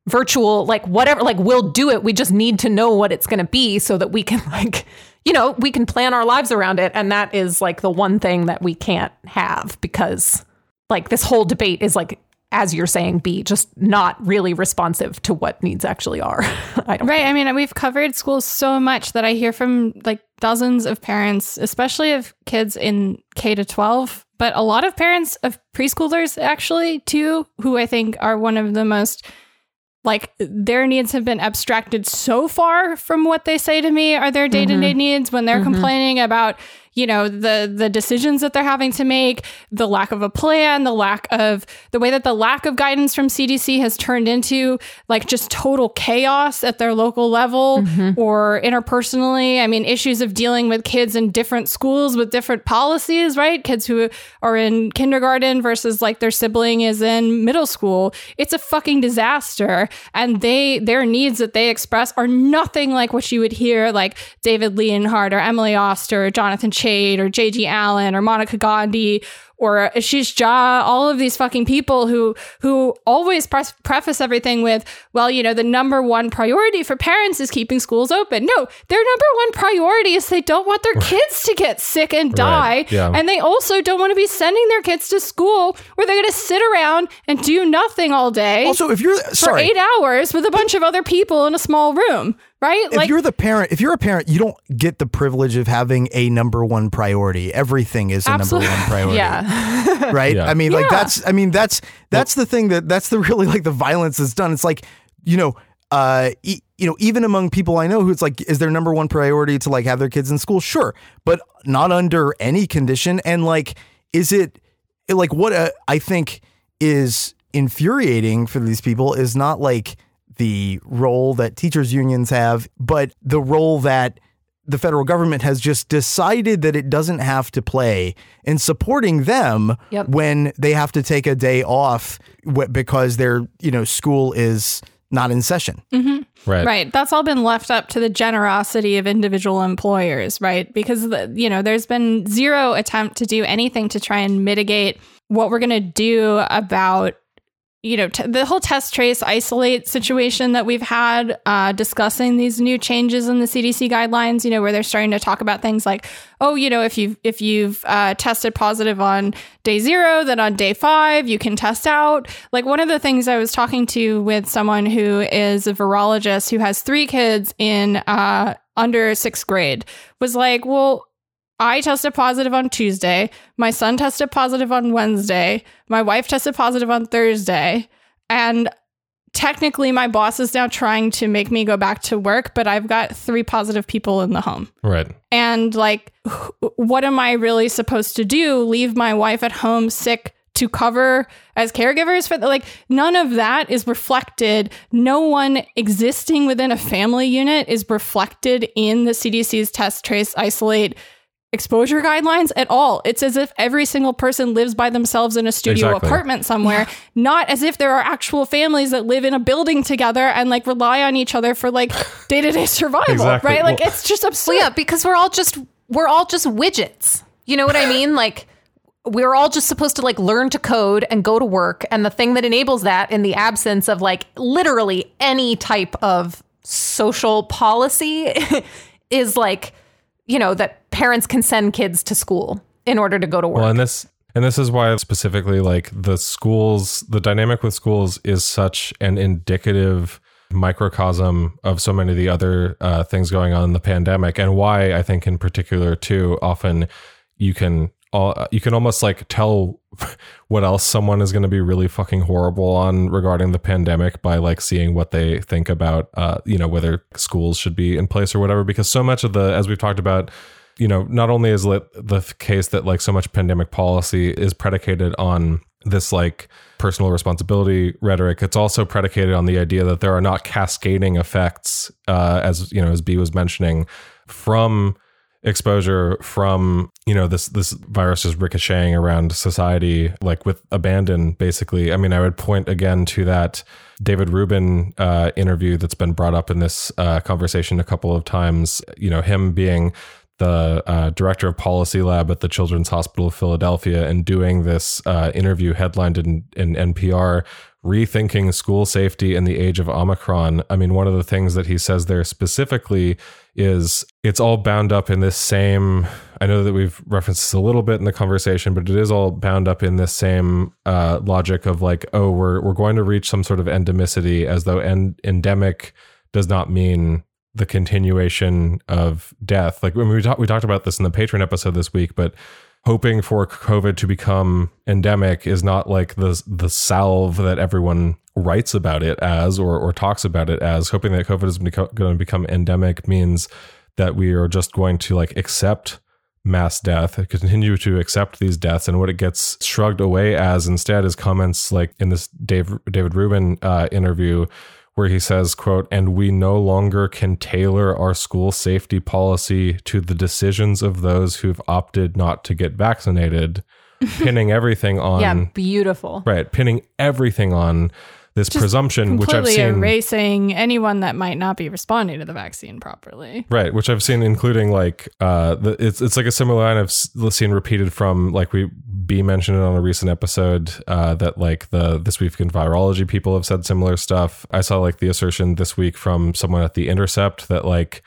virtual 0.07 0.65
like 0.65 0.85
whatever 0.85 1.21
like 1.21 1.37
we'll 1.37 1.71
do 1.71 1.89
it. 1.89 2.03
We 2.03 2.13
just 2.13 2.31
need 2.31 2.59
to 2.59 2.69
know 2.69 2.93
what 2.93 3.11
it's 3.11 3.27
going 3.27 3.39
to 3.39 3.45
be 3.45 3.79
so 3.79 3.97
that 3.97 4.11
we 4.11 4.23
can 4.23 4.41
like 4.51 4.85
you 5.25 5.31
know 5.31 5.51
we 5.59 5.71
can 5.71 5.85
plan 5.85 6.13
our 6.13 6.25
lives 6.25 6.51
around 6.51 6.79
it. 6.79 6.91
And 6.93 7.11
that 7.11 7.33
is 7.33 7.61
like 7.61 7.81
the 7.81 7.89
one 7.89 8.19
thing 8.19 8.47
that 8.47 8.61
we 8.61 8.75
can't 8.75 9.13
have 9.25 9.77
because 9.81 10.45
like 10.89 11.09
this 11.09 11.23
whole 11.23 11.45
debate 11.45 11.81
is 11.81 11.95
like 11.95 12.19
as 12.53 12.73
you're 12.73 12.87
saying 12.87 13.17
be 13.17 13.43
just 13.43 13.75
not 13.75 14.15
really 14.25 14.53
responsive 14.53 15.21
to 15.23 15.33
what 15.33 15.61
needs 15.63 15.83
actually 15.83 16.21
are. 16.21 16.41
I 16.87 16.97
don't 16.97 17.07
Right. 17.07 17.25
I 17.25 17.33
mean, 17.33 17.53
we've 17.55 17.73
covered 17.73 18.15
schools 18.15 18.45
so 18.45 18.79
much 18.79 19.13
that 19.13 19.25
I 19.25 19.33
hear 19.33 19.51
from 19.51 19.93
like 20.05 20.21
dozens 20.39 20.85
of 20.85 21.01
parents, 21.01 21.57
especially 21.57 22.13
of 22.13 22.33
kids 22.45 22.77
in 22.77 23.17
K 23.35 23.55
to 23.55 23.65
12, 23.65 24.25
but 24.37 24.53
a 24.55 24.61
lot 24.61 24.85
of 24.85 24.95
parents 24.95 25.35
of 25.37 25.59
preschoolers 25.75 26.41
actually 26.41 26.99
too, 27.01 27.45
who 27.61 27.77
I 27.77 27.87
think 27.87 28.15
are 28.19 28.37
one 28.37 28.57
of 28.57 28.73
the 28.73 28.85
most 28.85 29.25
like 30.05 30.33
their 30.37 30.85
needs 30.85 31.13
have 31.13 31.23
been 31.23 31.39
abstracted 31.39 32.05
so 32.05 32.47
far 32.47 32.97
from 32.97 33.23
what 33.23 33.45
they 33.45 33.57
say 33.57 33.79
to 33.79 33.89
me 33.89 34.15
are 34.15 34.31
their 34.31 34.49
day-to-day 34.49 34.89
mm-hmm. 34.89 34.97
needs 34.97 35.31
when 35.31 35.45
they're 35.45 35.61
mm-hmm. 35.61 35.71
complaining 35.71 36.19
about 36.19 36.59
you 36.93 37.07
know 37.07 37.27
the 37.27 37.71
the 37.73 37.89
decisions 37.89 38.41
that 38.41 38.53
they're 38.53 38.63
having 38.63 38.91
to 38.91 39.03
make 39.03 39.45
the 39.71 39.87
lack 39.87 40.11
of 40.11 40.21
a 40.21 40.29
plan 40.29 40.83
the 40.83 40.93
lack 40.93 41.27
of 41.31 41.65
the 41.91 41.99
way 41.99 42.09
that 42.09 42.23
the 42.23 42.33
lack 42.33 42.65
of 42.65 42.75
guidance 42.75 43.15
from 43.15 43.27
CDC 43.27 43.79
has 43.79 43.97
turned 43.97 44.27
into 44.27 44.77
like 45.07 45.25
just 45.27 45.49
total 45.51 45.89
chaos 45.89 46.63
at 46.63 46.77
their 46.77 46.93
local 46.93 47.29
level 47.29 47.79
mm-hmm. 47.79 48.19
or 48.19 48.61
interpersonally. 48.63 49.61
I 49.61 49.67
mean 49.67 49.85
issues 49.85 50.21
of 50.21 50.33
dealing 50.33 50.69
with 50.69 50.83
kids 50.83 51.15
in 51.15 51.31
different 51.31 51.69
schools 51.69 52.15
with 52.15 52.31
different 52.31 52.65
policies 52.65 53.37
right? 53.37 53.63
Kids 53.63 53.85
who 53.85 54.09
are 54.41 54.55
in 54.55 54.91
kindergarten 54.91 55.61
versus 55.61 56.01
like 56.01 56.19
their 56.19 56.31
sibling 56.31 56.81
is 56.81 57.01
in 57.01 57.45
middle 57.45 57.65
school. 57.65 58.13
It's 58.37 58.53
a 58.53 58.59
fucking 58.59 59.01
disaster. 59.01 59.89
And 60.13 60.41
they 60.41 60.79
their 60.79 61.05
needs 61.05 61.39
that 61.39 61.53
they 61.53 61.69
express 61.69 62.13
are 62.17 62.27
nothing 62.27 62.91
like 62.91 63.13
what 63.13 63.31
you 63.31 63.39
would 63.39 63.51
hear 63.51 63.91
like 63.91 64.17
David 64.41 64.77
Leonhardt 64.77 65.33
or 65.33 65.39
Emily 65.39 65.75
Oster 65.75 66.25
or 66.25 66.31
Jonathan 66.31 66.71
Chait 66.83 67.19
or 67.19 67.29
J.G. 67.29 67.65
Allen 67.67 68.15
or 68.15 68.21
Monica 68.21 68.57
Gandhi 68.57 69.23
or 69.57 69.91
Ashish 69.95 70.33
Jha, 70.35 70.81
all 70.83 71.07
of 71.09 71.17
these 71.19 71.37
fucking 71.37 71.63
people 71.65 72.07
who 72.07 72.35
who 72.59 72.93
always 73.05 73.47
press, 73.47 73.71
preface 73.83 74.19
everything 74.19 74.61
with, 74.61 74.83
well, 75.13 75.29
you 75.31 75.41
know, 75.41 75.53
the 75.53 75.63
number 75.63 76.01
one 76.01 76.29
priority 76.29 76.83
for 76.83 76.97
parents 76.97 77.39
is 77.39 77.49
keeping 77.49 77.79
schools 77.79 78.11
open. 78.11 78.45
No, 78.45 78.67
their 78.89 78.99
number 79.03 79.25
one 79.35 79.51
priority 79.53 80.15
is 80.15 80.27
they 80.27 80.41
don't 80.41 80.67
want 80.67 80.83
their 80.83 80.95
kids 80.95 81.43
to 81.43 81.53
get 81.53 81.79
sick 81.79 82.13
and 82.13 82.33
die, 82.33 82.77
Right, 82.77 82.91
yeah. 82.91 83.11
and 83.13 83.29
they 83.29 83.39
also 83.39 83.81
don't 83.81 83.99
want 83.99 84.11
to 84.11 84.15
be 84.15 84.27
sending 84.27 84.67
their 84.67 84.81
kids 84.81 85.07
to 85.09 85.19
school 85.21 85.77
where 85.95 86.05
they're 86.07 86.15
going 86.17 86.25
to 86.25 86.31
sit 86.33 86.61
around 86.73 87.07
and 87.27 87.41
do 87.41 87.63
nothing 87.65 88.11
all 88.11 88.31
day 88.31 88.65
Also, 88.65 88.89
if 88.89 88.99
you're 88.99 89.17
for 89.35 89.57
eight 89.57 89.77
hours 89.77 90.33
with 90.33 90.45
a 90.45 90.51
bunch 90.51 90.73
of 90.73 90.83
other 90.83 91.03
people 91.03 91.45
in 91.45 91.55
a 91.55 91.59
small 91.59 91.93
room, 91.93 92.35
right? 92.63 92.87
if 92.93 93.09
you're 93.09 93.21
the 93.21 93.31
parent, 93.31 93.71
if 93.71 93.81
you're 93.81 93.93
a 93.93 93.97
parent, 93.97 94.29
you 94.29 94.39
don't 94.39 94.55
get 94.75 94.97
the 94.99 95.05
privilege 95.05 95.55
of 95.55 95.67
having 95.67 96.07
a 96.13 96.29
number 96.29 96.63
one 96.65 96.89
priority. 96.89 97.53
Everything 97.53 98.09
is 98.09 98.25
a 98.25 98.37
number 98.37 98.55
one 98.57 98.65
priority. 98.87 99.17
yeah 99.17 100.11
right? 100.11 100.35
Yeah. 100.35 100.49
I 100.49 100.53
mean, 100.53 100.71
like 100.71 100.89
that's 100.89 101.25
I 101.27 101.31
mean 101.31 101.51
that's 101.51 101.81
that's 102.09 102.35
the 102.35 102.45
thing 102.45 102.69
that 102.69 102.87
that's 102.87 103.09
the 103.09 103.19
really 103.29 103.45
like 103.45 103.63
the 103.63 103.71
violence 103.71 104.17
that's 104.17 104.33
done. 104.33 104.53
It's 104.53 104.63
like 104.63 104.85
you 105.23 105.37
know. 105.37 105.55
Uh, 105.91 106.31
e- 106.41 106.61
you 106.79 106.87
know, 106.87 106.95
even 106.97 107.23
among 107.23 107.51
people 107.51 107.77
I 107.77 107.85
know 107.85 108.01
who 108.01 108.09
it's 108.09 108.21
like, 108.23 108.41
is 108.49 108.57
their 108.57 108.71
number 108.71 108.91
one 108.95 109.07
priority 109.07 109.59
to 109.59 109.69
like 109.69 109.85
have 109.85 109.99
their 109.99 110.09
kids 110.09 110.31
in 110.31 110.39
school? 110.39 110.59
Sure, 110.59 110.95
but 111.23 111.39
not 111.65 111.91
under 111.91 112.33
any 112.39 112.65
condition. 112.65 113.19
And 113.23 113.45
like, 113.45 113.77
is 114.11 114.31
it 114.31 114.59
like 115.07 115.31
what 115.31 115.53
uh, 115.53 115.69
I 115.87 115.99
think 115.99 116.41
is 116.79 117.35
infuriating 117.53 118.47
for 118.47 118.59
these 118.59 118.81
people 118.81 119.13
is 119.13 119.35
not 119.35 119.59
like 119.61 119.95
the 120.43 120.79
role 120.83 121.33
that 121.35 121.55
teachers 121.55 121.93
unions 121.93 122.29
have, 122.29 122.67
but 122.79 123.07
the 123.21 123.41
role 123.41 123.79
that 123.79 124.19
the 124.65 124.77
federal 124.77 125.03
government 125.03 125.41
has 125.41 125.59
just 125.59 125.89
decided 125.89 126.61
that 126.61 126.75
it 126.75 126.89
doesn't 126.89 127.19
have 127.19 127.51
to 127.51 127.61
play 127.61 128.15
in 128.43 128.57
supporting 128.57 129.23
them 129.23 129.75
Yep. 129.91 130.07
when 130.09 130.53
they 130.57 130.73
have 130.73 130.91
to 130.93 131.01
take 131.03 131.27
a 131.27 131.35
day 131.35 131.63
off 131.63 132.19
because 132.71 133.17
their 133.17 133.35
you 133.61 133.71
know 133.71 133.83
school 133.83 134.33
is 134.33 134.81
not 135.11 135.29
in 135.31 135.41
session. 135.41 135.75
Mm-hmm. 135.93 136.19
Right. 136.49 136.65
Right. 136.65 136.91
That's 136.91 137.13
all 137.13 137.23
been 137.23 137.43
left 137.43 137.69
up 137.69 137.87
to 137.89 137.99
the 137.99 138.09
generosity 138.09 138.97
of 138.97 139.05
individual 139.05 139.61
employers, 139.61 140.41
right? 140.41 140.73
Because, 140.73 141.07
the, 141.07 141.31
you 141.35 141.49
know, 141.51 141.61
there's 141.61 141.85
been 141.85 142.25
zero 142.25 142.73
attempt 142.73 143.17
to 143.17 143.25
do 143.27 143.43
anything 143.43 143.89
to 143.89 143.99
try 143.99 144.19
and 144.19 144.43
mitigate 144.43 144.97
what 145.27 145.51
we're 145.51 145.59
going 145.59 145.69
to 145.69 145.79
do 145.79 146.39
about, 146.49 147.13
you 147.83 147.97
know, 147.97 148.07
t- 148.07 148.25
the 148.25 148.45
whole 148.45 148.61
test, 148.61 148.93
trace, 148.93 149.21
isolate 149.21 149.89
situation 149.89 150.53
that 150.53 150.65
we've 150.65 150.81
had 150.81 151.37
uh, 151.45 151.73
discussing 151.73 152.37
these 152.37 152.61
new 152.61 152.77
changes 152.77 153.27
in 153.27 153.41
the 153.41 153.45
CDC 153.45 153.91
guidelines, 153.91 154.45
you 154.45 154.51
know, 154.51 154.61
where 154.61 154.71
they're 154.71 154.83
starting 154.83 155.11
to 155.11 155.19
talk 155.19 155.41
about 155.41 155.61
things 155.61 155.85
like, 155.85 156.07
oh, 156.39 156.55
you 156.55 156.69
know, 156.69 156.81
if 156.81 156.97
you've, 156.97 157.17
if 157.25 157.41
you've 157.41 157.83
uh, 157.85 158.13
tested 158.15 158.55
positive 158.55 159.01
on 159.01 159.33
day 159.63 159.79
zero, 159.79 160.23
then 160.23 160.39
on 160.39 160.55
day 160.55 160.73
five, 160.73 161.27
you 161.27 161.37
can 161.37 161.57
test 161.57 161.85
out. 161.85 162.29
Like 162.53 162.65
one 162.65 162.79
of 162.79 162.87
the 162.87 162.99
things 162.99 163.27
I 163.27 163.37
was 163.37 163.51
talking 163.51 163.85
to 163.87 164.23
with 164.23 164.47
someone 164.47 164.85
who 164.85 165.19
is 165.19 165.67
a 165.67 165.73
virologist 165.73 166.49
who 166.51 166.59
has 166.59 166.81
three 166.81 167.05
kids 167.05 167.53
in 167.57 167.97
uh, 167.97 168.55
under 168.77 169.13
sixth 169.13 169.45
grade 169.45 169.83
was 170.21 170.37
like, 170.37 170.65
well, 170.65 171.05
I 171.59 171.81
tested 171.81 172.13
positive 172.13 172.53
on 172.53 172.69
Tuesday. 172.69 173.29
My 173.57 173.71
son 173.71 173.97
tested 173.97 174.31
positive 174.31 174.71
on 174.71 174.91
Wednesday. 174.91 175.63
My 175.87 176.01
wife 176.01 176.27
tested 176.27 176.55
positive 176.55 176.89
on 176.89 177.05
Thursday. 177.05 177.87
And 178.29 178.69
technically, 179.33 179.91
my 179.91 180.07
boss 180.07 180.39
is 180.39 180.53
now 180.53 180.67
trying 180.67 181.11
to 181.11 181.27
make 181.27 181.51
me 181.51 181.65
go 181.65 181.77
back 181.77 182.01
to 182.03 182.17
work, 182.17 182.53
but 182.53 182.67
I've 182.67 182.87
got 182.87 183.15
three 183.15 183.43
positive 183.43 183.85
people 183.85 184.21
in 184.21 184.31
the 184.31 184.41
home. 184.41 184.69
Right. 184.83 185.07
And 185.31 185.73
like, 185.75 186.13
what 186.75 187.03
am 187.03 187.19
I 187.19 187.33
really 187.33 187.69
supposed 187.69 188.15
to 188.15 188.25
do? 188.25 188.63
Leave 188.63 188.95
my 188.95 189.13
wife 189.13 189.43
at 189.43 189.51
home 189.51 189.89
sick 189.89 190.33
to 190.55 190.69
cover 190.69 191.27
as 191.55 191.71
caregivers 191.71 192.27
for 192.27 192.37
the, 192.37 192.47
like 192.47 192.63
none 192.87 193.15
of 193.15 193.31
that 193.31 193.69
is 193.69 193.87
reflected. 193.87 194.71
No 194.91 195.21
one 195.21 195.63
existing 195.75 196.45
within 196.45 196.71
a 196.71 196.77
family 196.77 197.27
unit 197.27 197.67
is 197.67 197.85
reflected 197.89 198.69
in 198.75 199.05
the 199.05 199.11
CDC's 199.11 199.71
test, 199.71 200.05
trace, 200.05 200.35
isolate 200.37 200.95
exposure 201.53 202.01
guidelines 202.01 202.51
at 202.57 202.67
all. 202.69 203.01
It's 203.05 203.23
as 203.23 203.37
if 203.37 203.53
every 203.57 203.85
single 203.85 204.11
person 204.13 204.53
lives 204.53 204.75
by 204.75 204.89
themselves 204.89 205.37
in 205.37 205.47
a 205.47 205.51
studio 205.51 205.89
Exactly. 205.89 206.07
apartment 206.09 206.45
somewhere, 206.45 206.87
not 207.15 207.47
as 207.49 207.61
if 207.63 207.77
there 207.77 207.91
are 207.93 208.01
actual 208.01 208.45
families 208.45 208.91
that 208.91 209.05
live 209.05 209.23
in 209.23 209.33
a 209.33 209.39
building 209.39 209.83
together 209.83 210.27
and 210.27 210.49
like 210.49 210.67
rely 210.67 211.01
on 211.03 211.15
each 211.15 211.35
other 211.35 211.55
for 211.55 211.71
like 211.71 211.91
day-to-day 212.27 212.65
survival, 212.65 213.13
Exactly. 213.13 213.47
right? 213.49 213.63
Like 213.63 213.79
Well- 213.79 213.87
it's 213.87 214.03
just 214.07 214.23
absurd. 214.23 214.51
Well, 214.51 214.59
yeah, 214.63 214.69
because 214.69 215.05
we're 215.05 215.15
all 215.15 215.29
just 215.29 215.57
we're 215.87 216.07
all 216.07 216.25
just 216.25 216.45
widgets. 216.47 217.23
You 217.45 217.55
know 217.57 217.65
what 217.65 217.75
I 217.75 217.85
mean? 217.87 218.15
Like 218.15 218.47
we're 219.05 219.35
all 219.35 219.49
just 219.49 219.67
supposed 219.67 219.97
to 219.97 220.01
like 220.01 220.17
learn 220.17 220.49
to 220.49 220.57
code 220.57 221.05
and 221.11 221.23
go 221.23 221.37
to 221.37 221.43
work 221.45 221.83
and 221.91 222.05
the 222.05 222.09
thing 222.09 222.35
that 222.35 222.45
enables 222.45 222.83
that 222.83 223.11
in 223.11 223.21
the 223.21 223.35
absence 223.35 223.89
of 223.89 224.01
like 224.01 224.25
literally 224.37 225.13
any 225.19 225.55
type 225.57 225.93
of 226.01 226.41
social 226.63 227.43
policy 227.43 228.33
is 229.09 229.35
like 229.35 229.73
you 230.25 230.39
know 230.39 230.53
that 230.53 230.89
parents 230.91 231.27
can 231.27 231.41
send 231.41 231.73
kids 231.73 232.03
to 232.03 232.15
school 232.15 232.61
in 232.85 232.97
order 232.97 233.19
to 233.19 233.27
go 233.27 233.41
to 233.41 233.47
work. 233.47 233.61
Well, 233.61 233.69
and 233.69 233.79
this 233.79 234.07
and 234.35 234.43
this 234.43 234.57
is 234.57 234.71
why 234.71 234.95
specifically 234.97 235.59
like 235.59 235.89
the 235.93 236.17
schools, 236.17 237.01
the 237.01 237.19
dynamic 237.19 237.63
with 237.63 237.73
schools 237.73 238.19
is 238.23 238.43
such 238.43 238.93
an 238.99 239.17
indicative 239.17 240.19
microcosm 240.51 241.57
of 241.63 241.81
so 241.81 241.93
many 241.93 242.11
of 242.11 242.17
the 242.17 242.29
other 242.29 242.77
uh, 242.79 243.03
things 243.03 243.31
going 243.31 243.53
on 243.53 243.63
in 243.63 243.73
the 243.73 243.79
pandemic, 243.79 244.39
and 244.39 244.55
why 244.55 244.93
I 244.93 245.01
think 245.01 245.27
in 245.27 245.37
particular 245.37 245.95
too 245.95 246.39
often 246.41 246.87
you 247.37 247.53
can 247.53 247.91
all 248.13 248.47
you 248.51 248.61
can 248.61 248.73
almost 248.73 249.03
like 249.03 249.27
tell 249.27 249.81
what 250.47 250.63
else 250.63 250.85
someone 250.85 251.21
is 251.21 251.31
going 251.31 251.41
to 251.41 251.49
be 251.49 251.59
really 251.59 251.87
fucking 251.87 252.21
horrible 252.21 252.69
on 252.69 253.09
regarding 253.09 253.51
the 253.51 253.59
pandemic 253.59 254.21
by 254.21 254.37
like 254.37 254.61
seeing 254.61 254.93
what 254.93 255.11
they 255.11 255.41
think 255.41 255.67
about 255.67 256.09
uh 256.13 256.37
you 256.45 256.57
know 256.57 256.67
whether 256.67 257.03
schools 257.15 257.57
should 257.57 257.75
be 257.75 257.97
in 257.97 258.07
place 258.07 258.33
or 258.33 258.39
whatever 258.39 258.63
because 258.63 258.87
so 258.87 259.03
much 259.03 259.23
of 259.23 259.33
the 259.33 259.53
as 259.53 259.67
we've 259.67 259.79
talked 259.79 259.99
about 259.99 260.31
you 260.77 260.87
know 260.87 261.03
not 261.09 261.29
only 261.29 261.49
is 261.49 261.65
it 261.65 261.83
the 261.93 262.21
case 262.39 262.69
that 262.69 262.85
like 262.85 263.01
so 263.01 263.11
much 263.11 263.31
pandemic 263.33 263.71
policy 263.71 264.31
is 264.31 264.53
predicated 264.53 265.13
on 265.17 265.59
this 265.85 266.13
like 266.13 266.47
personal 266.77 267.11
responsibility 267.11 267.95
rhetoric 267.99 268.41
it's 268.41 268.55
also 268.55 268.85
predicated 268.85 269.33
on 269.33 269.45
the 269.45 269.57
idea 269.57 269.83
that 269.83 269.99
there 269.99 270.13
are 270.13 270.21
not 270.21 270.43
cascading 270.43 271.17
effects 271.17 271.91
uh 272.07 272.39
as 272.43 272.71
you 272.71 272.81
know 272.81 272.91
as 272.91 273.01
b 273.01 273.17
was 273.17 273.33
mentioning 273.33 273.85
from 274.27 274.95
exposure 275.43 276.17
from 276.21 276.91
you 277.05 277.13
know 277.13 277.27
this 277.27 277.47
this 277.49 277.71
virus 277.71 278.23
is 278.25 278.35
ricocheting 278.35 278.95
around 278.95 279.33
society 279.33 280.13
like 280.21 280.45
with 280.45 280.61
abandon 280.71 281.33
basically. 281.33 281.91
I 281.91 281.97
mean 281.97 282.13
i 282.13 282.19
would 282.19 282.37
point 282.37 282.69
again 282.69 283.05
to 283.05 283.25
that 283.25 283.63
david 284.01 284.29
rubin 284.29 284.93
uh, 284.97 285.31
interview 285.35 285.77
that's 285.77 285.93
been 285.93 286.13
brought 286.13 286.33
up 286.33 286.49
in 286.49 286.59
this 286.59 286.91
uh, 286.97 287.19
conversation 287.19 287.79
a 287.79 287.83
couple 287.83 288.15
of 288.15 288.23
times 288.23 288.81
you 288.97 289.09
know 289.09 289.21
him 289.21 289.51
being 289.51 289.93
the 290.39 290.83
uh, 290.87 291.09
director 291.11 291.47
of 291.47 291.57
policy 291.57 292.01
lab 292.01 292.31
at 292.31 292.39
the 292.39 292.49
children's 292.49 292.89
hospital 292.89 293.27
of 293.27 293.35
philadelphia 293.35 294.07
and 294.07 294.25
doing 294.25 294.63
this 294.63 295.01
uh, 295.05 295.31
interview 295.35 295.73
headlined 295.73 296.17
in, 296.17 296.43
in 296.55 296.73
npr 296.75 297.43
rethinking 297.83 298.53
school 298.53 298.85
safety 298.85 299.35
in 299.35 299.43
the 299.43 299.57
age 299.57 299.79
of 299.79 299.89
omicron. 299.89 300.63
I 300.69 300.75
mean 300.75 300.93
one 300.93 301.07
of 301.07 301.13
the 301.13 301.23
things 301.23 301.53
that 301.55 301.67
he 301.67 301.77
says 301.77 302.05
there 302.05 302.23
specifically 302.23 303.17
is 303.55 304.03
it's 304.23 304.39
all 304.39 304.57
bound 304.57 304.91
up 304.91 305.09
in 305.09 305.19
this 305.19 305.35
same 305.35 306.07
i 306.41 306.47
know 306.47 306.63
that 306.63 306.73
we've 306.73 307.01
referenced 307.05 307.41
this 307.41 307.53
a 307.53 307.59
little 307.59 307.83
bit 307.83 307.99
in 307.99 308.05
the 308.05 308.13
conversation 308.13 308.73
but 308.73 308.89
it 308.89 308.95
is 308.95 309.11
all 309.11 309.29
bound 309.29 309.67
up 309.67 309.83
in 309.83 309.97
this 309.97 310.11
same 310.11 310.73
uh, 310.85 311.19
logic 311.23 311.65
of 311.65 311.81
like 311.81 312.05
oh 312.13 312.31
we're 312.31 312.61
we're 312.61 312.73
going 312.73 312.95
to 312.95 313.03
reach 313.03 313.29
some 313.29 313.43
sort 313.43 313.59
of 313.59 313.67
endemicity 313.67 314.45
as 314.45 314.63
though 314.63 314.79
en- 314.79 315.15
endemic 315.23 315.93
does 316.31 316.47
not 316.47 316.69
mean 316.69 317.23
the 317.55 317.65
continuation 317.65 318.79
of 318.87 319.33
death. 319.45 319.83
Like 319.83 319.95
when 319.95 320.09
we 320.09 320.21
talked 320.21 320.39
we 320.39 320.47
talked 320.47 320.63
about 320.63 320.83
this 320.83 320.97
in 320.97 321.03
the 321.03 321.11
patron 321.11 321.41
episode 321.41 321.75
this 321.75 321.93
week 321.93 322.15
but 322.15 322.33
hoping 322.85 323.21
for 323.21 323.47
covid 323.47 323.95
to 323.95 324.07
become 324.07 324.69
endemic 324.87 325.47
is 325.47 325.63
not 325.63 325.89
like 325.89 326.15
the 326.15 326.41
the 326.45 326.69
salve 326.69 327.37
that 327.37 327.57
everyone 327.59 328.17
writes 328.35 328.73
about 328.73 329.03
it 329.03 329.19
as 329.19 329.59
or, 329.59 329.77
or 329.77 329.93
talks 329.93 330.25
about 330.25 330.49
it 330.49 330.61
as. 330.61 330.89
Hoping 330.89 331.11
that 331.13 331.27
covid 331.27 331.43
is 331.43 331.57
going 331.57 332.13
to 332.13 332.15
become 332.15 332.45
endemic 332.47 333.07
means 333.07 333.47
that 333.97 334.15
we 334.15 334.33
are 334.33 334.47
just 334.47 334.73
going 334.73 334.97
to 334.97 335.15
like 335.15 335.35
accept 335.37 335.99
mass 336.45 336.81
death 336.81 337.15
continue 337.29 337.77
to 337.77 337.97
accept 337.99 338.39
these 338.39 338.57
deaths 338.57 338.89
and 338.89 338.99
what 338.99 339.09
it 339.09 339.13
gets 339.13 339.63
shrugged 339.65 340.01
away 340.01 340.35
as 340.35 340.67
instead 340.67 341.05
is 341.05 341.15
comments 341.15 341.71
like 341.71 341.93
in 342.01 342.09
this 342.09 342.27
Dave, 342.27 342.79
david 342.91 343.15
rubin 343.15 343.57
uh, 343.61 343.87
interview 343.93 344.45
where 344.95 345.07
he 345.07 345.19
says 345.19 345.55
quote 345.55 345.87
and 345.91 346.15
we 346.15 346.31
no 346.31 346.59
longer 346.59 347.07
can 347.07 347.35
tailor 347.35 347.95
our 347.97 348.13
school 348.13 348.51
safety 348.51 348.99
policy 348.99 349.73
to 349.85 349.99
the 350.01 350.15
decisions 350.15 350.81
of 350.81 351.01
those 351.01 351.37
who've 351.37 351.61
opted 351.67 352.15
not 352.15 352.43
to 352.43 352.53
get 352.53 352.73
vaccinated 352.73 353.63
pinning 354.17 354.51
everything 354.51 354.99
on 354.99 355.21
yeah, 355.21 355.45
beautiful. 355.53 356.23
right 356.25 356.51
pinning 356.51 356.81
everything 356.99 357.53
on 357.53 357.91
this 358.35 358.49
Just 358.49 358.61
presumption 358.61 359.17
which 359.17 359.33
i've 359.33 359.47
seen 359.47 359.75
erasing 359.75 360.53
anyone 360.53 361.01
that 361.01 361.15
might 361.15 361.37
not 361.37 361.57
be 361.57 361.69
responding 361.69 362.19
to 362.19 362.25
the 362.25 362.33
vaccine 362.33 362.79
properly. 362.79 363.45
Right, 363.49 363.73
which 363.73 363.89
I've 363.89 364.03
seen, 364.03 364.23
including 364.23 364.71
like 364.71 365.09
uh, 365.19 365.55
the, 365.55 365.75
it's 365.79 366.01
it's 366.01 366.17
like 366.17 366.25
a 366.25 366.31
similar 366.31 366.63
line 366.63 366.77
I've 366.77 366.91
seen 366.91 367.51
repeated 367.51 367.93
from 367.93 368.31
like 368.31 368.53
we 368.53 368.69
B 369.05 369.21
mentioned 369.21 369.57
it 369.57 369.61
on 369.61 369.75
a 369.75 369.81
recent 369.81 370.09
episode 370.09 370.71
uh, 370.87 371.15
that 371.15 371.37
like 371.37 371.69
the 371.69 371.99
this 371.99 372.19
week 372.19 372.39
in 372.39 372.49
virology 372.49 373.07
people 373.07 373.33
have 373.35 373.45
said 373.45 373.65
similar 373.65 373.97
stuff. 373.97 374.45
I 374.51 374.61
saw 374.61 374.79
like 374.79 374.97
the 374.97 375.07
assertion 375.07 375.55
this 375.55 375.77
week 375.77 375.97
from 375.97 376.33
someone 376.33 376.61
at 376.61 376.73
the 376.73 376.89
Intercept 376.89 377.47
that 377.47 377.65
like 377.65 378.03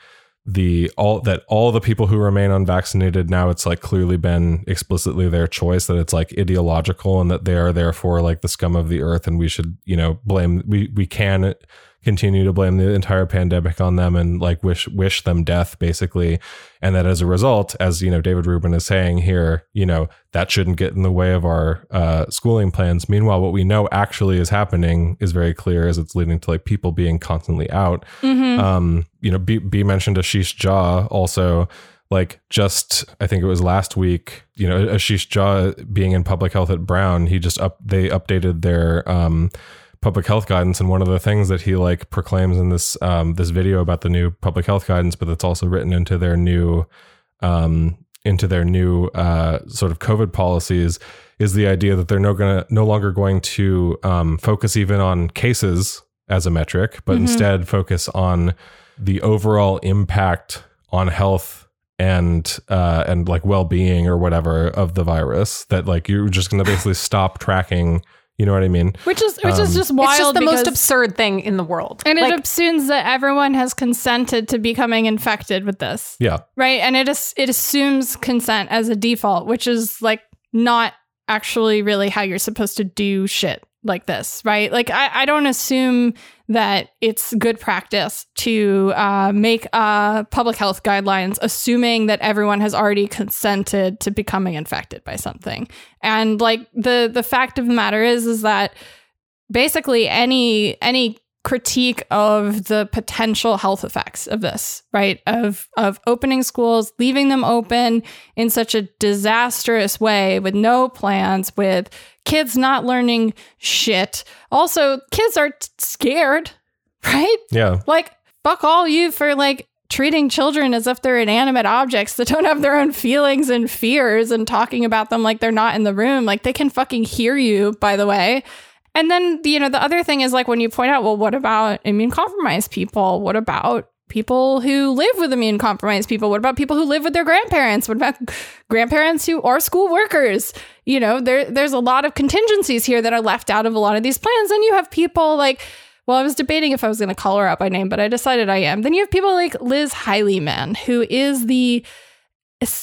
the 0.47 0.89
all 0.95 1.19
that 1.19 1.43
all 1.47 1.73
the 1.73 1.81
people 1.81 2.07
who 2.07 2.17
remain 2.17 2.51
unvaccinated 2.51 3.29
now 3.29 3.49
it's 3.49 3.65
like 3.65 3.81
clearly 3.81 4.15
been 4.15 4.63
explicitly 4.65 5.27
their 5.27 5.45
choice 5.45 5.87
that 5.87 5.97
it's 5.97 6.13
like 6.13 6.33
ideological 6.39 7.19
and 7.19 7.29
that 7.29 7.43
they 7.43 7.55
are 7.55 7.73
therefore 7.73 8.21
like 8.21 8.39
the 8.39 8.47
scum 8.47 8.73
of 8.73 8.87
the 8.87 9.01
earth 9.01 9.27
and 9.27 9.37
we 9.37 9.49
should 9.49 9.77
you 9.83 9.97
know 9.97 10.17
blame 10.23 10.63
we 10.65 10.89
we 10.95 11.05
can 11.05 11.43
continue 12.03 12.43
to 12.43 12.53
blame 12.53 12.77
the 12.77 12.93
entire 12.93 13.25
pandemic 13.25 13.81
on 13.81 13.95
them 13.95 14.15
and 14.15 14.39
like 14.39 14.63
wish 14.63 14.87
wish 14.89 15.23
them 15.23 15.43
death 15.43 15.77
basically. 15.79 16.39
And 16.81 16.95
that 16.95 17.05
as 17.05 17.21
a 17.21 17.25
result 17.25 17.75
as 17.79 18.01
you 18.01 18.11
know 18.11 18.21
david 18.21 18.45
rubin 18.45 18.73
is 18.73 18.85
saying 18.85 19.19
here 19.19 19.65
you 19.73 19.85
know 19.85 20.07
that 20.31 20.51
shouldn't 20.51 20.77
get 20.77 20.93
in 20.93 21.01
the 21.01 21.11
way 21.11 21.33
of 21.33 21.45
our 21.45 21.85
uh, 21.91 22.29
schooling 22.29 22.71
plans. 22.71 23.09
Meanwhile 23.09 23.41
what 23.41 23.51
we 23.51 23.63
know 23.63 23.87
actually 23.91 24.37
is 24.37 24.49
happening 24.49 25.17
is 25.19 25.31
very 25.31 25.53
clear 25.53 25.87
as 25.87 25.97
it's 25.97 26.15
leading 26.15 26.39
to 26.39 26.51
like 26.51 26.65
people 26.65 26.91
being 26.91 27.19
constantly 27.19 27.69
out. 27.71 28.05
Um 28.59 29.05
you 29.21 29.31
know 29.31 29.39
b, 29.39 29.57
b 29.57 29.83
mentioned 29.83 30.17
ashish 30.17 30.55
jha 30.55 31.07
also 31.11 31.67
like 32.09 32.39
just 32.49 33.05
i 33.19 33.27
think 33.27 33.43
it 33.43 33.47
was 33.47 33.61
last 33.61 33.97
week 33.97 34.43
you 34.55 34.67
know 34.67 34.85
ashish 34.87 35.27
jha 35.27 35.93
being 35.93 36.11
in 36.11 36.23
public 36.23 36.53
health 36.53 36.69
at 36.69 36.85
brown 36.85 37.27
he 37.27 37.39
just 37.39 37.59
up 37.59 37.77
they 37.83 38.09
updated 38.09 38.61
their 38.61 39.07
um 39.09 39.49
public 40.01 40.25
health 40.27 40.47
guidance 40.47 40.79
and 40.79 40.89
one 40.89 41.01
of 41.01 41.07
the 41.07 41.19
things 41.19 41.49
that 41.49 41.61
he 41.61 41.75
like 41.75 42.09
proclaims 42.09 42.57
in 42.57 42.69
this 42.69 43.01
um 43.01 43.33
this 43.35 43.49
video 43.49 43.79
about 43.79 44.01
the 44.01 44.09
new 44.09 44.31
public 44.31 44.65
health 44.65 44.87
guidance 44.87 45.15
but 45.15 45.27
that's 45.27 45.43
also 45.43 45.67
written 45.67 45.93
into 45.93 46.17
their 46.17 46.37
new 46.37 46.85
um 47.41 47.97
into 48.23 48.47
their 48.47 48.65
new 48.65 49.05
uh 49.07 49.59
sort 49.67 49.91
of 49.91 49.99
covid 49.99 50.31
policies 50.31 50.99
is 51.39 51.53
the 51.53 51.67
idea 51.67 51.95
that 51.95 52.07
they're 52.07 52.19
no 52.19 52.33
gonna 52.33 52.65
no 52.69 52.85
longer 52.85 53.11
going 53.11 53.41
to 53.41 53.97
um 54.03 54.37
focus 54.37 54.77
even 54.77 54.99
on 54.99 55.29
cases 55.29 56.01
as 56.29 56.45
a 56.45 56.51
metric 56.51 56.99
but 57.05 57.15
instead 57.17 57.67
focus 57.67 58.09
on 58.09 58.53
the 58.97 59.21
overall 59.21 59.77
impact 59.77 60.63
on 60.91 61.07
health 61.07 61.67
and 61.99 62.59
uh 62.69 63.03
and 63.07 63.27
like 63.27 63.45
well-being 63.45 64.07
or 64.07 64.17
whatever 64.17 64.67
of 64.67 64.93
the 64.93 65.03
virus 65.03 65.65
that 65.65 65.85
like 65.85 66.07
you're 66.07 66.29
just 66.29 66.49
going 66.51 66.63
to 66.63 66.69
basically 66.69 66.93
stop 66.93 67.39
tracking 67.39 68.03
you 68.37 68.45
know 68.45 68.53
what 68.53 68.63
i 68.63 68.67
mean 68.67 68.93
Which 69.03 69.21
is 69.21 69.39
which 69.43 69.53
is 69.59 69.69
Um, 69.69 69.75
just 69.75 69.91
wild. 69.93 70.09
it's 70.09 70.19
just 70.19 70.33
the 70.35 70.41
most 70.41 70.67
absurd 70.67 71.15
thing 71.17 71.39
in 71.39 71.57
the 71.57 71.63
world. 71.63 72.03
And 72.05 72.19
it 72.19 72.39
assumes 72.39 72.87
that 72.87 73.05
everyone 73.07 73.53
has 73.55 73.73
consented 73.73 74.47
to 74.49 74.59
becoming 74.59 75.05
infected 75.07 75.65
with 75.65 75.79
this. 75.79 76.15
yeah 76.19 76.39
Right. 76.55 76.79
And 76.81 76.95
it 76.95 77.09
is 77.09 77.33
it 77.37 77.49
assumes 77.49 78.15
consent 78.15 78.69
as 78.71 78.89
a 78.89 78.95
default, 78.95 79.47
which 79.47 79.65
is 79.67 80.01
like 80.01 80.21
not 80.53 80.93
actually 81.27 81.81
really 81.81 82.09
how 82.09 82.21
you're 82.21 82.37
supposed 82.37 82.77
to 82.77 82.83
do 82.83 83.27
shit 83.27 83.63
like 83.83 84.05
this, 84.05 84.41
right? 84.45 84.71
Like 84.71 84.89
I, 84.91 85.21
I 85.21 85.25
don't 85.25 85.45
assume 85.45 86.13
that 86.49 86.89
it's 87.01 87.33
good 87.35 87.59
practice 87.59 88.25
to 88.35 88.93
uh, 88.95 89.31
make 89.33 89.67
uh, 89.73 90.23
public 90.25 90.55
health 90.55 90.83
guidelines 90.83 91.37
assuming 91.41 92.05
that 92.05 92.19
everyone 92.21 92.61
has 92.61 92.73
already 92.73 93.07
consented 93.07 93.99
to 93.99 94.11
becoming 94.11 94.53
infected 94.53 95.03
by 95.03 95.15
something. 95.15 95.67
And 96.01 96.39
like 96.39 96.67
the 96.73 97.09
the 97.11 97.23
fact 97.23 97.59
of 97.59 97.67
the 97.67 97.73
matter 97.73 98.03
is 98.03 98.25
is 98.25 98.43
that 98.43 98.73
basically 99.51 100.07
any 100.07 100.81
any 100.81 101.17
critique 101.47 102.03
of 102.11 102.65
the 102.65 102.89
potential 102.91 103.55
health 103.55 103.85
effects 103.85 104.27
of 104.27 104.41
this 104.41 104.83
right? 104.91 105.21
Of 105.25 105.69
of 105.77 105.97
opening 106.05 106.43
schools 106.43 106.91
leaving 106.99 107.29
them 107.29 107.45
open 107.45 108.03
in 108.35 108.49
such 108.49 108.75
a 108.75 108.81
disastrous 108.99 109.97
way 109.97 110.41
with 110.41 110.53
no 110.53 110.89
plans 110.89 111.55
with 111.55 111.89
kids 112.25 112.57
not 112.57 112.83
learning 112.83 113.33
shit. 113.59 114.25
Also 114.51 114.99
kids 115.11 115.37
are 115.37 115.51
t- 115.51 115.69
scared 115.77 116.51
right? 117.05 117.37
Yeah. 117.49 117.81
Like 117.87 118.11
fuck 118.43 118.65
all 118.65 118.85
you 118.85 119.09
for 119.13 119.33
like 119.33 119.69
treating 119.87 120.27
children 120.27 120.73
as 120.73 120.85
if 120.85 121.01
they're 121.01 121.17
inanimate 121.17 121.65
objects 121.65 122.17
that 122.17 122.27
don't 122.27 122.43
have 122.43 122.61
their 122.61 122.77
own 122.77 122.91
feelings 122.91 123.49
and 123.49 123.71
fears 123.71 124.31
and 124.31 124.45
talking 124.45 124.83
about 124.83 125.09
them 125.09 125.23
like 125.23 125.39
they're 125.39 125.53
not 125.53 125.75
in 125.75 125.85
the 125.85 125.93
room. 125.93 126.25
Like 126.25 126.43
they 126.43 126.51
can 126.51 126.69
fucking 126.69 127.05
hear 127.05 127.37
you 127.37 127.71
by 127.79 127.95
the 127.95 128.05
way 128.05 128.43
and 128.97 129.09
then 129.09 129.39
you 129.45 129.59
know 129.59 129.69
the 129.69 129.81
other 129.81 130.03
thing 130.03 130.21
is 130.21 130.33
like 130.33 130.47
when 130.47 130.59
you 130.59 130.69
point 130.69 130.91
out 130.91 131.03
well 131.03 131.15
what 131.15 131.33
about 131.33 131.79
immune 131.85 132.11
compromised 132.11 132.71
people? 132.71 133.21
What 133.21 133.35
about 133.35 133.89
people 134.09 134.61
who 134.61 134.91
live 134.91 135.15
with 135.17 135.31
immune 135.31 135.57
compromised 135.57 136.09
people? 136.09 136.29
What 136.29 136.39
about 136.39 136.57
people 136.57 136.75
who 136.75 136.83
live 136.83 137.03
with 137.03 137.13
their 137.13 137.23
grandparents? 137.23 137.87
What 137.87 137.97
about 137.97 138.15
grandparents 138.69 139.25
who 139.25 139.41
are 139.43 139.59
school 139.59 139.91
workers? 139.91 140.51
You 140.85 140.99
know 140.99 141.21
there 141.21 141.49
there's 141.49 141.73
a 141.73 141.79
lot 141.79 142.03
of 142.03 142.15
contingencies 142.15 142.83
here 142.83 143.01
that 143.01 143.13
are 143.13 143.21
left 143.21 143.49
out 143.49 143.65
of 143.65 143.75
a 143.75 143.79
lot 143.79 143.95
of 143.95 144.03
these 144.03 144.17
plans. 144.17 144.51
And 144.51 144.63
you 144.63 144.73
have 144.73 144.91
people 144.91 145.37
like 145.37 145.61
well, 146.07 146.17
I 146.17 146.23
was 146.23 146.35
debating 146.35 146.71
if 146.71 146.85
I 146.85 146.87
was 146.87 146.99
going 146.99 147.09
to 147.09 147.15
call 147.15 147.37
her 147.37 147.45
out 147.45 147.59
by 147.59 147.67
name, 147.67 147.89
but 147.89 147.99
I 147.99 148.07
decided 148.07 148.47
I 148.47 148.59
am. 148.59 148.81
Then 148.81 148.93
you 148.93 149.01
have 149.01 149.11
people 149.11 149.33
like 149.33 149.59
Liz 149.61 149.91
Highleyman, 149.93 150.77
who 150.77 151.05
is 151.09 151.47
the 151.47 151.85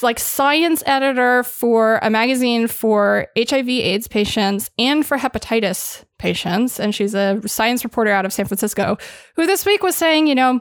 like 0.02 0.20
science 0.20 0.82
editor 0.86 1.42
for 1.42 1.98
a 2.02 2.10
magazine 2.10 2.68
for 2.68 3.26
HIV 3.36 3.68
AIDS 3.68 4.06
patients 4.06 4.70
and 4.78 5.04
for 5.04 5.18
hepatitis 5.18 6.04
patients. 6.18 6.78
And 6.78 6.94
she's 6.94 7.14
a 7.14 7.40
science 7.46 7.82
reporter 7.82 8.10
out 8.10 8.24
of 8.24 8.32
San 8.32 8.46
Francisco, 8.46 8.98
who 9.34 9.46
this 9.46 9.66
week 9.66 9.82
was 9.82 9.96
saying, 9.96 10.28
you 10.28 10.34
know, 10.34 10.60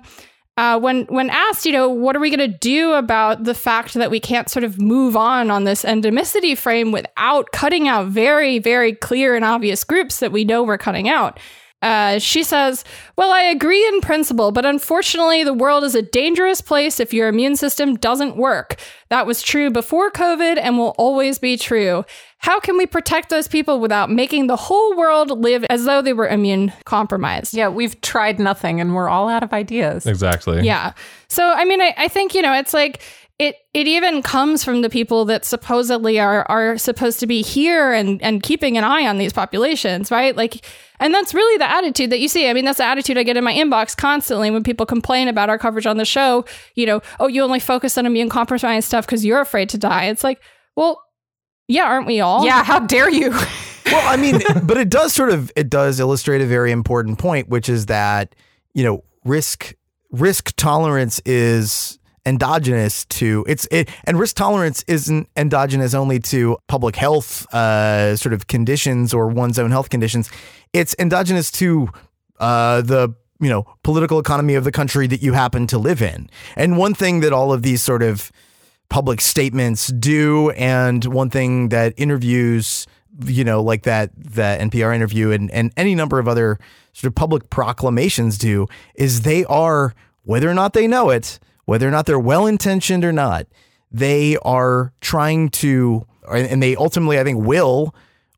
uh, 0.58 0.80
when 0.80 1.06
when 1.06 1.30
asked, 1.30 1.66
you 1.66 1.72
know, 1.72 1.90
what 1.90 2.16
are 2.16 2.20
we 2.20 2.30
going 2.30 2.52
to 2.52 2.58
do 2.60 2.94
about 2.94 3.44
the 3.44 3.56
fact 3.56 3.96
that 3.96 4.12
we 4.12 4.20
can't 4.20 4.50
sort 4.50 4.64
of 4.64 4.80
move 4.80 5.16
on 5.16 5.50
on 5.50 5.64
this 5.64 5.84
endemicity 5.84 6.56
frame 6.56 6.92
without 6.92 7.52
cutting 7.52 7.88
out 7.88 8.08
very, 8.08 8.60
very 8.60 8.94
clear 8.94 9.36
and 9.36 9.44
obvious 9.46 9.84
groups 9.84 10.20
that 10.20 10.32
we 10.32 10.44
know 10.44 10.62
we're 10.62 10.78
cutting 10.78 11.10
out? 11.10 11.40
Uh, 11.84 12.18
she 12.18 12.44
says, 12.44 12.86
Well, 13.18 13.32
I 13.32 13.42
agree 13.42 13.86
in 13.88 14.00
principle, 14.00 14.52
but 14.52 14.66
unfortunately, 14.66 15.44
the 15.44 15.54
world 15.54 15.84
is 15.84 15.96
a 15.96 16.02
dangerous 16.02 16.62
place 16.62 17.02
if 17.02 17.14
your 17.14 17.28
immune 17.28 17.58
system 17.58 17.96
doesn't 17.96 18.38
work. 18.38 18.80
That 19.10 19.28
was 19.28 19.42
true 19.42 19.70
before 19.70 20.10
COVID 20.10 20.58
and 20.58 20.78
will 20.78 20.96
always 20.98 21.40
be 21.40 21.58
true. 21.58 22.06
How 22.38 22.60
can 22.60 22.78
we 22.78 22.86
protect 22.86 23.30
those 23.30 23.48
people 23.48 23.80
without 23.80 24.10
making 24.10 24.48
the 24.48 24.56
whole 24.56 24.96
world 24.98 25.30
live 25.32 25.66
as 25.70 25.86
though 25.86 26.02
they 26.02 26.14
were 26.14 26.28
immune 26.28 26.72
compromised? 26.86 27.54
yeah, 27.54 27.68
we've 27.68 28.00
tried 28.02 28.40
nothing 28.40 28.80
and 28.80 28.96
we're 28.96 29.10
all 29.10 29.28
out 29.28 29.44
of 29.44 29.52
ideas. 29.54 30.06
exactly 30.06 30.62
Yeah. 30.66 30.94
So, 31.28 31.52
I 31.52 31.66
mean, 31.66 31.82
I, 31.82 31.94
I 31.98 32.08
think, 32.08 32.34
you 32.34 32.42
know, 32.42 32.54
it's 32.54 32.74
like, 32.74 33.02
it 33.40 33.56
it 33.74 33.88
even 33.88 34.22
comes 34.22 34.64
from 34.64 34.82
the 34.82 34.90
people 34.90 35.26
that 35.26 35.44
supposedly 35.44 36.20
are 36.20 36.46
are 36.50 36.78
supposed 36.78 37.20
to 37.20 37.28
be 37.28 37.42
here 37.42 37.92
and 37.92 38.22
and 38.22 38.44
keeping 38.44 38.78
an 38.78 38.84
eye 38.84 39.08
on 39.08 39.18
these 39.18 39.34
populations, 39.34 40.12
right? 40.12 40.36
Like 40.36 40.66
and 41.00 41.14
that's 41.14 41.34
really 41.34 41.58
the 41.58 41.70
attitude 41.70 42.12
that 42.12 42.20
you 42.20 42.28
see. 42.28 42.48
I 42.48 42.54
mean, 42.54 42.64
that's 42.64 42.78
the 42.78 42.86
attitude 42.86 43.18
I 43.18 43.24
get 43.24 43.36
in 43.36 43.44
my 43.44 43.54
inbox 43.54 43.98
constantly 43.98 44.52
when 44.52 44.64
people 44.64 44.86
complain 44.86 45.28
about 45.28 45.50
our 45.50 45.58
coverage 45.58 45.88
on 45.88 45.98
the 45.98 46.06
show. 46.06 46.46
You 46.76 46.86
know, 46.86 47.02
oh, 47.20 47.28
you 47.28 47.42
only 47.42 47.60
focus 47.60 47.98
on 47.98 48.06
immune 48.06 48.30
compromised 48.30 48.88
stuff 48.88 49.06
because 49.06 49.26
you're 49.26 49.42
afraid 49.42 49.70
to 49.70 49.78
die. 49.78 50.06
It's 50.06 50.24
like, 50.24 50.42
well, 50.76 51.02
yeah, 51.68 51.86
aren't 51.86 52.06
we 52.06 52.22
all? 52.22 52.46
Yeah, 52.46 52.64
how 52.64 52.80
dare 52.80 53.10
you? 53.10 53.32
well, 53.86 54.08
I 54.08 54.16
mean, 54.16 54.40
but 54.64 54.78
it 54.78 54.90
does 54.90 55.14
sort 55.14 55.32
of 55.32 55.52
it 55.56 55.70
does 55.70 56.00
illustrate 56.00 56.42
a 56.42 56.46
very 56.46 56.72
important 56.72 57.18
point, 57.18 57.50
which 57.50 57.68
is 57.68 57.88
that 57.88 58.36
you 58.76 58.84
know 58.84 59.04
risk 59.26 59.74
risk 60.12 60.54
tolerance 60.56 61.20
is 61.26 61.98
endogenous 62.26 63.06
to 63.06 63.44
it's 63.48 63.68
it 63.70 63.90
and 64.06 64.18
risk 64.18 64.36
tolerance 64.36 64.84
isn't 64.88 65.28
endogenous 65.36 65.94
only 65.94 66.20
to 66.20 66.58
public 66.68 66.96
health 66.96 67.52
uh, 67.54 68.16
sort 68.16 68.34
of 68.34 68.48
conditions 68.48 69.14
or 69.14 69.28
one's 69.28 69.60
own 69.60 69.72
health 69.72 69.90
conditions. 69.90 70.30
It's 70.72 70.96
endogenous 71.00 71.52
to 71.52 71.90
uh, 72.40 72.82
the 72.82 73.14
you 73.40 73.50
know 73.50 73.66
political 73.84 74.20
economy 74.20 74.56
of 74.56 74.64
the 74.64 74.72
country 74.72 75.08
that 75.08 75.22
you 75.22 75.34
happen 75.34 75.68
to 75.68 75.78
live 75.78 76.02
in. 76.02 76.30
And 76.56 76.78
one 76.78 76.94
thing 76.94 77.20
that 77.22 77.34
all 77.34 77.52
of 77.52 77.62
these 77.62 77.84
sort 77.84 78.02
of 78.02 78.32
public 78.90 79.22
statements 79.22 79.88
do, 79.88 80.52
and 80.52 81.04
one 81.06 81.30
thing 81.30 81.70
that 81.70 81.94
interviews 81.98 82.88
you 83.26 83.44
know 83.44 83.62
like 83.62 83.84
that 83.84 84.12
that 84.16 84.60
NPR 84.62 84.96
interview 84.96 85.32
and 85.32 85.52
and 85.52 85.72
any 85.78 85.94
number 85.94 86.20
of 86.20 86.28
other 86.28 86.58
sort 86.94 87.10
of 87.10 87.16
public 87.16 87.50
proclamations 87.50 88.38
do 88.38 88.68
is 88.96 89.22
they 89.22 89.46
are 89.46 89.94
whether 90.24 90.50
or 90.50 90.54
not 90.54 90.74
they 90.74 90.88
know 90.88 91.10
it 91.10 91.40
whether 91.66 91.88
or 91.88 91.92
not 91.92 92.06
they're 92.06 92.20
well 92.20 92.46
intentioned 92.46 93.06
or 93.06 93.12
not, 93.12 93.48
they 93.92 94.38
are 94.38 94.94
trying 95.02 95.50
to, 95.50 96.06
and 96.32 96.62
they 96.62 96.76
ultimately, 96.76 97.20
I 97.20 97.24
think, 97.24 97.46
will 97.46 97.94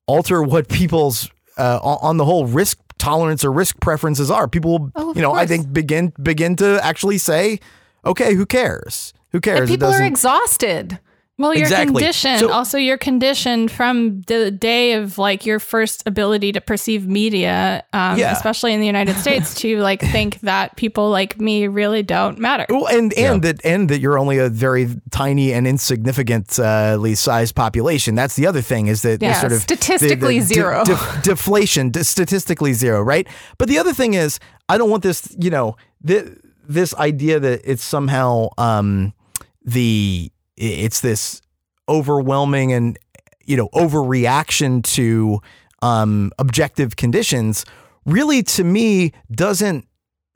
alter 0.05 0.43
what 0.43 0.67
people's, 0.67 1.29
uh, 1.57 1.79
on 1.81 2.17
the 2.17 2.25
whole, 2.25 2.45
risk 2.45 2.77
tolerance 2.97 3.43
or 3.43 3.51
risk 3.51 3.79
preferences 3.79 4.31
are. 4.31 4.47
People, 4.47 4.91
oh, 4.95 5.13
you 5.13 5.21
know, 5.21 5.29
course. 5.29 5.41
I 5.41 5.45
think 5.45 5.71
begin 5.73 6.13
begin 6.21 6.55
to 6.57 6.79
actually 6.83 7.17
say, 7.17 7.59
okay, 8.05 8.33
who 8.33 8.45
cares? 8.45 9.13
Who 9.31 9.41
cares? 9.41 9.61
And 9.61 9.69
people 9.69 9.89
are 9.89 10.03
exhausted. 10.03 10.99
Well, 11.37 11.53
you're 11.53 11.63
exactly. 11.63 12.01
conditioned. 12.01 12.39
So, 12.39 12.51
also, 12.51 12.77
you're 12.77 12.97
conditioned 12.97 13.69
from 13.69 14.21
the 14.21 14.51
day 14.51 14.93
of 14.93 15.17
like 15.17 15.45
your 15.45 15.59
first 15.59 16.03
ability 16.05 16.53
to 16.53 16.61
perceive 16.61 17.07
media, 17.07 17.83
um, 17.91 18.17
yeah. 18.17 18.31
especially 18.31 18.73
in 18.73 18.79
the 18.79 18.85
United 18.85 19.17
States, 19.17 19.53
to 19.55 19.79
like 19.79 19.99
think 20.11 20.39
that 20.41 20.77
people 20.77 21.09
like 21.09 21.37
me 21.37 21.67
really 21.67 22.03
don't 22.03 22.39
matter. 22.39 22.65
Well, 22.69 22.87
and 22.87 23.11
and 23.13 23.43
yeah. 23.43 23.51
that 23.51 23.65
and 23.65 23.89
that 23.89 23.99
you're 23.99 24.17
only 24.17 24.37
a 24.37 24.47
very 24.47 24.87
tiny 25.11 25.51
and 25.51 25.67
insignificantly 25.67 27.11
uh, 27.11 27.15
sized 27.15 27.53
population. 27.53 28.15
That's 28.15 28.37
the 28.37 28.47
other 28.47 28.61
thing 28.61 28.87
is 28.87 29.01
that 29.01 29.21
yeah, 29.21 29.33
sort 29.41 29.51
of 29.51 29.59
statistically 29.59 30.39
the, 30.39 30.47
the 30.47 30.53
zero 30.53 30.83
de- 30.85 30.95
de- 30.95 31.21
deflation, 31.21 31.89
de- 31.89 32.05
statistically 32.05 32.71
zero, 32.71 33.01
right? 33.01 33.27
But 33.57 33.67
the 33.67 33.77
other 33.77 33.93
thing 33.93 34.13
is, 34.13 34.39
I 34.69 34.77
don't 34.77 34.89
want 34.89 35.03
this, 35.03 35.35
you 35.37 35.49
know, 35.49 35.75
this 36.01 36.93
idea 36.95 37.41
that 37.41 37.61
it's 37.65 37.83
somehow 37.83 38.49
um, 38.57 39.13
the 39.65 40.31
it's 40.57 41.01
this 41.01 41.41
overwhelming 41.87 42.73
and 42.73 42.97
you 43.45 43.57
know 43.57 43.69
overreaction 43.69 44.83
to 44.83 45.39
um, 45.81 46.31
objective 46.39 46.95
conditions 46.95 47.65
really 48.05 48.43
to 48.43 48.63
me 48.63 49.11
doesn't 49.31 49.87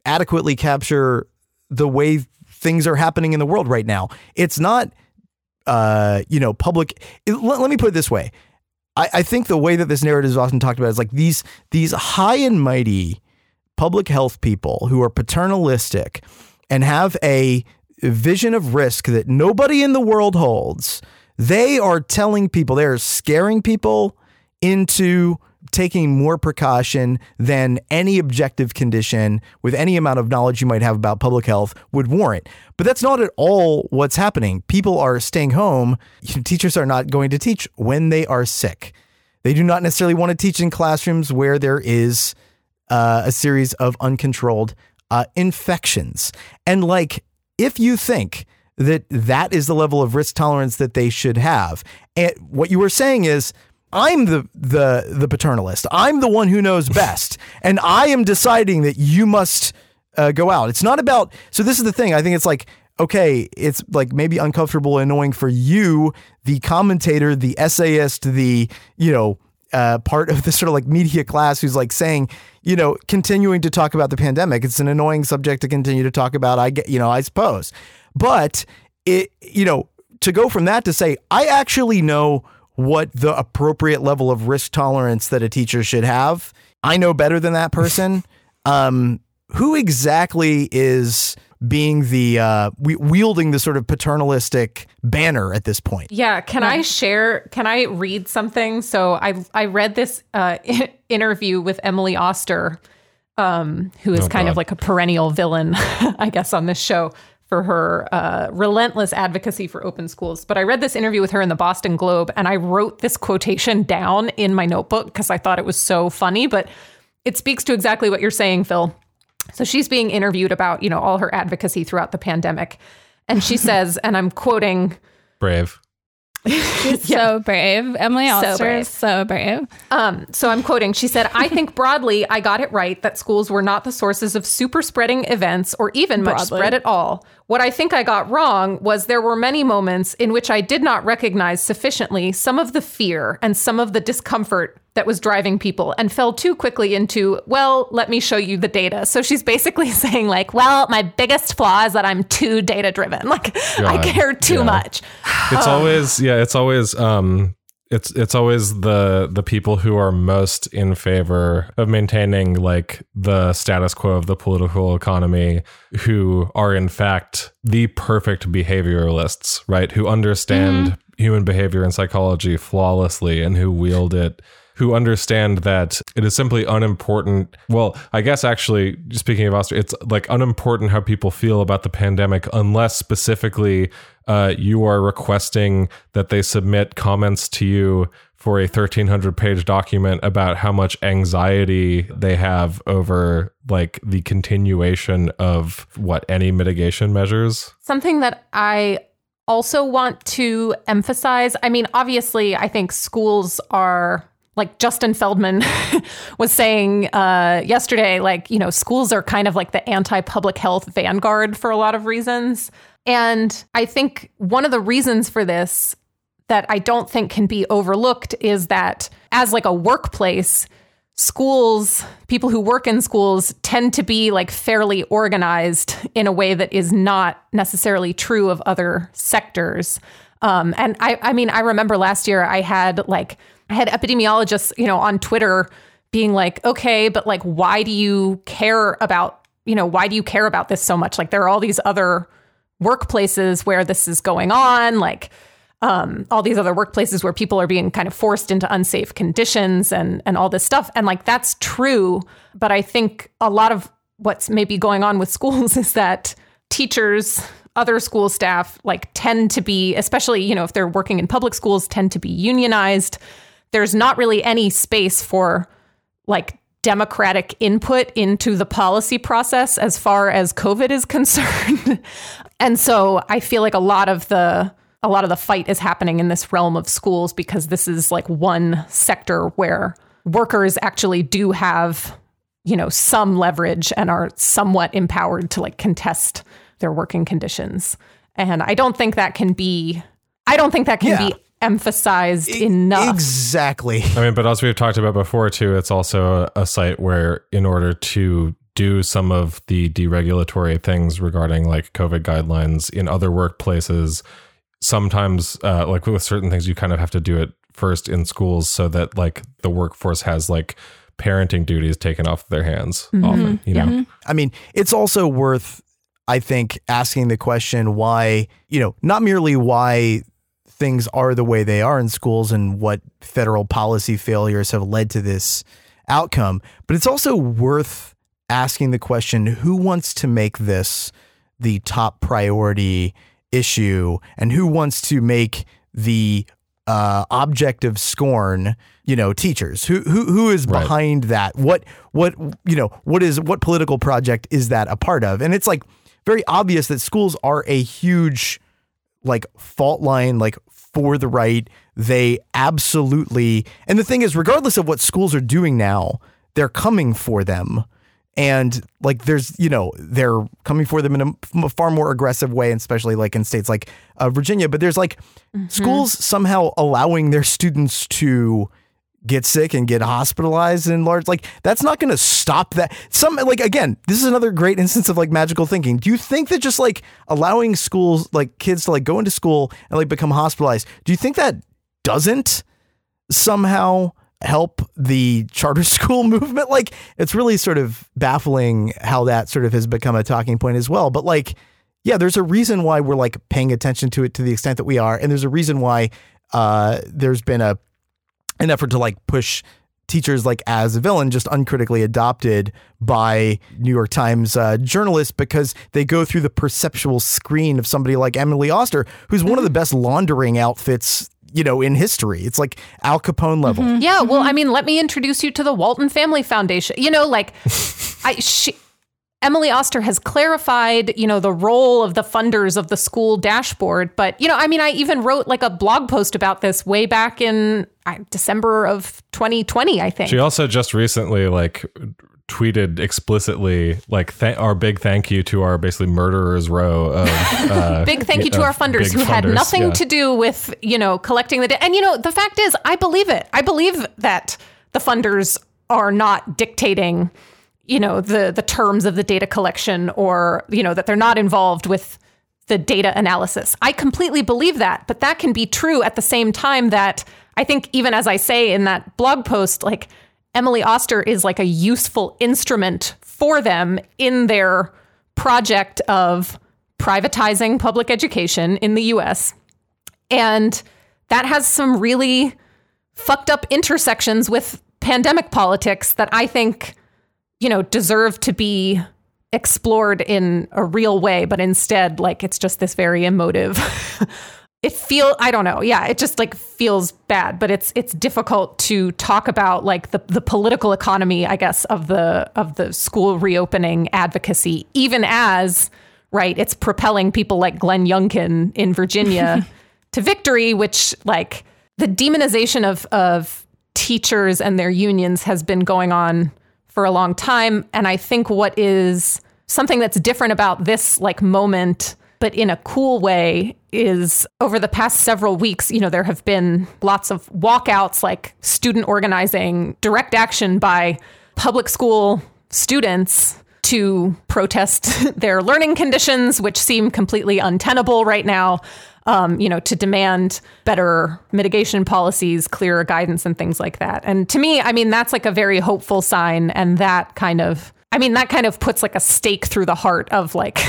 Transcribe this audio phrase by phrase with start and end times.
[0.05, 1.27] adequately capture
[1.69, 4.09] the way things are happening in the world right now.
[4.35, 4.91] It's not
[5.65, 8.31] uh, you know public it, let, let, me put it this way.
[8.95, 11.43] I, I think the way that this narrative is often talked about is like these
[11.71, 13.21] these high and mighty
[13.77, 16.23] public health people who are paternalistic
[16.69, 17.63] and have a
[18.01, 21.01] vision of risk that nobody in the world holds.
[21.37, 24.17] They are telling people, they are scaring people
[24.61, 25.37] into
[25.71, 30.95] taking more precaution than any objective condition with any amount of knowledge you might have
[30.95, 32.47] about public health would warrant.
[32.77, 34.63] But that's not at all what's happening.
[34.67, 35.97] People are staying home.
[36.23, 38.93] Teachers are not going to teach when they are sick.
[39.43, 42.35] They do not necessarily want to teach in classrooms where there is
[42.89, 44.75] uh, a series of uncontrolled
[45.11, 46.31] uh, infections.
[46.65, 47.23] And like
[47.59, 48.45] if you think
[48.77, 51.83] that that is the level of risk tolerance that they should have,
[52.15, 53.53] and what you were saying is,
[53.91, 55.85] I'm the the the paternalist.
[55.91, 59.73] I'm the one who knows best, and I am deciding that you must
[60.17, 60.69] uh, go out.
[60.69, 61.33] It's not about.
[61.51, 62.13] So this is the thing.
[62.13, 62.67] I think it's like
[62.99, 69.39] okay, it's like maybe uncomfortable, annoying for you, the commentator, the essayist, the you know
[69.73, 72.29] uh, part of this sort of like media class who's like saying,
[72.63, 74.63] you know, continuing to talk about the pandemic.
[74.63, 76.59] It's an annoying subject to continue to talk about.
[76.59, 77.71] I get, you know, I suppose,
[78.15, 78.65] but
[79.05, 79.89] it, you know,
[80.21, 82.43] to go from that to say, I actually know
[82.75, 86.53] what the appropriate level of risk tolerance that a teacher should have.
[86.83, 88.23] I know better than that person.
[88.65, 89.21] Um,
[89.53, 91.35] who exactly is
[91.67, 96.11] being the uh, wielding the sort of paternalistic banner at this point.
[96.11, 97.41] Yeah, can I share?
[97.51, 98.81] Can I read something?
[98.81, 100.57] So I I read this uh,
[101.09, 102.79] interview with Emily Oster,
[103.37, 104.51] um, who is oh, kind God.
[104.51, 107.11] of like a perennial villain, I guess, on this show
[107.47, 110.45] for her uh, relentless advocacy for open schools.
[110.45, 113.17] But I read this interview with her in the Boston Globe, and I wrote this
[113.17, 116.47] quotation down in my notebook because I thought it was so funny.
[116.47, 116.69] But
[117.25, 118.95] it speaks to exactly what you're saying, Phil.
[119.53, 122.77] So she's being interviewed about, you know, all her advocacy throughout the pandemic.
[123.27, 124.97] And she says, and I'm quoting
[125.39, 125.79] Brave.
[126.47, 127.17] She's yeah.
[127.17, 127.95] so brave.
[127.97, 128.81] Emily Oster so brave.
[128.81, 129.59] is so brave.
[129.91, 130.93] Um, so I'm quoting.
[130.93, 134.35] She said, I think broadly, I got it right that schools were not the sources
[134.35, 136.39] of super spreading events or even broadly.
[136.39, 137.25] much spread at all.
[137.47, 140.81] What I think I got wrong was there were many moments in which I did
[140.81, 145.57] not recognize sufficiently some of the fear and some of the discomfort that was driving
[145.57, 149.05] people and fell too quickly into, well, let me show you the data.
[149.05, 153.21] So she's basically saying, like, well, my biggest flaw is that I'm too data driven.
[153.29, 154.63] Like, God, I care too yeah.
[154.63, 155.01] much.
[155.51, 157.55] It's always, yeah, it's always, um,
[157.91, 163.53] it's it's always the the people who are most in favor of maintaining like the
[163.53, 165.61] status quo of the political economy
[166.01, 171.23] who are in fact the perfect behavioralists right who understand mm-hmm.
[171.23, 174.41] human behavior and psychology flawlessly and who wield it
[174.79, 177.57] who understand that it is simply unimportant.
[177.67, 181.89] Well, I guess actually, speaking of Austria, it's like unimportant how people feel about the
[181.89, 183.91] pandemic unless specifically
[184.29, 190.21] uh, you are requesting that they submit comments to you for a 1300 page document
[190.23, 197.73] about how much anxiety they have over like the continuation of what any mitigation measures
[197.81, 198.99] Something that I
[199.45, 205.63] also want to emphasize I mean, obviously, I think schools are like Justin Feldman
[206.37, 210.59] was saying uh, yesterday, like, you know, schools are kind of like the anti public
[210.59, 212.69] health vanguard for a lot of reasons.
[213.07, 215.95] And I think one of the reasons for this
[216.49, 220.67] that I don't think can be overlooked is that as like a workplace,
[221.15, 226.53] schools, people who work in schools tend to be like fairly organized in a way
[226.53, 229.99] that is not necessarily true of other sectors.
[230.41, 233.37] Um, and I, I mean, I remember last year I had like,
[233.69, 235.69] I had epidemiologists, you know, on Twitter
[236.11, 240.23] being like, okay, but like, why do you care about, you know, why do you
[240.23, 241.17] care about this so much?
[241.17, 242.27] Like, there are all these other
[242.81, 245.29] workplaces where this is going on, like,
[245.81, 249.91] um, all these other workplaces where people are being kind of forced into unsafe conditions
[249.91, 250.89] and and all this stuff.
[250.95, 252.21] And like that's true,
[252.53, 256.35] but I think a lot of what's maybe going on with schools is that
[256.69, 257.41] teachers,
[257.75, 261.53] other school staff, like tend to be, especially you know if they're working in public
[261.53, 263.17] schools, tend to be unionized.
[263.71, 265.67] There's not really any space for
[266.27, 271.99] like democratic input into the policy process as far as COVID is concerned.
[272.59, 275.79] and so I feel like a lot of the a lot of the fight is
[275.79, 279.95] happening in this realm of schools because this is like one sector where
[280.25, 282.17] workers actually do have
[282.65, 286.43] you know some leverage and are somewhat empowered to like contest
[286.79, 287.95] their working conditions
[288.35, 290.03] and i don't think that can be
[290.45, 291.29] i don't think that can Yeah.
[291.29, 294.03] be emphasized enough Exactly.
[294.15, 297.43] I mean, but as we've talked about before, too, it's also a, a site where,
[297.51, 303.29] in order to do some of the deregulatory things regarding like COVID guidelines in other
[303.29, 304.23] workplaces,
[304.81, 308.25] sometimes, uh, like with certain things, you kind of have to do it first in
[308.25, 310.75] schools so that like the workforce has like
[311.17, 314.05] parenting duties taken off their hands often, you know?
[314.25, 315.81] I mean, it's also worth,
[316.27, 320.23] I think, asking the question why, you know, not merely why
[320.79, 325.09] things are the way they are in schools and what federal policy failures have led
[325.11, 325.63] to this
[326.07, 328.15] outcome, but it's also worth
[328.49, 331.11] asking the question who wants to make this
[331.59, 333.13] the top priority
[333.51, 336.45] issue and who wants to make the
[336.87, 338.75] uh, object of scorn,
[339.05, 339.85] you know, teachers.
[339.85, 340.81] Who who who is Right.
[340.81, 341.55] behind that?
[341.57, 342.33] What what
[342.65, 342.87] you know?
[343.03, 345.41] What is what political project is that a part of?
[345.41, 345.83] And it's like
[346.25, 348.59] very obvious that schools are a huge
[349.23, 351.69] like fault line like for the right.
[351.95, 356.19] They absolutely and the thing is, regardless of what schools are doing now,
[356.55, 357.83] they're coming for them.
[358.37, 362.71] And like, there's, you know, they're coming for them in a far more aggressive way,
[362.71, 364.69] and especially like in states like uh, Virginia.
[364.69, 365.19] But there's like
[365.67, 368.69] schools somehow allowing their students to
[369.25, 372.93] get sick and get hospitalized in large like that's not going to stop that.
[373.09, 375.97] Some like again this is another great instance of like magical thinking.
[375.97, 379.71] Do you think that just like allowing schools like kids to like go into school
[379.89, 381.55] and like become hospitalized do you think that
[382.03, 382.63] doesn't
[383.29, 384.11] somehow
[384.41, 386.69] help the charter school movement?
[386.69, 390.77] Like it's really sort of baffling how that sort of has become a talking point
[390.77, 391.09] as well.
[391.09, 391.55] But like
[392.05, 394.85] yeah there's a reason why we're like paying attention to it to the extent that
[394.85, 396.09] we are and there's a reason why
[396.53, 397.77] uh there's been a
[398.59, 399.63] an effort to like push
[400.09, 405.73] teachers like as a villain just uncritically adopted by New York Times uh, journalists because
[405.91, 409.69] they go through the perceptual screen of somebody like Emily Oster, who's one of the
[409.69, 412.41] best laundering outfits, you know, in history.
[412.41, 413.85] It's like Al Capone level.
[413.99, 416.95] Yeah, well, I mean, let me introduce you to the Walton Family Foundation.
[416.97, 417.53] You know, like
[418.25, 418.75] I she
[419.41, 424.13] Emily Oster has clarified, you know, the role of the funders of the school dashboard,
[424.17, 427.05] but you know, I mean, I even wrote like a blog post about this way
[427.05, 427.87] back in
[428.31, 430.29] December of 2020, I think.
[430.29, 431.85] She also just recently like
[432.49, 437.29] tweeted explicitly like th- our big thank you to our basically murderers row of
[437.71, 439.91] uh, Big thank you to our funders who had nothing yeah.
[439.91, 441.81] to do with, you know, collecting the data.
[441.83, 443.47] And, you know, the fact is, I believe it.
[443.53, 444.57] I believe that
[444.91, 445.57] the funders
[445.89, 447.29] are not dictating,
[447.89, 451.37] you know, the, the terms of the data collection or, you know, that they're not
[451.37, 452.19] involved with
[452.67, 453.75] the data analysis.
[453.81, 455.05] I completely believe that.
[455.07, 457.23] But that can be true at the same time that
[457.57, 460.07] I think, even as I say in that blog post, like
[460.53, 464.93] Emily Oster is like a useful instrument for them in their
[465.33, 466.59] project of
[466.99, 469.53] privatizing public education in the US.
[470.29, 470.81] And
[471.29, 472.55] that has some really
[473.15, 476.93] fucked up intersections with pandemic politics that I think,
[477.59, 479.01] you know, deserve to be
[479.51, 483.77] explored in a real way, but instead, like, it's just this very emotive.
[484.81, 485.81] it feel I don't know.
[485.81, 490.21] Yeah, it just like feels bad, but it's it's difficult to talk about like the
[490.27, 495.89] the political economy, I guess, of the of the school reopening advocacy, even as
[496.31, 499.67] right, it's propelling people like Glenn Youngkin in Virginia
[500.13, 501.65] to victory, which like
[501.97, 506.51] the demonization of of teachers and their unions has been going on
[506.89, 507.85] for a long time.
[507.93, 512.77] And I think what is something that's different about this like moment, but in a
[512.77, 517.47] cool way, is over the past several weeks, you know, there have been lots of
[517.51, 521.17] walkouts, like student organizing, direct action by
[521.55, 528.79] public school students to protest their learning conditions, which seem completely untenable right now
[529.29, 534.23] um, you know, to demand better mitigation policies, clearer guidance, and things like that.
[534.25, 536.71] And to me, I mean, that's like a very hopeful sign.
[536.71, 539.93] And that kind of, I mean, that kind of puts like a stake through the
[539.93, 540.79] heart of like,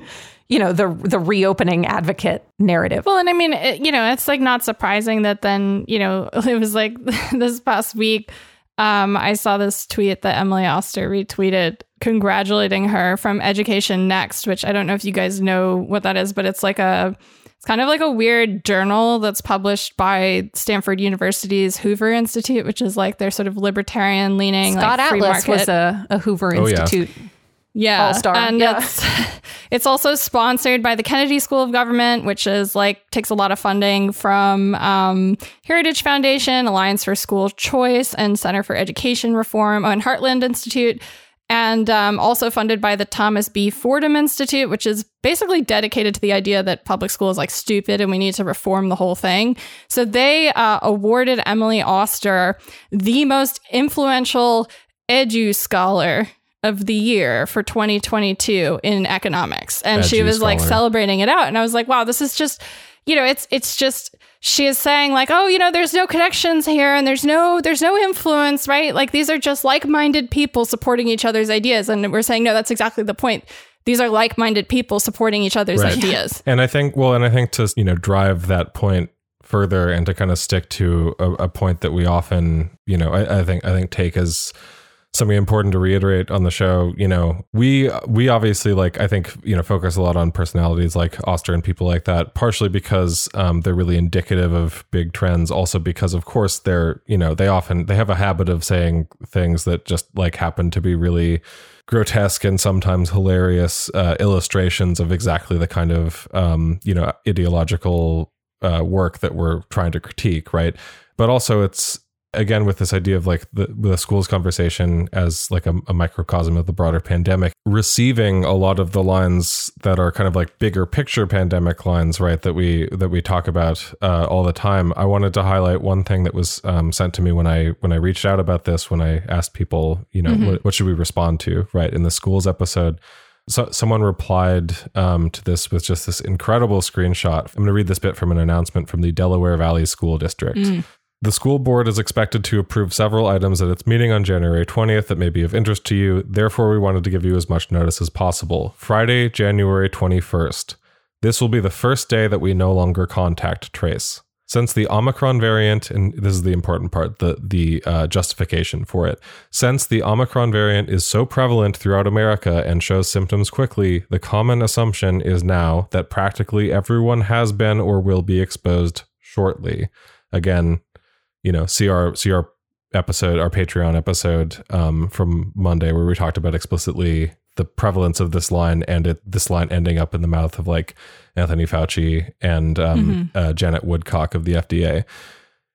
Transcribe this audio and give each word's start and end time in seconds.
you 0.48 0.58
know, 0.58 0.74
the 0.74 0.88
the 1.04 1.18
reopening 1.18 1.86
advocate 1.86 2.46
narrative. 2.58 3.06
Well, 3.06 3.16
and 3.16 3.30
I 3.30 3.32
mean, 3.32 3.54
it, 3.54 3.80
you 3.80 3.90
know, 3.90 4.12
it's 4.12 4.28
like 4.28 4.42
not 4.42 4.62
surprising 4.62 5.22
that 5.22 5.40
then, 5.40 5.86
you 5.88 5.98
know, 5.98 6.28
it 6.34 6.60
was 6.60 6.74
like 6.74 7.02
this 7.32 7.60
past 7.60 7.94
week. 7.94 8.30
Um, 8.76 9.16
I 9.16 9.32
saw 9.32 9.56
this 9.56 9.86
tweet 9.86 10.20
that 10.20 10.36
Emily 10.36 10.66
Oster 10.66 11.08
retweeted 11.08 11.80
congratulating 12.02 12.90
her 12.90 13.16
from 13.16 13.40
Education 13.40 14.06
Next, 14.06 14.46
which 14.46 14.66
I 14.66 14.72
don't 14.72 14.86
know 14.86 14.92
if 14.92 15.02
you 15.02 15.12
guys 15.12 15.40
know 15.40 15.78
what 15.78 16.02
that 16.02 16.18
is, 16.18 16.34
but 16.34 16.44
it's 16.44 16.62
like 16.62 16.78
a 16.78 17.16
it's 17.56 17.64
kind 17.66 17.80
of 17.80 17.88
like 17.88 18.00
a 18.00 18.10
weird 18.10 18.64
journal 18.64 19.18
that's 19.18 19.40
published 19.40 19.96
by 19.96 20.50
Stanford 20.54 21.00
University's 21.00 21.76
Hoover 21.78 22.12
Institute, 22.12 22.66
which 22.66 22.82
is 22.82 22.96
like 22.96 23.18
their 23.18 23.30
sort 23.30 23.48
of 23.48 23.56
libertarian 23.56 24.36
leaning. 24.36 24.74
Scott 24.74 24.98
like, 24.98 25.08
free 25.08 25.18
Atlas 25.20 25.46
market. 25.48 25.60
was 25.60 25.68
a, 25.68 26.06
a 26.10 26.18
Hoover 26.18 26.54
Oh, 26.54 26.66
yeah. 26.66 26.80
Institute. 26.82 27.08
yeah, 27.74 28.06
all-star. 28.08 28.34
and 28.36 28.58
Yeah. 28.60 28.78
it's 28.78 29.04
it's 29.70 29.86
also 29.86 30.14
sponsored 30.14 30.82
by 30.82 30.94
the 30.94 31.02
Kennedy 31.02 31.38
School 31.38 31.62
of 31.62 31.72
Government, 31.72 32.24
which 32.24 32.46
is 32.46 32.74
like 32.76 33.08
takes 33.10 33.30
a 33.30 33.34
lot 33.34 33.50
of 33.52 33.58
funding 33.58 34.12
from 34.12 34.74
um, 34.76 35.36
Heritage 35.64 36.02
Foundation, 36.02 36.66
Alliance 36.66 37.04
for 37.04 37.14
School 37.14 37.50
Choice, 37.50 38.14
and 38.14 38.38
Center 38.38 38.62
for 38.62 38.76
Education 38.76 39.34
Reform, 39.34 39.84
oh, 39.84 39.88
and 39.88 40.02
Heartland 40.02 40.42
Institute. 40.44 41.02
And 41.48 41.88
um, 41.88 42.18
also 42.18 42.50
funded 42.50 42.80
by 42.80 42.96
the 42.96 43.04
Thomas 43.04 43.48
B. 43.48 43.70
Fordham 43.70 44.16
Institute, 44.16 44.68
which 44.68 44.84
is 44.84 45.04
basically 45.22 45.62
dedicated 45.62 46.14
to 46.16 46.20
the 46.20 46.32
idea 46.32 46.62
that 46.62 46.84
public 46.84 47.10
school 47.10 47.30
is 47.30 47.38
like 47.38 47.50
stupid 47.50 48.00
and 48.00 48.10
we 48.10 48.18
need 48.18 48.34
to 48.34 48.44
reform 48.44 48.88
the 48.88 48.96
whole 48.96 49.14
thing. 49.14 49.56
So 49.88 50.04
they 50.04 50.52
uh, 50.52 50.80
awarded 50.82 51.40
Emily 51.46 51.80
Oster 51.80 52.58
the 52.90 53.24
most 53.24 53.60
influential 53.70 54.68
edu 55.08 55.54
scholar 55.54 56.26
of 56.62 56.86
the 56.86 56.94
year 56.94 57.46
for 57.46 57.62
2022 57.62 58.80
in 58.82 59.06
economics 59.06 59.82
and 59.82 60.04
she 60.04 60.18
Edu 60.18 60.24
was 60.24 60.40
like 60.40 60.58
celebrating 60.58 61.20
it 61.20 61.28
out 61.28 61.46
and 61.46 61.56
i 61.56 61.62
was 61.62 61.72
like 61.72 61.86
wow 61.86 62.02
this 62.02 62.20
is 62.20 62.34
just 62.34 62.60
you 63.06 63.16
know 63.16 63.24
it's 63.24 63.46
it's 63.50 63.76
just 63.76 64.14
she 64.40 64.66
is 64.66 64.76
saying 64.78 65.12
like 65.12 65.30
oh 65.30 65.46
you 65.46 65.58
know 65.58 65.70
there's 65.72 65.94
no 65.94 66.06
connections 66.06 66.66
here 66.66 66.94
and 66.94 67.06
there's 67.06 67.24
no 67.24 67.60
there's 67.60 67.80
no 67.82 67.96
influence 67.96 68.68
right? 68.68 68.94
Like 68.94 69.12
these 69.12 69.30
are 69.30 69.38
just 69.38 69.64
like-minded 69.64 70.30
people 70.30 70.64
supporting 70.64 71.08
each 71.08 71.24
other's 71.24 71.48
ideas. 71.50 71.88
And 71.88 72.12
we're 72.12 72.22
saying 72.22 72.44
no 72.44 72.52
that's 72.52 72.70
exactly 72.70 73.04
the 73.04 73.14
point. 73.14 73.44
These 73.84 74.00
are 74.00 74.08
like-minded 74.08 74.68
people 74.68 74.98
supporting 75.00 75.42
each 75.44 75.56
other's 75.56 75.82
Right. 75.82 75.96
ideas. 75.96 76.42
And 76.46 76.60
I 76.60 76.66
think, 76.66 76.96
well, 76.96 77.14
and 77.14 77.24
I 77.24 77.30
think 77.30 77.52
to, 77.52 77.72
you 77.76 77.84
know, 77.84 77.94
drive 77.94 78.48
that 78.48 78.74
point 78.74 79.10
further 79.42 79.88
and 79.92 80.04
to 80.06 80.12
kind 80.14 80.32
of 80.32 80.38
stick 80.40 80.68
to 80.70 81.14
a, 81.20 81.30
a 81.44 81.48
point 81.48 81.82
that 81.82 81.92
we 81.92 82.04
often, 82.04 82.76
you 82.86 82.96
know, 82.96 83.12
I, 83.12 83.38
I 83.38 83.44
think, 83.44 83.64
I 83.64 83.70
think 83.72 83.92
take 83.92 84.16
as 84.16 84.52
something 85.16 85.36
important 85.36 85.72
to 85.72 85.78
reiterate 85.78 86.30
on 86.30 86.44
the 86.44 86.50
show, 86.50 86.94
you 86.96 87.08
know, 87.08 87.44
we, 87.52 87.90
we 88.06 88.28
obviously 88.28 88.72
like, 88.72 89.00
I 89.00 89.06
think, 89.06 89.34
you 89.44 89.56
know, 89.56 89.62
focus 89.62 89.96
a 89.96 90.02
lot 90.02 90.16
on 90.16 90.30
personalities 90.30 90.94
like 90.94 91.16
Oster 91.26 91.52
and 91.52 91.62
people 91.64 91.86
like 91.86 92.04
that, 92.04 92.34
partially 92.34 92.68
because 92.68 93.28
um, 93.34 93.62
they're 93.62 93.74
really 93.74 93.96
indicative 93.96 94.52
of 94.52 94.84
big 94.90 95.12
trends. 95.12 95.50
Also 95.50 95.78
because 95.78 96.14
of 96.14 96.24
course 96.24 96.58
they're, 96.58 97.02
you 97.06 97.18
know, 97.18 97.34
they 97.34 97.48
often, 97.48 97.86
they 97.86 97.96
have 97.96 98.10
a 98.10 98.14
habit 98.14 98.48
of 98.48 98.64
saying 98.64 99.08
things 99.26 99.64
that 99.64 99.84
just 99.84 100.06
like 100.16 100.36
happen 100.36 100.70
to 100.70 100.80
be 100.80 100.94
really, 100.94 101.40
grotesque 101.88 102.44
and 102.44 102.60
sometimes 102.60 103.10
hilarious 103.10 103.88
uh, 103.94 104.16
illustrations 104.18 104.98
of 104.98 105.12
exactly 105.12 105.56
the 105.56 105.68
kind 105.68 105.92
of 105.92 106.26
um, 106.34 106.80
you 106.82 106.92
know 106.92 107.12
ideological 107.28 108.32
uh, 108.62 108.82
work 108.84 109.18
that 109.18 109.34
we're 109.34 109.62
trying 109.70 109.92
to 109.92 110.00
critique, 110.00 110.52
right? 110.52 110.76
But 111.16 111.30
also, 111.30 111.62
it's 111.62 112.00
again 112.36 112.64
with 112.64 112.78
this 112.78 112.92
idea 112.92 113.16
of 113.16 113.26
like 113.26 113.46
the, 113.52 113.66
the 113.68 113.96
schools 113.96 114.28
conversation 114.28 115.08
as 115.12 115.50
like 115.50 115.66
a, 115.66 115.74
a 115.86 115.94
microcosm 115.94 116.56
of 116.56 116.66
the 116.66 116.72
broader 116.72 117.00
pandemic, 117.00 117.52
receiving 117.64 118.44
a 118.44 118.52
lot 118.52 118.78
of 118.78 118.92
the 118.92 119.02
lines 119.02 119.70
that 119.82 119.98
are 119.98 120.12
kind 120.12 120.28
of 120.28 120.36
like 120.36 120.58
bigger 120.58 120.86
picture 120.86 121.26
pandemic 121.26 121.86
lines, 121.86 122.20
right? 122.20 122.40
That 122.42 122.54
we 122.54 122.88
that 122.92 123.08
we 123.08 123.22
talk 123.22 123.48
about 123.48 123.92
uh, 124.02 124.26
all 124.26 124.42
the 124.42 124.52
time. 124.52 124.92
I 124.96 125.04
wanted 125.04 125.34
to 125.34 125.42
highlight 125.42 125.80
one 125.80 126.04
thing 126.04 126.24
that 126.24 126.34
was 126.34 126.60
um, 126.64 126.92
sent 126.92 127.14
to 127.14 127.22
me 127.22 127.32
when 127.32 127.46
I 127.46 127.68
when 127.80 127.92
I 127.92 127.96
reached 127.96 128.24
out 128.24 128.40
about 128.40 128.64
this 128.64 128.90
when 128.90 129.00
I 129.00 129.18
asked 129.28 129.54
people, 129.54 130.06
you 130.12 130.22
know, 130.22 130.34
what, 130.34 130.64
what 130.64 130.74
should 130.74 130.86
we 130.86 130.92
respond 130.94 131.40
to, 131.40 131.66
right? 131.72 131.92
In 131.92 132.02
the 132.02 132.10
schools 132.10 132.46
episode. 132.46 133.00
So 133.48 133.68
someone 133.70 134.02
replied 134.02 134.74
um, 134.96 135.30
to 135.30 135.44
this 135.44 135.70
with 135.70 135.84
just 135.84 136.06
this 136.06 136.20
incredible 136.20 136.80
screenshot. 136.80 137.46
I'm 137.46 137.54
going 137.54 137.66
to 137.66 137.72
read 137.72 137.86
this 137.86 138.00
bit 138.00 138.16
from 138.16 138.32
an 138.32 138.38
announcement 138.38 138.88
from 138.88 139.02
the 139.02 139.12
Delaware 139.12 139.56
Valley 139.56 139.86
School 139.86 140.18
District. 140.18 140.58
The 141.22 141.32
school 141.32 141.58
board 141.58 141.88
is 141.88 141.98
expected 141.98 142.44
to 142.44 142.58
approve 142.58 142.92
several 142.92 143.26
items 143.26 143.62
at 143.62 143.70
its 143.70 143.86
meeting 143.86 144.12
on 144.12 144.22
January 144.22 144.66
20th 144.66 145.06
that 145.06 145.16
may 145.16 145.30
be 145.30 145.42
of 145.42 145.54
interest 145.54 145.84
to 145.86 145.94
you. 145.94 146.22
Therefore, 146.22 146.70
we 146.70 146.78
wanted 146.78 147.04
to 147.04 147.10
give 147.10 147.24
you 147.24 147.36
as 147.36 147.48
much 147.48 147.70
notice 147.70 148.02
as 148.02 148.10
possible. 148.10 148.74
Friday, 148.76 149.30
January 149.30 149.88
21st. 149.88 150.74
This 151.22 151.40
will 151.40 151.48
be 151.48 151.60
the 151.60 151.70
first 151.70 152.10
day 152.10 152.28
that 152.28 152.40
we 152.40 152.52
no 152.52 152.72
longer 152.72 153.06
contact 153.06 153.72
trace. 153.72 154.20
Since 154.48 154.74
the 154.74 154.86
Omicron 154.88 155.40
variant, 155.40 155.90
and 155.90 156.14
this 156.14 156.34
is 156.34 156.42
the 156.42 156.52
important 156.52 156.92
part, 156.92 157.18
the 157.18 157.36
the 157.42 157.82
uh, 157.84 158.06
justification 158.06 158.84
for 158.84 159.08
it. 159.08 159.18
Since 159.50 159.86
the 159.86 160.04
Omicron 160.04 160.52
variant 160.52 160.88
is 160.88 161.04
so 161.04 161.26
prevalent 161.26 161.76
throughout 161.76 162.06
America 162.06 162.62
and 162.64 162.80
shows 162.80 163.10
symptoms 163.10 163.50
quickly, 163.50 164.04
the 164.08 164.20
common 164.20 164.62
assumption 164.62 165.20
is 165.20 165.42
now 165.42 165.88
that 165.90 166.10
practically 166.10 166.72
everyone 166.72 167.22
has 167.22 167.50
been 167.50 167.80
or 167.80 168.00
will 168.00 168.22
be 168.22 168.40
exposed 168.40 169.02
shortly. 169.18 169.88
Again, 170.32 170.80
you 171.46 171.52
know, 171.52 171.64
see 171.64 171.88
our 171.88 172.12
see 172.16 172.32
our 172.32 172.50
episode, 172.92 173.38
our 173.38 173.48
Patreon 173.48 173.94
episode 173.94 174.64
um, 174.70 175.08
from 175.08 175.52
Monday, 175.54 175.92
where 175.92 176.04
we 176.04 176.16
talked 176.16 176.36
about 176.36 176.56
explicitly 176.56 177.32
the 177.54 177.64
prevalence 177.64 178.18
of 178.18 178.32
this 178.32 178.50
line 178.50 178.82
and 178.88 179.06
it 179.06 179.30
this 179.30 179.48
line 179.48 179.68
ending 179.70 179.96
up 179.96 180.12
in 180.12 180.22
the 180.22 180.28
mouth 180.28 180.58
of 180.58 180.66
like 180.66 180.96
Anthony 181.36 181.64
Fauci 181.64 182.32
and 182.40 182.80
um, 182.80 183.30
uh, 183.36 183.52
Janet 183.52 183.84
Woodcock 183.84 184.34
of 184.34 184.44
the 184.44 184.54
FDA. 184.54 185.04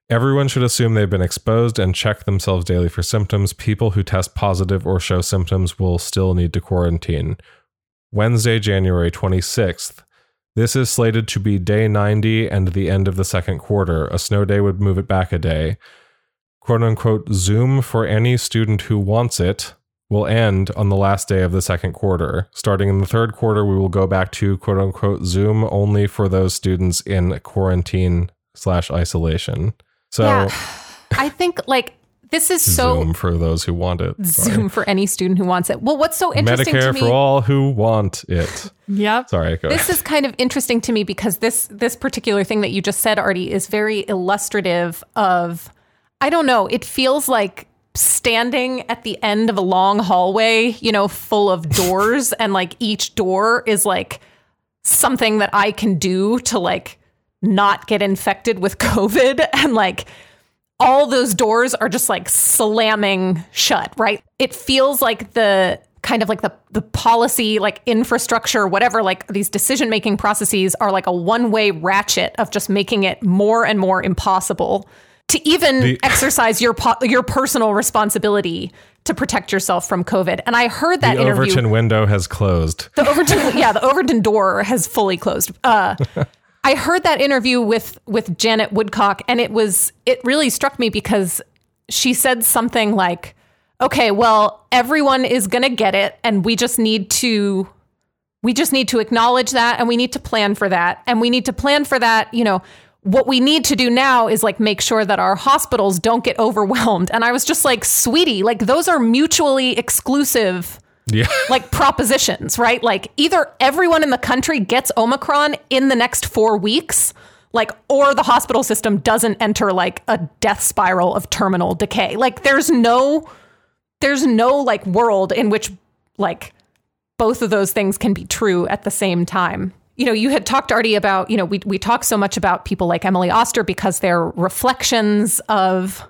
Everyone 0.09 0.49
should 0.49 0.61
assume 0.61 0.93
they've 0.93 1.09
been 1.09 1.21
exposed 1.21 1.79
and 1.79 1.95
check 1.95 2.25
themselves 2.25 2.65
daily 2.65 2.89
for 2.89 3.01
symptoms. 3.01 3.53
People 3.53 3.91
who 3.91 4.03
test 4.03 4.35
positive 4.35 4.85
or 4.85 4.99
show 4.99 5.21
symptoms 5.21 5.79
will 5.79 5.97
still 5.97 6.33
need 6.33 6.51
to 6.51 6.59
quarantine. 6.59 7.37
Wednesday, 8.11 8.59
January 8.59 9.09
26th. 9.09 10.03
This 10.55 10.75
is 10.75 10.89
slated 10.89 11.27
to 11.29 11.39
be 11.39 11.57
day 11.57 11.87
90 11.87 12.49
and 12.49 12.69
the 12.69 12.89
end 12.89 13.07
of 13.07 13.15
the 13.15 13.23
second 13.23 13.59
quarter. 13.59 14.07
A 14.07 14.19
snow 14.19 14.43
day 14.43 14.59
would 14.59 14.81
move 14.81 14.97
it 14.97 15.07
back 15.07 15.31
a 15.31 15.39
day. 15.39 15.77
Quote 16.59 16.83
unquote, 16.83 17.29
Zoom 17.31 17.81
for 17.81 18.05
any 18.05 18.37
student 18.37 18.83
who 18.83 18.99
wants 18.99 19.39
it 19.39 19.73
will 20.09 20.27
end 20.27 20.69
on 20.75 20.89
the 20.89 20.95
last 20.95 21.29
day 21.29 21.41
of 21.41 21.53
the 21.53 21.61
second 21.61 21.93
quarter. 21.93 22.49
Starting 22.53 22.89
in 22.89 22.99
the 22.99 23.05
third 23.05 23.31
quarter, 23.33 23.65
we 23.65 23.77
will 23.77 23.89
go 23.89 24.05
back 24.05 24.31
to 24.33 24.57
quote 24.57 24.77
unquote 24.77 25.23
Zoom 25.23 25.63
only 25.71 26.05
for 26.05 26.27
those 26.27 26.53
students 26.53 26.99
in 27.01 27.39
quarantine 27.39 28.29
slash 28.53 28.91
isolation. 28.91 29.73
So 30.11 30.23
yeah. 30.23 30.49
I 31.17 31.29
think 31.29 31.61
like 31.65 31.93
this 32.31 32.49
is 32.49 32.61
so 32.61 33.01
Zoom 33.01 33.13
for 33.13 33.37
those 33.37 33.63
who 33.63 33.73
want 33.73 34.01
it. 34.01 34.15
Sorry. 34.25 34.55
Zoom 34.55 34.69
for 34.69 34.87
any 34.87 35.05
student 35.05 35.37
who 35.37 35.45
wants 35.45 35.69
it. 35.69 35.81
Well, 35.81 35.97
what's 35.97 36.17
so 36.17 36.33
interesting 36.33 36.73
to 36.73 36.79
Medicare 36.79 36.93
me 36.93 37.01
for 37.01 37.09
all 37.09 37.41
who 37.41 37.69
want 37.69 38.23
it. 38.29 38.71
yep 38.87 39.29
Sorry, 39.29 39.57
go 39.57 39.69
this 39.69 39.89
is 39.89 40.01
kind 40.01 40.25
of 40.25 40.33
interesting 40.37 40.81
to 40.81 40.91
me 40.91 41.03
because 41.03 41.37
this 41.37 41.67
this 41.67 41.95
particular 41.95 42.43
thing 42.43 42.61
that 42.61 42.71
you 42.71 42.81
just 42.81 43.01
said, 43.01 43.19
Artie, 43.19 43.51
is 43.51 43.67
very 43.67 44.05
illustrative 44.07 45.03
of 45.15 45.69
I 46.21 46.29
don't 46.29 46.45
know. 46.45 46.67
It 46.67 46.85
feels 46.85 47.27
like 47.27 47.67
standing 47.95 48.89
at 48.89 49.03
the 49.03 49.21
end 49.21 49.49
of 49.49 49.57
a 49.57 49.61
long 49.61 49.99
hallway, 49.99 50.75
you 50.79 50.91
know, 50.91 51.07
full 51.07 51.49
of 51.49 51.67
doors, 51.75 52.31
and 52.33 52.53
like 52.53 52.75
each 52.79 53.15
door 53.15 53.63
is 53.67 53.85
like 53.85 54.21
something 54.83 55.39
that 55.39 55.49
I 55.53 55.71
can 55.71 55.97
do 55.99 56.39
to 56.39 56.59
like 56.59 56.97
not 57.41 57.87
get 57.87 58.01
infected 58.01 58.59
with 58.59 58.77
COVID. 58.77 59.45
And 59.53 59.73
like 59.73 60.05
all 60.81 61.07
those 61.07 61.33
doors 61.33 61.73
are 61.75 61.87
just 61.89 62.09
like 62.09 62.27
slamming 62.27 63.43
shut, 63.51 63.93
right? 63.97 64.23
It 64.39 64.53
feels 64.53 65.01
like 65.01 65.33
the 65.33 65.79
kind 66.01 66.23
of 66.23 66.29
like 66.29 66.41
the 66.41 66.51
the 66.71 66.81
policy 66.81 67.59
like 67.59 67.79
infrastructure 67.85 68.67
whatever 68.67 69.03
like 69.03 69.27
these 69.27 69.49
decision 69.49 69.87
making 69.87 70.17
processes 70.17 70.73
are 70.81 70.91
like 70.91 71.05
a 71.05 71.11
one 71.11 71.51
way 71.51 71.69
ratchet 71.69 72.35
of 72.39 72.49
just 72.49 72.69
making 72.69 73.03
it 73.03 73.21
more 73.21 73.65
and 73.65 73.77
more 73.77 74.01
impossible 74.01 74.89
to 75.27 75.47
even 75.47 75.81
The- 75.81 75.99
exercise 76.03 76.59
your 76.59 76.73
po- 76.73 76.95
your 77.03 77.21
personal 77.21 77.75
responsibility 77.75 78.71
to 79.03 79.13
protect 79.13 79.51
yourself 79.51 79.87
from 79.87 80.03
covid 80.03 80.39
and 80.47 80.55
i 80.55 80.67
heard 80.67 81.01
that 81.01 81.17
the 81.17 81.21
interview 81.21 81.51
Overton 81.51 81.69
window 81.69 82.07
has 82.07 82.25
closed. 82.25 82.89
the 82.95 83.07
Overton, 83.07 83.55
yeah, 83.55 83.71
the 83.71 83.83
Overton 83.85 84.21
door 84.21 84.63
has 84.63 84.87
fully 84.87 85.17
closed. 85.17 85.51
Uh, 85.63 85.95
I 86.63 86.75
heard 86.75 87.03
that 87.03 87.21
interview 87.21 87.61
with 87.61 87.99
with 88.05 88.37
Janet 88.37 88.71
Woodcock, 88.71 89.21
and 89.27 89.39
it 89.39 89.51
was 89.51 89.91
it 90.05 90.21
really 90.23 90.49
struck 90.49 90.77
me 90.79 90.89
because 90.89 91.41
she 91.89 92.13
said 92.13 92.43
something 92.43 92.95
like, 92.95 93.35
"Okay, 93.79 94.11
well, 94.11 94.65
everyone 94.71 95.25
is 95.25 95.47
going 95.47 95.63
to 95.63 95.69
get 95.69 95.95
it, 95.95 96.17
and 96.23 96.45
we 96.45 96.55
just 96.55 96.79
need 96.79 97.09
to." 97.11 97.67
We 98.43 98.53
just 98.53 98.73
need 98.73 98.87
to 98.87 98.97
acknowledge 98.97 99.51
that 99.51 99.77
and 99.77 99.87
we 99.87 99.95
need 99.95 100.13
to 100.13 100.19
plan 100.19 100.55
for 100.55 100.67
that. 100.67 101.03
And 101.05 101.21
we 101.21 101.29
need 101.29 101.45
to 101.45 101.53
plan 101.53 101.85
for 101.85 101.99
that, 101.99 102.33
you 102.33 102.43
know, 102.43 102.63
what 103.01 103.27
we 103.27 103.39
need 103.39 103.65
to 103.65 103.75
do 103.75 103.87
now 103.87 104.27
is 104.27 104.41
like 104.41 104.59
make 104.59 104.81
sure 104.81 105.05
that 105.05 105.19
our 105.19 105.35
hospitals 105.35 105.99
don't 105.99 106.23
get 106.23 106.39
overwhelmed. 106.39 107.11
And 107.11 107.23
I 107.23 107.31
was 107.31 107.45
just 107.45 107.65
like, 107.65 107.85
sweetie, 107.85 108.41
like 108.41 108.59
those 108.59 108.87
are 108.87 108.97
mutually 108.97 109.77
exclusive 109.77 110.79
Yeah. 111.11 111.27
like 111.49 111.71
propositions, 111.71 112.57
right? 112.57 112.81
Like 112.81 113.11
either 113.17 113.51
everyone 113.59 114.03
in 114.03 114.09
the 114.09 114.17
country 114.17 114.59
gets 114.59 114.91
Omicron 114.97 115.55
in 115.69 115.89
the 115.89 115.95
next 115.95 116.25
four 116.25 116.57
weeks, 116.57 117.13
like, 117.53 117.71
or 117.89 118.13
the 118.13 118.23
hospital 118.23 118.63
system 118.63 118.97
doesn't 118.97 119.41
enter 119.41 119.73
like 119.73 120.01
a 120.07 120.17
death 120.39 120.61
spiral 120.61 121.15
of 121.15 121.29
terminal 121.29 121.75
decay. 121.75 122.15
Like 122.15 122.43
there's 122.43 122.69
no, 122.69 123.27
there's 123.99 124.25
no 124.25 124.55
like 124.57 124.85
world 124.85 125.31
in 125.31 125.49
which 125.49 125.71
like 126.17 126.53
both 127.17 127.41
of 127.41 127.49
those 127.49 127.71
things 127.71 127.97
can 127.97 128.13
be 128.13 128.25
true 128.25 128.67
at 128.67 128.83
the 128.83 128.91
same 128.91 129.25
time. 129.25 129.73
You 129.95 130.05
know, 130.05 130.13
you 130.13 130.29
had 130.29 130.45
talked 130.45 130.71
already 130.71 130.95
about, 130.95 131.29
you 131.29 131.37
know, 131.37 131.45
we 131.45 131.59
we 131.65 131.77
talk 131.77 132.03
so 132.03 132.17
much 132.17 132.35
about 132.35 132.65
people 132.65 132.87
like 132.87 133.05
Emily 133.05 133.29
Oster 133.29 133.63
because 133.63 133.99
they're 133.99 134.29
reflections 134.29 135.39
of 135.41 136.03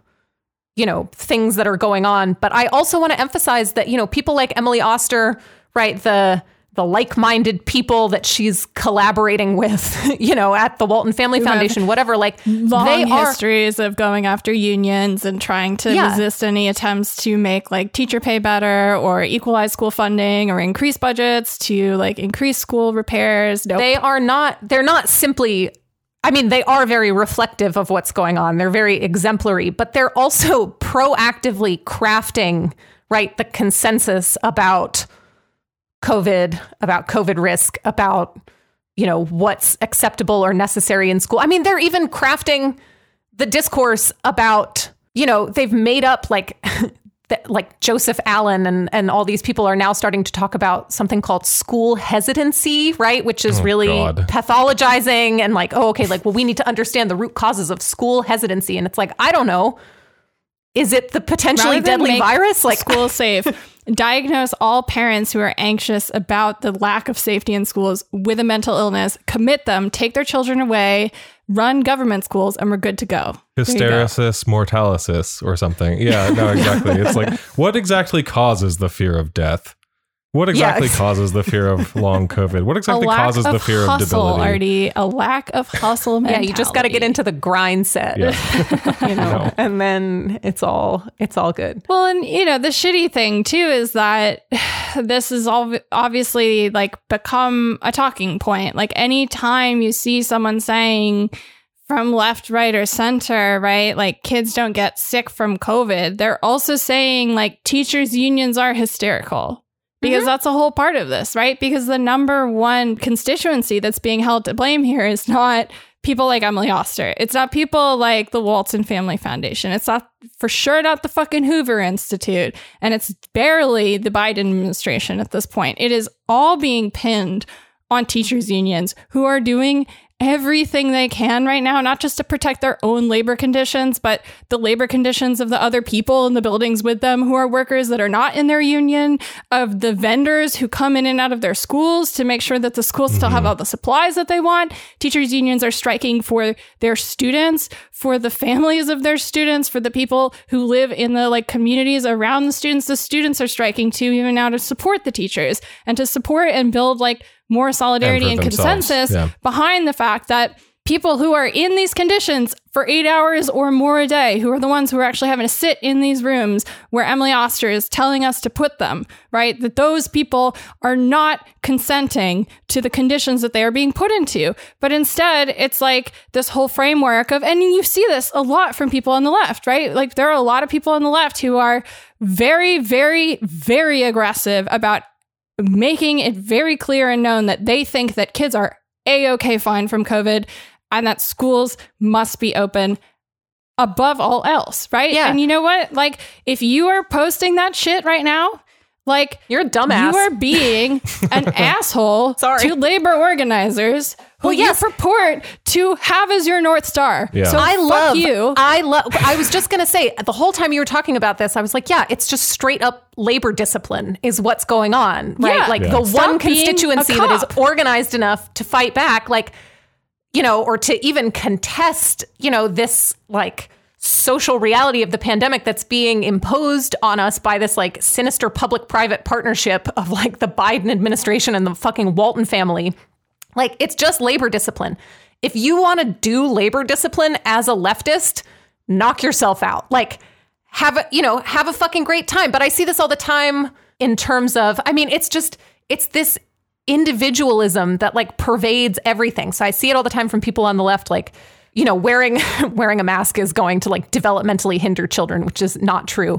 you 0.76 0.86
know 0.86 1.10
things 1.14 1.56
that 1.58 1.68
are 1.68 1.78
going 1.78 2.06
on 2.06 2.34
but 2.42 2.54
i 2.54 2.66
also 2.68 3.00
want 3.00 3.12
to 3.12 3.20
emphasize 3.20 3.74
that 3.74 3.88
you 3.90 3.98
know 3.98 4.08
people 4.08 4.34
like 4.36 4.54
emily 4.56 4.80
oster 4.82 5.38
right 5.76 6.02
the 6.04 6.42
the 6.76 6.86
like-minded 6.86 7.66
people 7.66 8.08
that 8.08 8.26
she's 8.26 8.66
collaborating 8.68 9.58
with 9.58 10.00
you 10.22 10.34
know 10.34 10.56
at 10.56 10.80
the 10.80 10.86
walton 10.86 11.12
family 11.12 11.42
foundation 11.42 11.86
whatever 11.86 12.16
like 12.16 12.38
long 12.48 12.86
they 12.86 13.04
are 13.04 13.26
histories 13.28 13.78
of 13.78 13.98
going 13.98 14.26
after 14.26 14.54
unions 14.54 15.26
and 15.26 15.42
trying 15.42 15.76
to 15.76 15.94
Yeah. 15.94 16.10
resist 16.12 16.42
any 16.46 16.70
attempts 16.70 17.18
to 17.24 17.38
make 17.38 17.72
like 17.72 17.92
teacher 17.92 18.22
pay 18.22 18.40
better 18.40 18.96
or 18.96 19.22
equalize 19.22 19.74
school 19.74 19.92
funding 19.92 20.50
or 20.50 20.62
increase 20.62 20.96
budgets 20.96 21.58
to 21.68 21.98
like 21.98 22.18
increase 22.18 22.58
school 22.58 22.94
repairs. 22.94 23.66
Nope. 23.66 23.80
they 23.80 23.96
are 23.98 24.22
not 24.22 24.58
they're 24.62 24.82
not 24.82 25.10
simply 25.10 25.76
I 26.24 26.32
mean, 26.32 26.50
they 26.50 26.64
are 26.64 26.86
very 26.86 27.12
reflective 27.12 27.78
of 27.78 27.90
what's 27.90 28.12
going 28.12 28.38
on. 28.38 28.58
They're 28.58 28.70
very 28.70 28.98
exemplary, 28.98 29.70
but 29.70 29.94
they're 29.94 30.16
also 30.18 30.68
proactively 30.80 31.84
crafting, 31.84 32.74
right, 33.10 33.36
the 33.38 33.44
consensus 33.44 34.38
about 34.44 35.06
COVID, 36.04 36.60
about 36.82 37.08
COVID 37.08 37.42
risk, 37.42 37.78
about, 37.86 38.40
you 38.96 39.06
know, 39.06 39.26
what's 39.26 39.78
acceptable 39.82 40.44
or 40.46 40.54
necessary 40.54 41.10
in 41.10 41.20
school. 41.20 41.40
I 41.40 41.48
mean, 41.48 41.64
they're 41.64 41.80
even 41.80 42.08
crafting 42.08 42.78
the 43.34 43.46
discourse 43.46 44.12
about, 44.24 44.90
you 45.16 45.26
know, 45.26 45.48
they've 45.48 45.74
made 45.74 46.04
up 46.04 46.30
like 46.30 46.64
that 47.32 47.50
like 47.50 47.78
Joseph 47.82 48.20
Allen 48.26 48.66
and 48.68 48.88
and 48.94 49.10
all 49.10 49.26
these 49.26 49.42
people 49.42 49.66
are 49.66 49.76
now 49.76 49.92
starting 49.92 50.24
to 50.24 50.32
talk 50.32 50.54
about 50.56 50.94
something 50.94 51.22
called 51.22 51.46
school 51.46 51.96
hesitancy, 51.96 52.94
right? 52.94 53.26
Which 53.26 53.44
is 53.44 53.60
Oh, 53.60 53.64
really 53.64 53.88
God. 53.88 54.18
pathologizing 54.30 55.40
and 55.40 55.54
like, 55.54 55.74
oh, 55.74 55.90
okay, 55.90 56.06
like, 56.08 56.24
well, 56.24 56.34
we 56.34 56.44
need 56.44 56.58
to 56.58 56.68
understand 56.68 57.10
the 57.10 57.16
root 57.16 57.34
causes 57.34 57.70
of 57.72 57.82
school 57.82 58.22
hesitancy. 58.22 58.78
And 58.78 58.86
it's 58.88 58.98
like, 58.98 59.12
I 59.20 59.32
don't 59.32 59.48
know. 59.48 59.80
Is 60.74 60.94
it 60.94 61.12
the 61.12 61.20
potentially 61.20 61.76
Rather 61.78 61.86
deadly 61.86 62.18
virus? 62.20 62.64
Like 62.64 62.78
school 62.78 63.10
safe. 63.24 63.46
Diagnose 63.92 64.54
all 64.62 64.84
parents 64.84 65.34
who 65.34 65.40
are 65.40 65.54
anxious 65.58 66.12
about 66.14 66.62
the 66.62 66.72
lack 66.72 67.10
of 67.10 67.18
safety 67.18 67.54
in 67.54 67.66
schools 67.66 68.04
with 68.14 68.40
a 68.40 68.44
mental 68.44 68.78
illness, 68.78 69.18
commit 69.26 69.66
them, 69.66 69.90
take 69.90 70.14
their 70.14 70.24
children 70.24 70.62
away, 70.62 71.12
run 71.54 71.82
government 71.82 72.24
schools, 72.24 72.58
and 72.58 72.70
we're 72.70 72.78
good 72.78 72.98
to 73.00 73.06
go. 73.06 73.34
Go. 73.56 73.64
Hysteresis 73.64 74.46
mortalicis 74.46 75.44
or 75.44 75.56
something. 75.56 76.02
Yeah, 76.02 76.30
no, 76.30 76.50
exactly. 76.50 76.94
it's 76.94 77.16
like, 77.16 77.38
what 77.58 77.76
exactly 77.76 78.24
causes 78.24 78.78
the 78.78 78.90
fear 78.90 79.18
of 79.18 79.34
death? 79.34 79.76
What 80.34 80.48
exactly 80.48 80.88
Yes. 80.88 80.96
causes 80.98 81.34
the 81.34 81.44
fear 81.44 81.68
of 81.68 81.94
long 82.08 82.30
COVID? 82.30 82.64
What 82.64 82.78
A 82.78 82.80
exactly 82.80 83.06
lack 83.06 83.18
causes 83.18 83.46
of 83.46 83.52
the 83.52 83.60
fear 83.60 83.86
hustle, 83.86 84.28
of 84.28 84.36
debility? 84.38 84.42
Artie. 84.90 84.92
A 84.96 85.06
lack 85.06 85.50
of 85.54 85.68
hustle 85.68 86.24
yeah, 86.30 86.40
you 86.40 86.54
just 86.54 86.74
got 86.74 86.84
to 86.84 86.90
get 86.90 87.04
into 87.04 87.22
the 87.22 87.34
grind 87.34 87.86
set, 87.86 88.18
Yeah. 88.18 88.32
you 89.10 89.16
know, 89.16 89.32
No. 89.40 89.52
and 89.58 89.82
then 89.82 90.40
it's 90.42 90.64
all 90.64 91.06
it's 91.20 91.36
all 91.36 91.52
good. 91.52 91.84
Well, 91.90 92.06
and 92.06 92.24
you 92.26 92.46
know, 92.46 92.58
the 92.58 92.70
shitty 92.70 93.12
thing 93.12 93.44
too 93.44 93.58
is 93.58 93.92
that 93.92 94.46
this 94.96 95.34
is 95.34 95.48
all 95.48 95.76
obviously 95.92 96.70
like 96.70 96.96
become 97.10 97.78
a 97.82 97.92
talking 97.92 98.40
point. 98.40 98.74
Like 98.76 98.94
anytime 98.96 99.82
you 99.82 99.92
see 99.92 100.22
someone 100.24 100.62
saying 100.62 101.30
from 101.90 102.14
left, 102.14 102.50
right, 102.50 102.74
or 102.74 102.86
center, 102.86 103.60
right, 103.60 103.98
like 103.98 104.24
kids 104.24 104.54
don't 104.54 104.72
get 104.72 104.98
sick 104.98 105.30
from 105.30 105.58
COVID, 105.58 106.18
they're 106.20 106.40
also 106.44 106.78
saying 106.78 107.36
like 107.36 107.62
teachers' 107.66 108.16
unions 108.16 108.58
are 108.58 108.74
hysterical. 108.74 109.66
Because 110.02 110.20
mm-hmm. 110.20 110.26
that's 110.28 110.46
a 110.46 110.52
whole 110.52 110.72
part 110.72 110.96
of 110.96 111.10
this, 111.10 111.36
right? 111.36 111.60
Because 111.60 111.86
the 111.86 112.00
number 112.00 112.48
one 112.48 112.96
constituency 112.96 113.80
that's 113.80 114.00
being 114.00 114.20
held 114.20 114.46
to 114.46 114.54
blame 114.54 114.84
here 114.84 115.06
is 115.06 115.28
not 115.28 115.72
people 116.04 116.26
like 116.26 116.44
Emily 116.44 116.70
Oster. 116.70 117.14
It's 117.18 117.34
not 117.34 117.52
people 117.52 117.98
like 117.98 118.32
the 118.32 118.42
Walton 118.42 118.84
Family 118.84 119.18
Foundation. 119.18 119.72
It's 119.72 119.88
not 119.88 120.10
for 120.38 120.50
sure 120.50 120.82
not 120.82 121.04
the 121.04 121.10
fucking 121.10 121.44
Hoover 121.44 121.80
Institute. 121.80 122.56
And 122.82 122.94
it's 122.94 123.14
barely 123.34 123.98
the 123.98 124.10
Biden 124.10 124.40
administration 124.40 125.20
at 125.20 125.32
this 125.32 125.46
point. 125.46 125.78
It 125.80 125.92
is 125.92 126.10
all 126.28 126.58
being 126.58 126.90
pinned 126.90 127.46
on 127.92 128.06
teachers' 128.06 128.50
unions 128.50 128.96
who 129.10 129.26
are 129.26 129.40
doing 129.40 129.86
everything 130.22 130.92
they 130.92 131.10
can 131.10 131.46
right 131.46 131.64
now, 131.64 131.82
not 131.82 132.00
just 132.00 132.16
to 132.16 132.24
protect 132.24 132.62
their 132.62 132.78
own 132.84 133.10
labor 133.10 133.36
conditions, 133.36 133.98
but 133.98 134.22
the 134.50 134.58
labor 134.58 134.86
conditions 134.86 135.42
of 135.42 135.50
the 135.50 135.62
other 135.62 135.82
people 135.82 136.28
in 136.28 136.36
the 136.36 136.42
buildings 136.42 136.84
with 136.84 137.02
them 137.02 137.24
who 137.24 137.34
are 137.34 137.48
workers 137.48 137.88
that 137.88 138.00
are 138.00 138.08
not 138.08 138.36
in 138.36 138.46
their 138.46 138.62
union, 138.62 139.18
of 139.52 139.80
the 139.80 139.94
vendors 139.94 140.56
who 140.58 140.68
come 140.68 140.96
in 140.96 141.08
and 141.08 141.20
out 141.20 141.34
of 141.34 141.42
their 141.42 141.56
schools 141.56 142.12
to 142.12 142.24
make 142.24 142.42
sure 142.42 142.60
that 142.60 142.76
the 142.76 142.84
schools 142.84 143.14
still 143.14 143.30
have 143.30 143.40
mm-hmm. 143.40 143.48
all 143.48 143.56
the 143.56 143.66
supplies 143.66 144.14
that 144.14 144.28
they 144.28 144.40
want. 144.40 144.72
Teachers' 145.00 145.34
unions 145.34 145.64
are 145.64 145.72
striking 145.72 146.22
for 146.22 146.56
their 146.80 146.96
students, 146.96 147.68
for 147.90 148.20
the 148.20 148.30
families 148.30 148.90
of 148.90 149.02
their 149.02 149.18
students, 149.18 149.68
for 149.68 149.80
the 149.80 149.90
people 149.90 150.36
who 150.50 150.66
live 150.66 150.92
in 150.92 151.14
the 151.14 151.30
like 151.30 151.48
communities 151.48 152.06
around 152.06 152.46
the 152.46 152.52
students. 152.52 152.86
The 152.86 152.96
students 152.96 153.42
are 153.42 153.48
striking 153.48 153.90
too, 153.90 154.12
even 154.12 154.36
now 154.36 154.50
to 154.50 154.60
support 154.60 155.04
the 155.04 155.12
teachers 155.12 155.62
and 155.88 155.98
to 155.98 156.06
support 156.06 156.50
and 156.52 156.72
build 156.72 157.00
like 157.00 157.24
more 157.52 157.72
solidarity 157.72 158.26
And 158.26 158.40
and, 158.40 158.42
consensus 158.42 159.12
yeah. 159.12 159.30
behind 159.44 159.88
the 159.88 159.94
fact 159.94 160.30
that 160.30 160.58
people 160.86 161.20
who 161.20 161.34
are 161.34 161.46
in 161.46 161.76
these 161.76 161.94
conditions 161.94 162.56
for 162.72 162.88
eight 162.88 163.06
hours 163.06 163.50
or 163.50 163.72
more 163.72 164.00
a 164.00 164.08
day, 164.08 164.40
who 164.40 164.52
are 164.52 164.60
the 164.60 164.68
ones 164.68 164.90
who 164.90 164.98
are 164.98 165.04
actually 165.04 165.28
having 165.28 165.46
to 165.46 165.54
sit 165.54 165.78
in 165.82 166.02
these 166.02 166.24
rooms 166.24 166.66
where 166.90 167.06
Emily 167.06 167.32
Oster 167.32 167.70
is 167.70 167.88
telling 167.88 168.26
us 168.26 168.42
to 168.42 168.50
put 168.50 168.80
them, 168.80 169.06
right? 169.32 169.60
That 169.60 169.76
those 169.76 170.08
people 170.08 170.56
are 170.82 170.96
not 170.96 171.48
consenting 171.62 172.48
to 172.70 172.82
the 172.82 172.90
conditions 172.90 173.42
that 173.42 173.54
they 173.54 173.64
are 173.64 173.72
being 173.72 173.94
put 173.94 174.12
into. 174.12 174.56
But 174.80 174.92
instead, 174.92 175.50
it's 175.50 175.82
like 175.82 176.14
this 176.32 176.50
whole 176.50 176.68
framework 176.68 177.32
of, 177.32 177.44
and 177.44 177.62
you 177.62 177.84
see 177.84 178.06
this 178.08 178.32
a 178.34 178.42
lot 178.42 178.76
from 178.76 178.90
people 178.90 179.14
on 179.14 179.24
the 179.24 179.32
left, 179.32 179.68
right? 179.68 179.94
Like 179.94 180.16
there 180.16 180.30
are 180.30 180.34
a 180.36 180.42
lot 180.42 180.64
of 180.64 180.70
people 180.70 180.94
on 180.94 181.04
the 181.04 181.10
left 181.10 181.40
who 181.40 181.58
are 181.58 181.84
very, 182.22 182.80
very, 182.80 183.38
very 183.42 184.04
aggressive 184.04 184.68
about 184.72 185.04
making 185.60 186.20
it 186.20 186.36
very 186.36 186.78
clear 186.78 187.10
and 187.10 187.24
known 187.24 187.46
that 187.48 187.66
they 187.66 187.84
think 187.84 188.16
that 188.16 188.34
kids 188.34 188.56
are 188.56 188.78
a 189.06 189.30
okay 189.32 189.58
fine 189.58 189.88
from 189.88 190.06
COVID 190.06 190.48
and 190.92 191.08
that 191.08 191.22
schools 191.22 191.78
must 192.00 192.40
be 192.40 192.56
open 192.56 192.98
above 193.78 194.20
all 194.20 194.44
else, 194.46 194.88
right? 194.92 195.12
Yeah. 195.12 195.30
And 195.30 195.40
you 195.40 195.48
know 195.48 195.62
what? 195.62 195.94
Like, 195.94 196.20
if 196.46 196.62
you 196.62 196.88
are 196.88 197.04
posting 197.04 197.56
that 197.56 197.76
shit 197.76 198.06
right 198.06 198.24
now 198.24 198.62
Like 199.08 199.40
You're 199.48 199.62
a 199.62 199.66
dumbass. 199.70 200.12
You 200.12 200.18
are 200.18 200.30
being 200.32 201.02
an 201.32 201.48
asshole 201.56 202.36
Sorry. 202.36 202.68
to 202.68 202.76
labor 202.76 203.12
organizers 203.14 204.16
who 204.40 204.50
Well, 204.50 204.54
yes. 204.54 204.80
you 204.82 204.90
purport 204.92 205.44
to 205.66 205.96
have 205.96 206.30
as 206.30 206.46
your 206.46 206.62
north 206.62 206.86
star. 206.86 207.28
Yeah. 207.34 207.46
So 207.46 207.58
I 207.58 207.78
fuck 207.78 207.90
love 207.90 208.16
you. 208.18 208.54
I 208.58 208.82
love 208.82 209.06
I 209.20 209.36
was 209.38 209.50
just 209.50 209.72
gonna 209.72 209.88
say 209.88 210.14
the 210.24 210.32
whole 210.32 210.52
time 210.52 210.72
you 210.72 210.80
were 210.80 210.86
talking 210.86 211.18
about 211.18 211.40
this, 211.40 211.58
I 211.58 211.62
was 211.64 211.74
like, 211.74 211.90
yeah, 211.90 212.06
it's 212.10 212.28
just 212.28 212.50
straight 212.50 212.84
up 212.84 213.08
labor 213.18 213.52
discipline 213.52 214.20
is 214.22 214.40
what's 214.40 214.66
going 214.66 214.94
on. 214.94 215.34
Right. 215.40 215.56
Yeah. 215.58 215.68
Like 215.68 215.82
Yeah. 215.82 215.90
the 216.00 216.06
Stop 216.06 216.28
one 216.30 216.40
constituency 216.40 217.16
that 217.16 217.32
is 217.32 217.58
organized 217.58 218.14
enough 218.14 218.54
to 218.54 218.64
fight 218.64 218.94
back, 218.94 219.30
like, 219.30 219.52
you 220.34 220.44
know, 220.44 220.64
or 220.64 220.78
to 220.78 221.04
even 221.06 221.32
contest, 221.32 222.24
you 222.38 222.52
know, 222.52 222.68
this 222.68 223.16
like 223.30 223.70
social 224.04 224.58
reality 224.58 225.04
of 225.04 225.12
the 225.12 225.18
pandemic 225.18 225.64
that's 225.64 225.84
being 225.84 226.24
imposed 226.24 226.96
on 227.04 227.20
us 227.20 227.38
by 227.38 227.60
this 227.60 227.78
like 227.78 228.02
sinister 228.02 228.50
public 228.50 228.88
private 228.88 229.26
partnership 229.26 229.88
of 229.96 230.10
like 230.10 230.40
the 230.40 230.48
Biden 230.48 230.92
administration 230.92 231.54
and 231.54 231.68
the 231.68 231.76
fucking 231.76 232.16
Walton 232.16 232.46
family. 232.46 232.96
Like 233.56 233.76
it's 233.80 233.94
just 233.94 234.20
labor 234.20 234.50
discipline. 234.50 234.98
If 235.44 235.56
you 235.56 235.80
want 235.80 236.00
to 236.00 236.06
do 236.06 236.48
labor 236.48 236.84
discipline 236.84 237.38
as 237.46 237.68
a 237.68 237.72
leftist, 237.72 238.42
knock 238.88 239.22
yourself 239.22 239.62
out. 239.62 239.92
Like 239.92 240.20
have 240.66 240.98
a, 240.98 241.06
you 241.12 241.22
know, 241.22 241.38
have 241.40 241.68
a 241.68 241.74
fucking 241.74 242.04
great 242.04 242.28
time. 242.28 242.50
But 242.50 242.64
I 242.64 242.70
see 242.70 242.86
this 242.86 243.00
all 243.00 243.08
the 243.08 243.16
time 243.16 243.70
in 244.00 244.16
terms 244.16 244.58
of 244.58 244.80
I 244.84 244.94
mean, 244.94 245.10
it's 245.10 245.30
just 245.30 245.60
it's 245.90 246.08
this 246.08 246.40
individualism 246.88 247.98
that 247.98 248.16
like 248.16 248.38
pervades 248.38 248.98
everything. 249.06 249.52
So 249.52 249.64
I 249.64 249.70
see 249.70 249.92
it 249.92 249.96
all 249.96 250.04
the 250.04 250.10
time 250.10 250.28
from 250.28 250.42
people 250.42 250.66
on 250.66 250.78
the 250.78 250.84
left 250.84 251.12
like 251.12 251.34
you 251.74 251.86
know, 251.86 251.96
wearing 251.96 252.40
wearing 252.72 253.00
a 253.00 253.04
mask 253.04 253.38
is 253.38 253.54
going 253.54 253.80
to 253.82 253.90
like 253.90 254.12
developmentally 254.12 254.80
hinder 254.80 255.08
children, 255.08 255.46
which 255.46 255.62
is 255.62 255.82
not 255.82 256.08
true. 256.08 256.38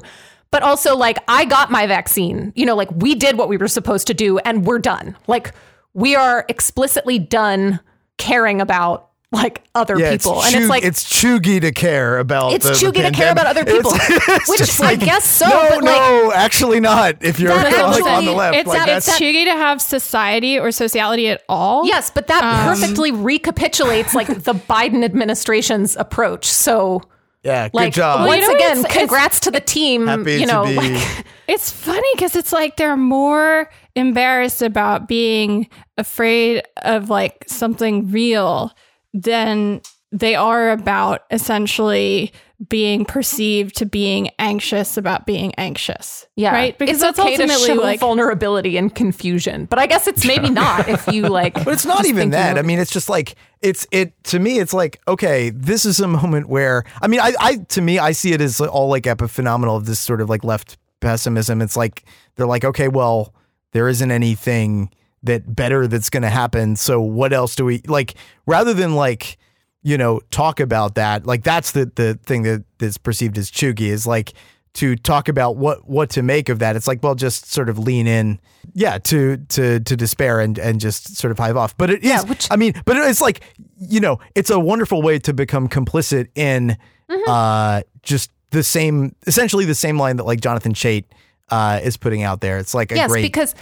But 0.50 0.62
also 0.62 0.96
like 0.96 1.18
I 1.28 1.44
got 1.44 1.70
my 1.70 1.86
vaccine. 1.86 2.52
You 2.54 2.66
know, 2.66 2.76
like 2.76 2.90
we 2.92 3.14
did 3.14 3.38
what 3.38 3.48
we 3.48 3.56
were 3.56 3.68
supposed 3.68 4.06
to 4.08 4.14
do 4.14 4.38
and 4.38 4.66
we're 4.66 4.78
done. 4.78 5.16
Like 5.26 5.52
we 5.94 6.14
are 6.14 6.44
explicitly 6.48 7.18
done 7.18 7.80
caring 8.18 8.60
about 8.60 9.10
like 9.32 9.62
other 9.74 9.98
Yeah, 9.98 10.12
people. 10.12 10.38
it's 10.38 10.46
and 10.54 10.62
it's 10.62 10.68
like 10.70 10.84
it's 10.84 11.02
cheugy 11.10 11.60
to 11.60 11.72
care 11.72 12.18
about. 12.18 12.52
It's 12.52 12.64
the, 12.66 12.72
the 12.72 12.76
cheugy 12.98 13.06
to 13.06 13.10
care 13.12 13.32
about 13.32 13.46
other 13.46 13.64
people, 13.64 13.92
It's- 13.94 14.10
it's 14.28 14.48
which 14.48 14.58
just 14.58 14.82
I 14.82 14.94
guess 14.94 15.24
so, 15.24 15.48
No, 15.48 15.68
but, 15.70 15.84
like- 15.84 15.84
no, 15.84 16.32
actually 16.34 16.80
not. 16.80 17.16
If 17.24 17.40
you're 17.40 17.48
That 17.54 17.64
like 17.64 17.74
actually- 17.74 18.10
on 18.10 18.24
the 18.26 18.32
left, 18.32 18.56
it's 18.58 18.68
like 18.68 18.78
that, 18.78 18.86
that's 18.86 19.08
it's 19.08 19.18
cheugy 19.18 19.44
to 19.46 19.52
have 19.52 19.80
society 19.80 20.58
or 20.58 20.70
sociality 20.70 21.28
at 21.28 21.42
all. 21.48 21.86
Yes, 21.86 22.10
but 22.10 22.26
that 22.26 22.44
Um, 22.44 22.66
perfectly 22.76 23.10
recapitulates 23.10 24.14
like 24.14 24.26
the 24.28 24.54
Biden 24.70 25.02
administration's 25.04 25.96
approach. 25.96 26.46
So 26.46 27.02
yeah. 27.42 27.68
Good 27.68 27.74
like 27.74 27.92
job. 27.94 28.20
Well, 28.20 28.36
you 28.36 28.42
once 28.42 28.48
know, 28.48 28.54
again, 28.54 28.78
it's- 28.78 28.84
it's- 28.84 28.98
congrats 28.98 29.40
to 29.40 29.50
the 29.50 29.60
team. 29.60 30.06
Happy 30.06 30.34
you 30.34 30.46
know, 30.46 30.64
to 30.64 30.70
be. 30.70 30.76
like 30.94 31.24
It's 31.48 31.70
funny 31.72 32.06
because 32.14 32.36
it's 32.36 32.52
like 32.52 32.76
they're 32.76 32.96
more 32.96 33.68
embarrassed 33.96 34.62
about 34.62 35.08
being 35.08 35.68
afraid 35.98 36.62
of 36.82 37.10
like 37.10 37.44
something 37.48 38.10
real 38.10 38.72
than 39.12 39.80
they 40.10 40.34
are 40.34 40.70
about 40.70 41.22
essentially 41.30 42.32
being 42.68 43.04
perceived 43.04 43.74
to 43.76 43.84
being 43.86 44.30
anxious 44.38 44.96
about 44.96 45.26
being 45.26 45.52
anxious. 45.56 46.26
yeah, 46.36 46.52
Right? 46.52 46.78
Because 46.78 46.96
it's 46.96 47.02
that's 47.02 47.18
okay 47.18 47.36
to 47.36 47.42
ultimately 47.42 47.66
show 47.66 47.74
like 47.82 47.98
vulnerability 47.98 48.76
and 48.76 48.94
confusion. 48.94 49.64
But 49.64 49.78
I 49.80 49.86
guess 49.86 50.06
it's 50.06 50.24
maybe 50.24 50.48
not 50.48 50.88
if 50.88 51.08
you 51.08 51.22
like. 51.28 51.54
But 51.54 51.68
it's 51.74 51.86
not 51.86 52.06
even 52.06 52.30
that. 52.30 52.54
know- 52.54 52.60
I 52.60 52.62
mean, 52.62 52.78
it's 52.78 52.92
just 52.92 53.08
like 53.08 53.34
it's 53.62 53.86
it 53.90 54.12
to 54.24 54.38
me. 54.38 54.60
It's 54.60 54.72
like 54.74 55.00
okay, 55.08 55.50
this 55.50 55.84
is 55.84 55.98
a 55.98 56.06
moment 56.06 56.48
where 56.48 56.84
I 57.00 57.08
mean, 57.08 57.20
I, 57.20 57.32
I 57.40 57.56
to 57.70 57.80
me, 57.80 57.98
I 57.98 58.12
see 58.12 58.32
it 58.32 58.40
as 58.40 58.60
all 58.60 58.88
like 58.88 59.04
epiphenomenal 59.04 59.76
of 59.76 59.86
this 59.86 59.98
sort 59.98 60.20
of 60.20 60.28
like 60.30 60.44
left 60.44 60.76
pessimism. 61.00 61.60
It's 61.62 61.76
like 61.76 62.04
they're 62.36 62.46
like, 62.46 62.64
okay, 62.64 62.86
well, 62.88 63.34
there 63.72 63.88
isn't 63.88 64.10
anything 64.10 64.90
that 65.22 65.54
better 65.54 65.86
that's 65.86 66.10
going 66.10 66.22
to 66.22 66.30
happen. 66.30 66.76
So 66.76 67.00
what 67.00 67.32
else 67.32 67.54
do 67.56 67.64
we 67.64 67.82
like? 67.86 68.14
Rather 68.46 68.74
than 68.74 68.94
like 68.96 69.38
you 69.82 69.98
know 69.98 70.20
talk 70.30 70.60
about 70.60 70.94
that, 70.96 71.26
like 71.26 71.42
that's 71.44 71.72
the 71.72 71.90
the 71.94 72.18
thing 72.24 72.42
that 72.42 72.64
that 72.78 72.86
is 72.86 72.98
perceived 72.98 73.36
as 73.38 73.50
cheugy 73.50 73.88
is 73.88 74.06
like 74.06 74.32
to 74.74 74.96
talk 74.96 75.28
about 75.28 75.56
what 75.56 75.88
what 75.88 76.08
to 76.10 76.22
make 76.22 76.48
of 76.48 76.58
that. 76.60 76.76
It's 76.76 76.86
like 76.88 77.02
well, 77.02 77.14
just 77.14 77.46
sort 77.52 77.68
of 77.68 77.78
lean 77.78 78.06
in, 78.06 78.40
yeah, 78.74 78.98
to 78.98 79.36
to 79.36 79.80
to 79.80 79.96
despair 79.96 80.40
and 80.40 80.58
and 80.58 80.80
just 80.80 81.16
sort 81.16 81.30
of 81.30 81.38
hive 81.38 81.56
off. 81.56 81.76
But 81.76 81.90
it 81.90 82.02
is, 82.02 82.08
Yeah, 82.08 82.22
which- 82.22 82.48
I 82.50 82.56
mean, 82.56 82.74
but 82.84 82.96
it's 82.96 83.20
like 83.20 83.42
you 83.78 84.00
know, 84.00 84.18
it's 84.34 84.50
a 84.50 84.58
wonderful 84.58 85.02
way 85.02 85.18
to 85.20 85.32
become 85.32 85.68
complicit 85.68 86.28
in 86.34 86.76
Mm-hmm. 87.10 87.30
uh 87.30 87.82
just 88.02 88.30
the 88.52 88.62
same, 88.62 89.14
essentially 89.26 89.66
the 89.66 89.74
same 89.74 89.98
line 89.98 90.16
that 90.16 90.24
like 90.24 90.40
Jonathan 90.40 90.72
Chait 90.72 91.04
uh 91.50 91.80
is 91.82 91.98
putting 91.98 92.22
out 92.22 92.40
there. 92.40 92.56
It's 92.58 92.72
like 92.72 92.90
a 92.92 92.94
yes, 92.94 93.10
great 93.10 93.22
because 93.22 93.54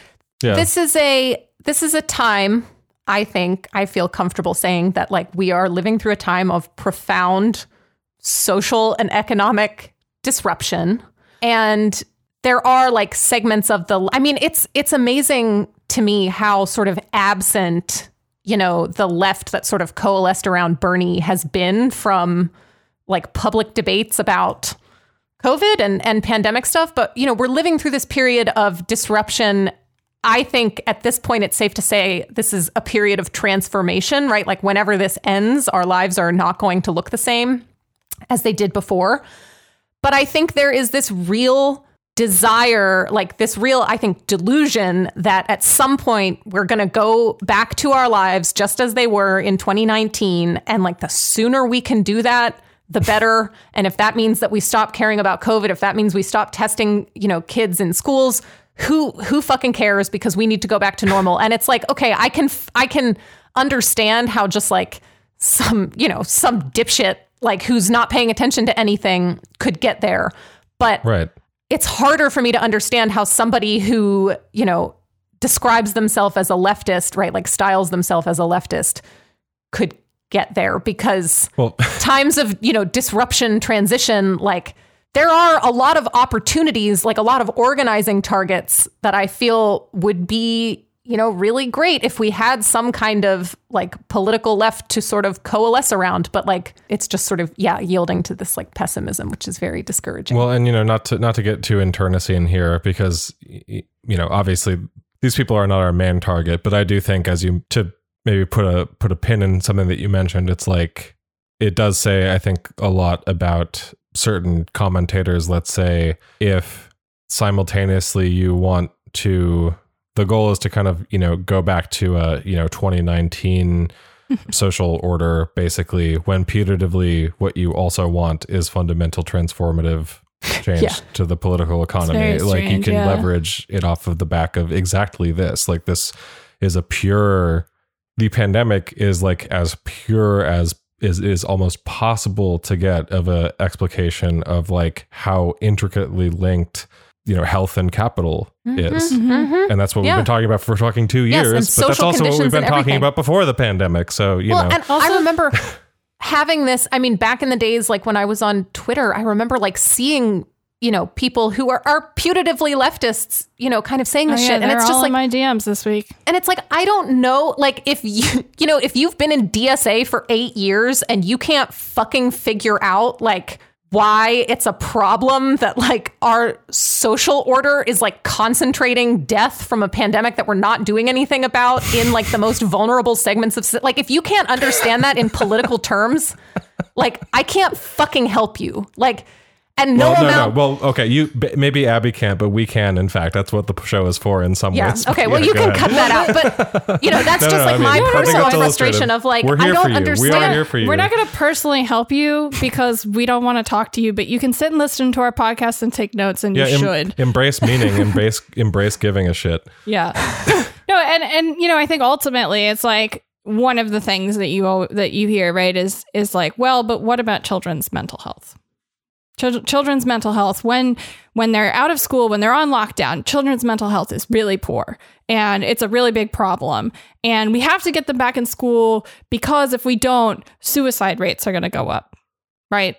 Yeah. 0.42 0.54
this 0.54 0.76
is 0.76 0.94
a 0.94 1.44
this 1.64 1.82
is 1.82 1.94
a 1.94 2.02
time 2.02 2.66
I 3.06 3.24
think 3.24 3.68
I 3.72 3.86
feel 3.86 4.08
comfortable 4.08 4.54
saying 4.54 4.92
that 4.92 5.10
like 5.10 5.34
we 5.34 5.50
are 5.50 5.68
living 5.68 5.98
through 5.98 6.12
a 6.12 6.16
time 6.16 6.50
of 6.50 6.74
profound 6.76 7.66
social 8.18 8.94
and 8.98 9.12
economic 9.12 9.94
disruption 10.22 11.02
and 11.42 12.02
there 12.42 12.64
are 12.66 12.90
like 12.90 13.14
segments 13.14 13.70
of 13.70 13.86
the 13.88 14.08
I 14.12 14.18
mean 14.18 14.38
it's 14.40 14.68
it's 14.74 14.92
amazing 14.92 15.68
to 15.88 16.02
me 16.02 16.26
how 16.26 16.64
sort 16.66 16.88
of 16.88 16.98
absent 17.12 18.10
you 18.44 18.56
know 18.56 18.86
the 18.86 19.08
left 19.08 19.52
that 19.52 19.66
sort 19.66 19.82
of 19.82 19.94
coalesced 19.94 20.46
around 20.46 20.80
Bernie 20.80 21.20
has 21.20 21.44
been 21.44 21.90
from 21.90 22.50
like 23.08 23.32
public 23.32 23.74
debates 23.74 24.18
about 24.18 24.74
COVID 25.42 25.80
and, 25.80 26.06
and 26.06 26.22
pandemic 26.22 26.66
stuff, 26.66 26.94
but 26.94 27.16
you 27.16 27.26
know, 27.26 27.34
we're 27.34 27.48
living 27.48 27.78
through 27.78 27.90
this 27.92 28.04
period 28.04 28.50
of 28.50 28.86
disruption. 28.86 29.70
I 30.22 30.42
think 30.42 30.82
at 30.86 31.02
this 31.02 31.18
point 31.18 31.44
it's 31.44 31.56
safe 31.56 31.74
to 31.74 31.82
say 31.82 32.26
this 32.28 32.52
is 32.52 32.70
a 32.76 32.80
period 32.80 33.18
of 33.18 33.32
transformation, 33.32 34.28
right? 34.28 34.46
Like 34.46 34.62
whenever 34.62 34.96
this 34.96 35.18
ends, 35.24 35.68
our 35.68 35.86
lives 35.86 36.18
are 36.18 36.32
not 36.32 36.58
going 36.58 36.82
to 36.82 36.92
look 36.92 37.10
the 37.10 37.18
same 37.18 37.66
as 38.28 38.42
they 38.42 38.52
did 38.52 38.72
before. 38.72 39.24
But 40.02 40.14
I 40.14 40.24
think 40.24 40.52
there 40.52 40.72
is 40.72 40.90
this 40.90 41.10
real 41.10 41.86
desire, 42.16 43.08
like 43.10 43.38
this 43.38 43.56
real, 43.56 43.82
I 43.86 43.96
think, 43.96 44.26
delusion 44.26 45.10
that 45.16 45.46
at 45.48 45.62
some 45.62 45.96
point 45.96 46.40
we're 46.44 46.64
going 46.64 46.80
to 46.80 46.86
go 46.86 47.38
back 47.42 47.76
to 47.76 47.92
our 47.92 48.08
lives 48.08 48.52
just 48.52 48.80
as 48.80 48.92
they 48.92 49.06
were 49.06 49.40
in 49.40 49.56
2019. 49.56 50.60
And 50.66 50.82
like 50.82 51.00
the 51.00 51.08
sooner 51.08 51.66
we 51.66 51.80
can 51.80 52.02
do 52.02 52.20
that, 52.20 52.60
the 52.90 53.00
better. 53.00 53.52
And 53.72 53.86
if 53.86 53.96
that 53.96 54.16
means 54.16 54.40
that 54.40 54.50
we 54.50 54.60
stop 54.60 54.92
caring 54.92 55.20
about 55.20 55.40
COVID, 55.40 55.70
if 55.70 55.80
that 55.80 55.96
means 55.96 56.14
we 56.14 56.22
stop 56.22 56.50
testing, 56.50 57.08
you 57.14 57.28
know, 57.28 57.40
kids 57.42 57.80
in 57.80 57.94
schools, 57.94 58.42
who 58.80 59.10
who 59.12 59.42
fucking 59.42 59.72
cares? 59.72 60.08
Because 60.08 60.36
we 60.36 60.46
need 60.46 60.62
to 60.62 60.68
go 60.68 60.78
back 60.78 60.96
to 60.98 61.06
normal. 61.06 61.38
And 61.40 61.52
it's 61.52 61.68
like, 61.68 61.88
okay, 61.90 62.14
I 62.16 62.28
can 62.28 62.48
I 62.74 62.86
can 62.86 63.16
understand 63.56 64.28
how 64.28 64.46
just 64.46 64.70
like 64.70 65.00
some 65.38 65.90
you 65.96 66.08
know 66.08 66.22
some 66.22 66.62
dipshit 66.72 67.16
like 67.40 67.62
who's 67.62 67.88
not 67.90 68.10
paying 68.10 68.30
attention 68.30 68.66
to 68.66 68.78
anything 68.78 69.40
could 69.58 69.80
get 69.80 70.00
there, 70.00 70.30
but 70.78 71.02
Right. 71.04 71.30
it's 71.70 71.86
harder 71.86 72.28
for 72.30 72.42
me 72.42 72.52
to 72.52 72.60
understand 72.60 73.12
how 73.12 73.24
somebody 73.24 73.78
who, 73.78 74.34
you 74.52 74.66
know, 74.66 74.94
describes 75.40 75.94
themselves 75.94 76.36
as 76.36 76.50
a 76.50 76.54
leftist, 76.54 77.16
right, 77.16 77.32
like 77.32 77.48
styles 77.48 77.88
themselves 77.88 78.26
as 78.26 78.38
a 78.38 78.42
leftist, 78.42 79.00
could 79.72 79.96
get 80.30 80.54
there 80.54 80.78
because 80.78 81.48
Well, 81.56 81.70
times 81.98 82.36
of, 82.36 82.56
you 82.60 82.74
know, 82.74 82.84
disruption, 82.84 83.58
transition, 83.58 84.36
like 84.36 84.74
there 85.14 85.28
are 85.28 85.60
a 85.66 85.70
lot 85.70 85.96
of 85.96 86.08
opportunities, 86.14 87.04
like 87.04 87.18
a 87.18 87.22
lot 87.22 87.40
of 87.40 87.50
organizing 87.56 88.22
targets 88.22 88.88
that 89.02 89.14
I 89.14 89.26
feel 89.26 89.88
would 89.92 90.26
be, 90.26 90.86
you 91.04 91.16
know, 91.16 91.30
really 91.30 91.66
great 91.66 92.04
if 92.04 92.20
we 92.20 92.30
had 92.30 92.64
some 92.64 92.92
kind 92.92 93.24
of 93.24 93.56
like 93.70 93.96
political 94.08 94.56
left 94.56 94.88
to 94.90 95.02
sort 95.02 95.26
of 95.26 95.42
coalesce 95.42 95.92
around, 95.92 96.30
but 96.30 96.46
like 96.46 96.74
it's 96.88 97.08
just 97.08 97.24
sort 97.24 97.40
of 97.40 97.52
yeah, 97.56 97.80
yielding 97.80 98.22
to 98.24 98.34
this 98.34 98.56
like 98.56 98.74
pessimism, 98.74 99.30
which 99.30 99.48
is 99.48 99.58
very 99.58 99.82
discouraging. 99.82 100.36
Well, 100.36 100.50
and 100.50 100.66
you 100.66 100.72
know, 100.72 100.84
not 100.84 101.04
to 101.06 101.18
not 101.18 101.34
to 101.34 101.42
get 101.42 101.62
too 101.62 101.80
internecine 101.80 102.46
here, 102.46 102.78
because 102.80 103.34
you 103.40 104.16
know, 104.16 104.28
obviously 104.30 104.78
these 105.22 105.34
people 105.34 105.56
are 105.56 105.66
not 105.66 105.80
our 105.80 105.92
main 105.92 106.20
target. 106.20 106.62
But 106.62 106.74
I 106.74 106.84
do 106.84 107.00
think, 107.00 107.26
as 107.26 107.42
you 107.42 107.64
to 107.70 107.92
maybe 108.24 108.44
put 108.44 108.64
a 108.64 108.86
put 108.86 109.10
a 109.10 109.16
pin 109.16 109.42
in 109.42 109.60
something 109.60 109.88
that 109.88 109.98
you 109.98 110.08
mentioned, 110.08 110.48
it's 110.48 110.68
like 110.68 111.16
it 111.58 111.74
does 111.74 111.98
say, 111.98 112.32
I 112.32 112.38
think, 112.38 112.68
a 112.78 112.88
lot 112.88 113.24
about 113.26 113.92
certain 114.14 114.66
commentators. 114.72 115.48
Let's 115.48 115.72
say 115.72 116.18
if 116.40 116.88
simultaneously 117.28 118.28
you 118.28 118.54
want 118.54 118.90
to, 119.14 119.74
the 120.16 120.24
goal 120.24 120.50
is 120.50 120.58
to 120.60 120.70
kind 120.70 120.88
of 120.88 121.06
you 121.10 121.18
know 121.18 121.36
go 121.36 121.62
back 121.62 121.90
to 121.92 122.16
a 122.16 122.40
you 122.42 122.56
know 122.56 122.68
2019 122.68 123.90
social 124.50 125.00
order 125.02 125.50
basically 125.56 126.14
when 126.16 126.44
putatively 126.44 127.32
what 127.38 127.56
you 127.56 127.72
also 127.72 128.06
want 128.06 128.44
is 128.48 128.68
fundamental 128.68 129.24
transformative 129.24 130.20
change 130.62 130.82
Yeah. 130.82 130.94
to 131.14 131.24
the 131.24 131.36
political 131.36 131.82
economy 131.82 132.18
very 132.18 132.38
like 132.40 132.64
you 132.64 132.80
can 132.80 132.94
yeah. 132.94 133.06
leverage 133.06 133.66
it 133.68 133.82
off 133.82 134.06
of 134.06 134.18
the 134.18 134.26
back 134.26 134.56
of 134.56 134.72
exactly 134.72 135.32
this 135.32 135.68
like 135.68 135.84
this 135.84 136.12
is 136.60 136.76
a 136.76 136.82
pure 136.82 137.66
the 138.18 138.28
pandemic 138.28 138.92
is 138.96 139.22
like 139.22 139.46
as 139.46 139.76
pure 139.84 140.44
as 140.44 140.74
is 141.00 141.20
is 141.20 141.44
almost 141.44 141.84
possible 141.84 142.58
to 142.60 142.76
get 142.76 143.10
of 143.10 143.28
a 143.28 143.52
explication 143.60 144.42
of 144.44 144.70
like 144.70 145.06
how 145.10 145.54
intricately 145.60 146.30
linked 146.30 146.86
you 147.26 147.36
know 147.36 147.44
health 147.44 147.76
and 147.76 147.92
capital 147.92 148.48
is, 148.66 149.12
Mhm. 149.12 149.70
and 149.70 149.80
that's 149.80 149.94
what 149.94 150.04
Yeah. 150.04 150.12
we've 150.16 150.18
been 150.20 150.24
talking 150.24 150.46
about 150.46 150.60
for 150.62 150.76
fucking 150.76 151.08
two 151.08 151.24
Yes, 151.24 151.44
years. 151.44 151.52
and 151.78 151.82
but 151.82 151.88
that's 151.88 152.00
also 152.00 152.24
what 152.24 152.38
we've 152.38 152.50
been 152.50 152.62
talking 152.62 152.78
everything. 152.78 152.96
about 152.96 153.14
before 153.14 153.44
the 153.44 153.54
pandemic. 153.54 154.10
So 154.10 154.38
you 154.38 154.52
well, 154.54 154.64
know, 154.68 154.76
and 154.76 154.84
I 154.88 155.16
remember 155.16 155.52
having 156.20 156.64
this. 156.66 156.88
I 156.92 156.98
mean, 156.98 157.16
back 157.16 157.42
in 157.42 157.50
the 157.50 157.56
days, 157.56 157.88
like 157.90 158.06
when 158.06 158.16
I 158.16 158.24
was 158.24 158.42
on 158.42 158.64
Twitter, 158.72 159.14
I 159.14 159.20
remember 159.22 159.58
like 159.58 159.78
seeing, 159.78 160.46
you 160.80 160.90
know, 160.90 161.06
people 161.08 161.50
who 161.50 161.68
are, 161.70 161.82
are 161.84 162.10
putatively 162.16 162.74
leftists, 162.74 163.48
you 163.58 163.68
know, 163.68 163.82
kind 163.82 164.00
of 164.00 164.08
saying 164.08 164.30
Oh, 164.30 164.34
yeah, 164.34 164.46
shit. 164.46 164.62
And 164.62 164.72
it's 164.72 164.88
just 164.88 165.00
like, 165.00 165.08
in 165.08 165.12
my 165.12 165.28
DMs 165.28 165.64
this 165.64 165.84
week. 165.84 166.08
and 166.26 166.36
it's 166.36 166.48
like, 166.48 166.60
I 166.70 166.86
don't 166.86 167.20
know, 167.20 167.54
like 167.58 167.82
if 167.86 168.00
you, 168.02 168.44
you 168.58 168.66
know, 168.66 168.78
if 168.78 168.96
you've 168.96 169.18
been 169.18 169.30
in 169.30 169.50
DSA 169.50 170.06
for 170.06 170.24
eight 170.28 170.56
years 170.56 171.02
and 171.02 171.24
you 171.24 171.36
can't 171.36 171.72
fucking 171.72 172.30
figure 172.30 172.82
out 172.82 173.20
like, 173.20 173.58
why 173.90 174.46
it's 174.48 174.66
a 174.66 174.72
problem 174.72 175.56
that 175.56 175.76
like 175.76 176.14
our 176.22 176.60
social 176.70 177.42
order 177.44 177.82
is 177.84 178.00
like 178.00 178.22
concentrating 178.22 179.24
death 179.24 179.64
from 179.66 179.82
a 179.82 179.88
pandemic 179.88 180.36
that 180.36 180.46
we're 180.46 180.54
not 180.54 180.84
doing 180.84 181.08
anything 181.08 181.44
about 181.44 181.82
in 181.92 182.12
like 182.12 182.30
the 182.30 182.38
most 182.38 182.62
vulnerable 182.62 183.16
segments 183.16 183.56
of 183.56 183.82
like 183.82 183.98
if 183.98 184.08
you 184.08 184.22
can't 184.22 184.48
understand 184.48 185.02
that 185.02 185.18
in 185.18 185.28
political 185.28 185.76
terms 185.76 186.36
like 186.94 187.20
I 187.32 187.42
can't 187.42 187.76
fucking 187.76 188.26
help 188.26 188.60
you 188.60 188.86
like 188.96 189.26
and 189.76 189.96
no 189.96 190.10
well, 190.10 190.22
no, 190.22 190.28
amount 190.28 190.54
no. 190.54 190.58
Well, 190.58 190.78
okay. 190.90 191.06
You 191.06 191.30
maybe 191.56 191.86
Abby 191.86 192.12
can't, 192.12 192.38
but 192.38 192.50
we 192.50 192.66
can. 192.66 192.98
In 192.98 193.08
fact, 193.08 193.32
that's 193.32 193.52
what 193.52 193.66
the 193.66 193.80
show 193.84 194.06
is 194.06 194.18
for 194.18 194.42
in 194.42 194.54
some 194.54 194.74
yeah. 194.74 194.90
ways. 194.90 195.06
Okay. 195.06 195.26
Well, 195.30 195.40
Yeah, 195.40 195.46
you 195.46 195.54
can 195.54 195.70
ahead. 195.70 195.76
cut 195.78 195.90
that 195.92 196.10
out. 196.10 196.86
But 196.86 197.02
you 197.02 197.10
know, 197.10 197.22
that's 197.22 197.42
No, 197.44 197.48
just 197.50 197.64
like 197.64 197.74
I 197.74 197.78
mean, 197.78 198.04
my 198.04 198.10
personal 198.12 198.50
frustration 198.50 199.10
of 199.10 199.24
like 199.24 199.44
I 199.44 199.48
don't 199.48 199.58
you. 199.58 199.70
We 199.72 199.76
are 199.76 199.90
understand. 199.92 200.52
here 200.52 200.64
for 200.64 200.78
you. 200.78 200.88
We're 200.88 200.96
not 200.96 201.10
going 201.10 201.24
to 201.26 201.32
personally 201.32 201.82
help 201.82 202.12
you 202.12 202.50
because 202.60 203.06
we 203.06 203.24
don't 203.26 203.44
want 203.44 203.58
to 203.58 203.68
talk 203.68 203.92
to 203.92 204.00
you, 204.00 204.12
but 204.12 204.26
you 204.26 204.38
can 204.38 204.52
sit 204.52 204.68
and 204.68 204.78
listen 204.78 205.12
to 205.12 205.20
our 205.20 205.32
podcast 205.32 205.82
and 205.82 205.92
take 205.92 206.14
notes, 206.14 206.44
and 206.44 206.56
yeah, 206.56 206.66
you 206.66 206.74
em- 206.88 207.06
should. 207.06 207.20
embrace 207.20 207.62
meaning, 207.62 207.94
embrace 207.96 208.42
embrace 208.56 208.96
giving 208.96 209.28
a 209.28 209.34
shit. 209.34 209.66
Yeah. 209.86 210.12
no, 210.88 210.96
and 210.98 211.22
and 211.22 211.56
you 211.58 211.68
know, 211.68 211.78
I 211.78 211.86
think 211.86 212.02
ultimately 212.02 212.66
it's 212.66 212.84
like 212.84 213.24
one 213.44 213.78
of 213.78 213.90
the 213.90 214.00
things 214.00 214.36
that 214.36 214.48
you 214.48 214.86
that 214.90 215.12
you 215.12 215.28
hear, 215.28 215.52
right, 215.52 215.76
is 215.76 216.04
is 216.12 216.34
like, 216.34 216.58
well, 216.58 216.82
but 216.82 217.02
what 217.02 217.20
about 217.20 217.44
children's 217.44 217.92
mental 217.92 218.18
health? 218.18 218.56
Chil- 219.40 219.62
children's 219.62 220.04
mental 220.04 220.34
health 220.34 220.62
when 220.64 220.98
when 221.32 221.52
they're 221.52 221.72
out 221.72 221.90
of 221.90 221.98
school, 221.98 222.28
when 222.28 222.40
they're 222.40 222.52
on 222.52 222.68
lockdown, 222.68 223.24
children's 223.24 223.64
mental 223.64 223.88
health 223.88 224.12
is 224.12 224.26
really 224.28 224.58
poor 224.58 224.98
and 225.30 225.64
it's 225.64 225.80
a 225.80 225.88
really 225.88 226.12
big 226.12 226.30
problem. 226.30 226.92
And 227.24 227.50
we 227.50 227.60
have 227.60 227.82
to 227.84 227.90
get 227.90 228.06
them 228.06 228.18
back 228.18 228.36
in 228.36 228.44
school 228.44 229.06
because 229.30 229.72
if 229.72 229.86
we 229.86 229.96
don't, 229.96 230.44
suicide 230.60 231.20
rates 231.20 231.46
are 231.46 231.52
going 231.52 231.62
to 231.62 231.70
go 231.70 231.88
up. 231.88 232.16
Right? 232.70 232.96